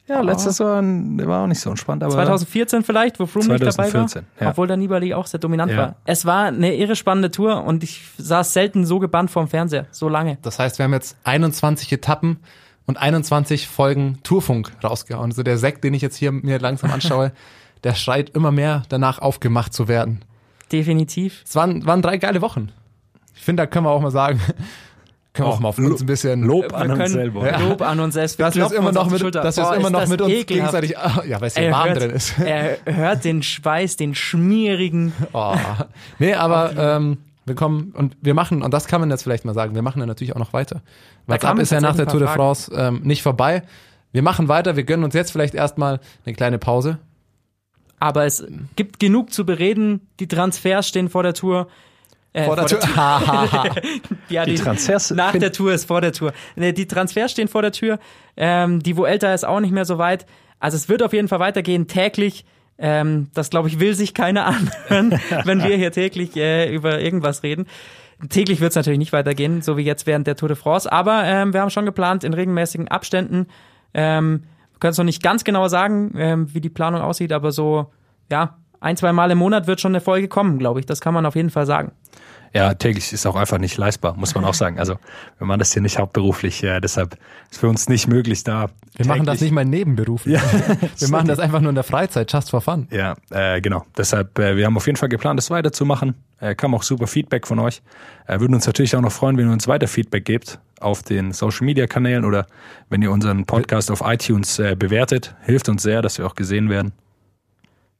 Ja, 0.09 0.21
letztes 0.21 0.59
Jahr 0.59 0.77
war 0.83 1.43
auch 1.43 1.47
nicht 1.49 1.61
so 1.61 1.71
entspannt, 1.71 2.03
aber 2.03 2.13
2014 2.13 2.85
vielleicht, 2.85 3.19
wo 3.19 3.27
Froome 3.27 3.49
nicht 3.55 3.63
dabei 3.63 3.93
war. 3.93 4.07
2014, 4.07 4.25
ja. 4.41 4.51
Obwohl 4.51 4.69
der 4.69 4.77
Nibali 4.77 5.13
auch 5.15 5.27
sehr 5.27 5.41
dominant 5.41 5.73
Ja. 5.73 5.79
war. 5.79 5.97
Es 6.05 6.25
war 6.25 6.45
eine 6.47 6.75
irre 6.77 6.95
spannende 6.95 7.31
Tour 7.31 7.65
und 7.65 7.83
ich 7.83 8.03
saß 8.17 8.53
selten 8.53 8.87
so 8.87 9.01
gebannt 9.01 9.31
vorm 9.33 9.49
Fernseher, 9.49 9.87
so 9.91 10.09
lange. 10.09 10.39
Das 10.43 10.59
heißt, 10.61 10.79
wir 10.79 10.85
haben 10.85 10.93
jetzt 10.93 11.17
21 11.25 11.93
Etappen 11.93 12.39
und 12.87 12.99
21 12.99 13.67
Folgen 13.67 14.19
Tourfunk 14.23 14.71
rausgehauen. 14.85 15.31
Also 15.33 15.43
der 15.43 15.59
Sekt, 15.59 15.83
den 15.83 15.93
ich 15.93 16.03
jetzt 16.03 16.17
hier 16.17 16.31
mir 16.31 16.61
langsam 16.61 16.93
anschaue, 16.93 17.33
der 17.85 17.95
schreit 17.95 18.31
immer 18.31 18.53
mehr 18.53 18.85
danach 18.89 19.19
aufgemacht 19.19 19.75
zu 19.75 19.89
werden. 19.89 20.21
Definitiv. 20.71 21.43
Es 21.45 21.55
waren, 21.57 21.85
waren 21.85 22.01
drei 22.03 22.17
geile 22.19 22.43
Wochen. 22.43 22.71
Ich 23.35 23.43
finde, 23.43 23.65
da 23.65 23.67
können 23.67 23.87
wir 23.87 23.91
auch 23.91 24.01
mal 24.01 24.11
sagen, 24.13 24.41
können 25.37 25.49
wir 25.49 25.53
auch 25.53 25.61
mal 25.61 25.69
auf 25.69 25.79
uns 25.79 26.01
ein 26.01 26.07
bisschen 26.07 26.43
Lob 26.43 26.73
an 26.73 26.91
uns 26.91 27.13
selber. 27.13 27.47
Ja. 27.47 27.61
Lob 27.61 27.83
an 27.83 28.01
uns 28.01 28.15
selbst. 28.15 28.39
Wir 28.39 28.47
dass 28.47 28.57
wir 28.57 28.67
es 28.67 28.73
immer 28.73 28.93
noch 28.93 29.11
mit, 29.11 29.35
dass 29.35 29.57
Boah, 29.57 29.77
immer 29.77 29.91
noch 29.91 30.09
mit 30.09 30.21
uns 30.21 30.33
ekelhaft. 30.33 30.47
gegenseitig, 30.49 30.99
ah, 30.99 31.23
ja, 31.27 31.41
weil 31.41 31.49
es 31.49 31.55
ja 31.55 31.63
Er 31.63 31.73
warm 31.73 31.89
hört, 31.89 32.01
drin 32.01 32.11
ist. 32.11 32.35
er 32.39 32.79
hört 32.85 33.25
den 33.25 33.43
Schweiß, 33.43 33.97
den 33.97 34.15
schmierigen. 34.15 35.13
Oh. 35.33 35.55
Nee, 36.19 36.35
aber 36.35 36.73
ähm, 36.77 37.19
wir 37.45 37.55
kommen 37.55 37.93
und 37.95 38.17
wir 38.23 38.33
machen, 38.33 38.63
und 38.63 38.73
das 38.73 38.87
kann 38.87 39.01
man 39.01 39.11
jetzt 39.11 39.23
vielleicht 39.23 39.45
mal 39.45 39.55
sagen, 39.55 39.75
wir 39.75 39.83
machen 39.83 39.99
dann 39.99 40.09
natürlich 40.09 40.35
auch 40.35 40.39
noch 40.39 40.53
weiter. 40.53 40.83
WhatsApp 41.27 41.41
kamen 41.43 41.61
ist 41.61 41.73
ja 41.73 41.81
nach 41.81 41.97
der 41.97 42.07
Tour 42.07 42.21
de 42.21 42.29
France 42.29 42.73
ähm, 42.75 43.01
nicht 43.03 43.23
vorbei. 43.23 43.63
Wir 44.13 44.23
machen 44.23 44.49
weiter, 44.49 44.77
wir 44.77 44.85
gönnen 44.85 45.05
uns 45.05 45.15
jetzt 45.15 45.31
vielleicht 45.31 45.55
erstmal 45.55 46.01
eine 46.25 46.35
kleine 46.35 46.59
Pause. 46.59 46.99
Aber 47.99 48.25
es 48.25 48.47
gibt 48.77 48.99
genug 49.01 49.33
zu 49.33 49.45
bereden. 49.45 50.09
Die 50.21 50.29
Transfers 50.29 50.89
stehen 50.89 51.09
vor 51.09 51.23
der 51.23 51.35
Tour. 51.35 51.69
Äh, 52.37 52.45
Vor 52.45 52.57
der 52.57 52.67
Tour. 52.67 52.81
Ja, 54.29 54.45
Die 54.45 54.57
Transfers 54.57 55.11
nach 55.13 55.33
der 55.33 55.53
Tour 55.53 55.73
ist 55.73 55.87
vor 55.87 56.03
der 56.03 56.13
Tour. 56.13 56.35
Nee, 56.55 56.73
Die 56.73 56.87
Transfers 56.87 57.33
stehen 57.33 57.49
vor 57.49 57.63
der 57.63 57.73
Tür. 57.73 57.99
Ähm, 58.37 58.83
die 58.83 58.95
Vuelta 58.99 59.33
ist 59.33 59.47
auch 59.47 59.61
nicht 59.61 59.73
mehr 59.73 59.87
so 59.87 59.97
weit. 59.97 60.27
Also 60.61 60.77
es 60.77 60.91
wird 60.91 61.03
auf 61.03 61.15
jeden 61.15 61.29
Fall 61.29 61.41
weitergehen, 61.41 61.87
täglich. 61.87 62.45
Ähm, 62.77 63.31
das, 63.33 63.49
glaube 63.49 63.69
ich, 63.69 63.81
will 63.81 63.95
sich 63.95 64.13
keiner 64.13 64.45
anhören, 64.89 65.19
wenn 65.45 65.63
wir 65.63 65.77
hier 65.77 65.93
täglich 65.93 66.37
äh, 66.37 66.71
über 66.75 67.01
irgendwas 67.01 67.43
reden. 67.43 67.67
Täglich 68.29 68.61
wird 68.61 68.71
es 68.71 68.77
natürlich 68.77 68.99
nicht 68.99 69.15
weitergehen, 69.15 69.63
so 69.63 69.79
wie 69.79 69.83
jetzt 69.85 70.07
während 70.07 70.27
der 70.27 70.37
Tour 70.37 70.49
de 70.49 70.57
France. 70.59 70.93
Aber 70.93 71.25
ähm, 71.25 71.55
wir 71.55 71.63
haben 71.63 71.71
schon 71.71 71.87
geplant, 71.87 72.23
in 72.23 72.35
regelmäßigen 72.35 72.89
Abständen. 72.89 73.47
Ähm, 73.95 74.43
wir 74.73 74.81
können 74.81 74.93
es 74.93 74.99
noch 74.99 75.05
nicht 75.07 75.23
ganz 75.23 75.43
genau 75.43 75.69
sagen, 75.69 76.13
ähm, 76.19 76.53
wie 76.53 76.61
die 76.61 76.69
Planung 76.69 77.01
aussieht, 77.01 77.33
aber 77.33 77.51
so, 77.51 77.93
ja, 78.31 78.59
ein, 78.81 78.97
zwei 78.97 79.13
Mal 79.13 79.31
im 79.31 79.39
Monat 79.39 79.67
wird 79.67 79.81
schon 79.81 79.93
eine 79.93 80.01
Folge 80.01 80.29
kommen, 80.29 80.59
glaube 80.59 80.81
ich. 80.81 80.87
Das 80.87 81.01
kann 81.01 81.15
man 81.15 81.27
auf 81.27 81.35
jeden 81.37 81.51
Fall 81.51 81.67
sagen. 81.67 81.93
Ja, 82.55 82.73
täglich 82.73 83.13
ist 83.13 83.27
auch 83.27 83.37
einfach 83.37 83.59
nicht 83.59 83.77
leistbar, 83.77 84.17
muss 84.17 84.35
man 84.35 84.45
auch 84.47 84.55
sagen. 84.55 84.79
Also 84.79 84.95
wir 85.37 85.47
machen 85.47 85.59
das 85.59 85.73
hier 85.75 85.83
nicht 85.83 85.99
hauptberuflich, 85.99 86.63
äh, 86.65 86.81
deshalb 86.81 87.19
ist 87.51 87.59
für 87.61 87.69
uns 87.69 87.89
nicht 87.89 88.07
möglich 88.09 88.45
da. 88.45 88.69
Wir 88.95 89.05
machen 89.07 89.27
das 89.27 89.35
täglich- 89.35 89.43
nicht 89.51 89.53
mal 89.55 89.65
nebenberuflich. 89.67 90.41
Wir 90.99 91.09
machen 91.09 91.29
das 91.29 91.39
einfach 91.39 91.61
nur 91.61 91.69
in 91.69 91.75
der 91.75 91.85
Freizeit, 91.85 92.33
just 92.33 92.51
for 92.51 92.63
fun. 92.63 92.89
Ja, 92.91 93.15
äh, 93.31 93.61
genau. 93.61 93.85
Deshalb, 93.99 94.39
äh, 94.39 94.57
wir 94.57 94.65
haben 94.65 94.77
auf 94.77 94.87
jeden 94.87 94.97
Fall 94.97 95.11
geplant, 95.11 95.39
das 95.39 95.51
weiterzumachen. 95.51 96.15
Äh, 96.41 96.55
kam 96.55 96.75
auch 96.75 96.83
super 96.83 97.07
Feedback 97.07 97.47
von 97.47 97.59
euch. 97.59 97.83
Äh, 98.27 98.41
würden 98.41 98.55
uns 98.55 98.67
natürlich 98.67 98.97
auch 98.97 99.03
noch 99.03 99.13
freuen, 99.13 99.37
wenn 99.37 99.49
ihr 99.49 99.53
uns 99.53 99.69
weiter 99.69 99.89
Feedback 99.89 100.25
gebt 100.25 100.59
auf 100.81 101.03
den 101.03 101.33
Social 101.33 101.67
Media 101.67 101.87
Kanälen 101.87 102.25
oder 102.25 102.47
wenn 102.89 103.03
ihr 103.03 103.11
unseren 103.11 103.45
Podcast 103.45 103.91
auf 103.91 104.01
iTunes 104.03 104.59
äh, 104.59 104.77
bewertet. 104.77 105.35
Hilft 105.45 105.69
uns 105.69 105.83
sehr, 105.83 106.01
dass 106.01 106.17
wir 106.17 106.27
auch 106.27 106.35
gesehen 106.35 106.71
werden. 106.71 106.93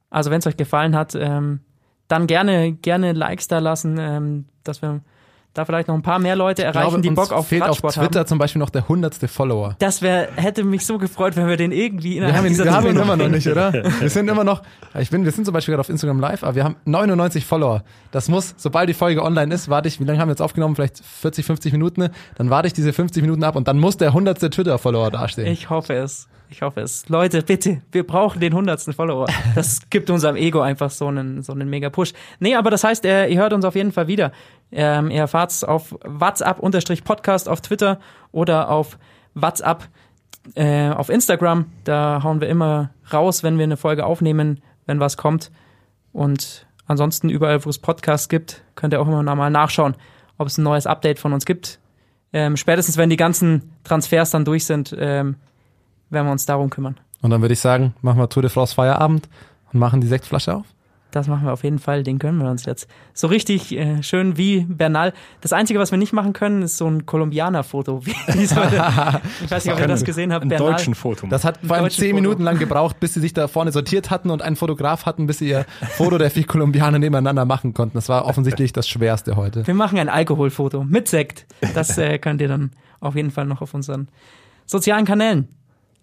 Also 0.09 0.31
wenn 0.31 0.39
es 0.39 0.47
euch 0.47 0.57
gefallen 0.57 0.95
hat, 0.95 1.15
ähm, 1.15 1.61
dann 2.07 2.27
gerne, 2.27 2.73
gerne 2.73 3.13
Likes 3.13 3.47
da 3.47 3.59
lassen, 3.59 3.97
ähm, 3.99 4.45
dass 4.63 4.81
wir 4.81 5.01
da 5.57 5.65
vielleicht 5.65 5.87
noch 5.87 5.95
ein 5.95 6.03
paar 6.03 6.19
mehr 6.19 6.35
Leute 6.35 6.61
Ich 6.61 6.67
erreichen, 6.67 6.89
glaube, 6.89 7.01
die 7.01 7.09
Bock 7.09 7.31
auf 7.31 7.47
fehlt 7.47 7.63
auf 7.63 7.69
Radsport 7.69 7.95
Twitter 7.95 8.19
haben. 8.19 8.27
zum 8.27 8.37
Beispiel 8.37 8.59
noch 8.59 8.69
der 8.69 8.87
hundertste 8.87 9.27
Follower. 9.27 9.75
Das 9.79 10.01
wär, 10.01 10.29
hätte 10.35 10.63
mich 10.63 10.85
so 10.85 10.97
gefreut, 10.97 11.35
wenn 11.35 11.47
wir 11.47 11.57
den 11.57 11.71
irgendwie 11.71 12.11
Wir 12.11 12.17
innerhalb 12.17 12.37
haben 12.37 12.45
ihn, 12.45 12.49
dieser 12.49 12.65
wir 12.65 12.73
haben 12.73 12.87
ihn 12.87 12.97
immer 12.97 13.17
noch 13.17 13.27
nicht, 13.27 13.47
oder? 13.47 13.73
Wir 13.99 14.09
sind 14.09 14.29
immer 14.29 14.43
noch, 14.43 14.61
ich 14.99 15.09
bin, 15.09 15.25
wir 15.25 15.31
sind 15.31 15.45
zum 15.45 15.53
Beispiel 15.53 15.71
gerade 15.73 15.81
auf 15.81 15.89
Instagram 15.89 16.19
live, 16.19 16.43
aber 16.43 16.55
wir 16.55 16.63
haben 16.63 16.75
99 16.85 17.45
Follower. 17.45 17.83
Das 18.11 18.29
muss, 18.29 18.53
sobald 18.57 18.87
die 18.89 18.93
Folge 18.93 19.23
online 19.23 19.53
ist, 19.53 19.69
warte 19.69 19.87
ich, 19.87 19.99
wie 19.99 20.03
lange 20.03 20.19
haben 20.19 20.27
wir 20.27 20.33
jetzt 20.33 20.41
aufgenommen? 20.41 20.75
Vielleicht 20.75 20.99
40, 21.03 21.45
50 21.45 21.71
Minuten. 21.73 22.09
Dann 22.35 22.49
warte 22.49 22.67
ich 22.67 22.73
diese 22.73 22.93
50 22.93 23.21
Minuten 23.23 23.43
ab 23.43 23.55
und 23.55 23.67
dann 23.67 23.79
muss 23.79 23.97
der 23.97 24.13
hundertste 24.13 24.49
Twitter-Follower 24.49 25.09
dastehen. 25.11 25.47
Ich 25.47 25.69
hoffe 25.69 25.93
es. 25.93 26.27
Ich 26.49 26.61
hoffe 26.61 26.81
es. 26.81 27.09
Leute, 27.09 27.41
bitte, 27.41 27.81
wir 27.91 28.07
brauchen 28.07 28.39
den 28.39 28.53
hundertsten 28.53 28.93
Follower. 28.93 29.27
Das 29.55 29.81
gibt 29.89 30.09
unserem 30.09 30.35
Ego 30.37 30.61
einfach 30.61 30.89
so 30.89 31.07
einen, 31.07 31.43
so 31.43 31.51
einen 31.51 31.69
mega 31.69 31.89
Push. 31.89 32.13
Nee, 32.39 32.55
aber 32.55 32.69
das 32.69 32.83
heißt, 32.83 33.05
äh, 33.05 33.27
ihr 33.27 33.39
hört 33.39 33.53
uns 33.53 33.65
auf 33.65 33.75
jeden 33.75 33.91
Fall 33.91 34.07
wieder. 34.07 34.31
Ähm, 34.71 35.11
ihr 35.11 35.19
erfahrt's 35.19 35.63
auf 35.63 35.95
WhatsApp-Podcast 36.05 37.49
auf 37.49 37.61
Twitter 37.61 37.99
oder 38.31 38.69
auf 38.69 38.97
WhatsApp 39.33 39.89
äh, 40.55 40.89
auf 40.89 41.09
Instagram. 41.09 41.65
Da 41.83 42.21
hauen 42.23 42.39
wir 42.39 42.47
immer 42.47 42.91
raus, 43.11 43.43
wenn 43.43 43.57
wir 43.57 43.63
eine 43.63 43.77
Folge 43.77 44.05
aufnehmen, 44.05 44.61
wenn 44.85 44.99
was 44.99 45.17
kommt. 45.17 45.51
Und 46.13 46.65
ansonsten 46.85 47.29
überall, 47.29 47.63
wo 47.65 47.69
es 47.69 47.79
Podcasts 47.79 48.29
gibt, 48.29 48.63
könnt 48.75 48.93
ihr 48.93 49.01
auch 49.01 49.07
immer 49.07 49.23
noch 49.23 49.35
mal 49.35 49.49
nachschauen, 49.49 49.95
ob 50.37 50.47
es 50.47 50.57
ein 50.57 50.63
neues 50.63 50.87
Update 50.87 51.19
von 51.19 51.33
uns 51.33 51.45
gibt. 51.45 51.79
Ähm, 52.33 52.57
spätestens, 52.57 52.97
wenn 52.97 53.09
die 53.09 53.17
ganzen 53.17 53.73
Transfers 53.83 54.31
dann 54.31 54.45
durch 54.45 54.65
sind, 54.65 54.95
ähm, 54.97 55.35
werden 56.09 56.27
wir 56.27 56.31
uns 56.31 56.45
darum 56.45 56.69
kümmern. 56.69 56.97
Und 57.21 57.31
dann 57.31 57.41
würde 57.41 57.53
ich 57.53 57.59
sagen, 57.59 57.93
machen 58.01 58.19
wir 58.19 58.29
Tour 58.29 58.43
de 58.43 58.51
France 58.51 58.75
Feierabend 58.75 59.27
und 59.73 59.79
machen 59.79 60.01
die 60.01 60.07
Sektflasche 60.07 60.55
auf. 60.55 60.65
Das 61.11 61.27
machen 61.27 61.45
wir 61.45 61.53
auf 61.53 61.63
jeden 61.63 61.79
Fall, 61.79 62.03
den 62.03 62.19
können 62.19 62.37
wir 62.39 62.49
uns 62.49 62.65
jetzt. 62.65 62.87
So 63.13 63.27
richtig 63.27 63.75
äh, 63.75 64.03
schön 64.03 64.37
wie 64.37 64.65
Bernal. 64.67 65.13
Das 65.39 65.53
Einzige, 65.53 65.79
was 65.79 65.91
wir 65.91 65.97
nicht 65.97 66.11
machen 66.11 66.33
können, 66.33 66.61
ist 66.61 66.77
so 66.77 66.85
ein 66.85 67.05
Kolumbianer-Foto. 67.05 68.01
Ich 68.37 69.51
weiß 69.51 69.65
nicht, 69.65 69.73
ob 69.73 69.79
ihr 69.79 69.87
das 69.87 70.03
gesehen 70.03 70.33
habt. 70.33 70.43
Ein 70.43 70.49
Bernal. 70.49 70.73
deutschen 70.73 70.95
Foto. 70.95 71.27
Das 71.27 71.45
hat 71.45 71.59
vor 71.65 71.77
allem 71.77 71.89
zehn 71.89 72.09
Foto. 72.09 72.15
Minuten 72.15 72.43
lang 72.43 72.59
gebraucht, 72.59 72.99
bis 72.99 73.13
sie 73.13 73.21
sich 73.21 73.33
da 73.33 73.47
vorne 73.47 73.71
sortiert 73.71 74.11
hatten 74.11 74.29
und 74.29 74.41
einen 74.41 74.57
Fotograf 74.57 75.05
hatten, 75.05 75.27
bis 75.27 75.39
sie 75.39 75.49
ihr 75.49 75.65
Foto 75.95 76.17
der 76.17 76.29
vier 76.29 76.45
Kolumbianer 76.45 76.99
nebeneinander 76.99 77.45
machen 77.45 77.73
konnten. 77.73 77.95
Das 77.95 78.09
war 78.09 78.25
offensichtlich 78.25 78.73
das 78.73 78.87
Schwerste 78.89 79.37
heute. 79.37 79.65
Wir 79.65 79.73
machen 79.73 79.97
ein 79.97 80.09
Alkoholfoto 80.09 80.83
mit 80.83 81.07
Sekt. 81.07 81.45
Das 81.73 81.97
äh, 81.97 82.19
könnt 82.19 82.41
ihr 82.41 82.47
dann 82.49 82.71
auf 82.99 83.15
jeden 83.15 83.31
Fall 83.31 83.45
noch 83.45 83.61
auf 83.61 83.73
unseren 83.73 84.09
sozialen 84.65 85.05
Kanälen 85.05 85.47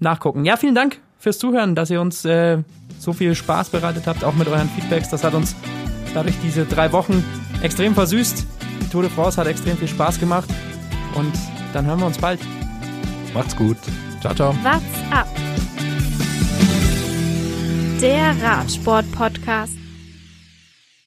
nachgucken. 0.04 0.44
Ja, 0.44 0.56
vielen 0.56 0.76
Dank 0.76 1.00
fürs 1.18 1.38
Zuhören, 1.38 1.74
dass 1.74 1.90
ihr 1.90 2.00
uns 2.00 2.24
äh, 2.24 2.58
so 2.98 3.12
viel 3.12 3.34
Spaß 3.34 3.70
bereitet 3.70 4.06
habt, 4.06 4.22
auch 4.22 4.34
mit 4.34 4.46
euren 4.46 4.68
Feedbacks. 4.68 5.08
Das 5.08 5.24
hat 5.24 5.34
uns 5.34 5.56
dadurch 6.14 6.36
diese 6.44 6.64
drei 6.64 6.92
Wochen 6.92 7.24
extrem 7.62 7.94
versüßt. 7.94 8.46
Die 8.82 8.88
Tour 8.88 9.02
de 9.02 9.10
France 9.10 9.40
hat 9.40 9.48
extrem 9.48 9.76
viel 9.76 9.88
Spaß 9.88 10.20
gemacht. 10.20 10.48
Und 11.14 11.32
dann 11.72 11.86
hören 11.86 11.98
wir 11.98 12.06
uns 12.06 12.18
bald. 12.18 12.40
Macht's 13.32 13.56
gut. 13.56 13.76
Ciao, 14.20 14.34
ciao. 14.34 14.54
What's 14.62 14.82
up? 15.10 15.26
Der 18.00 18.34
Radsport-Podcast. 18.42 19.83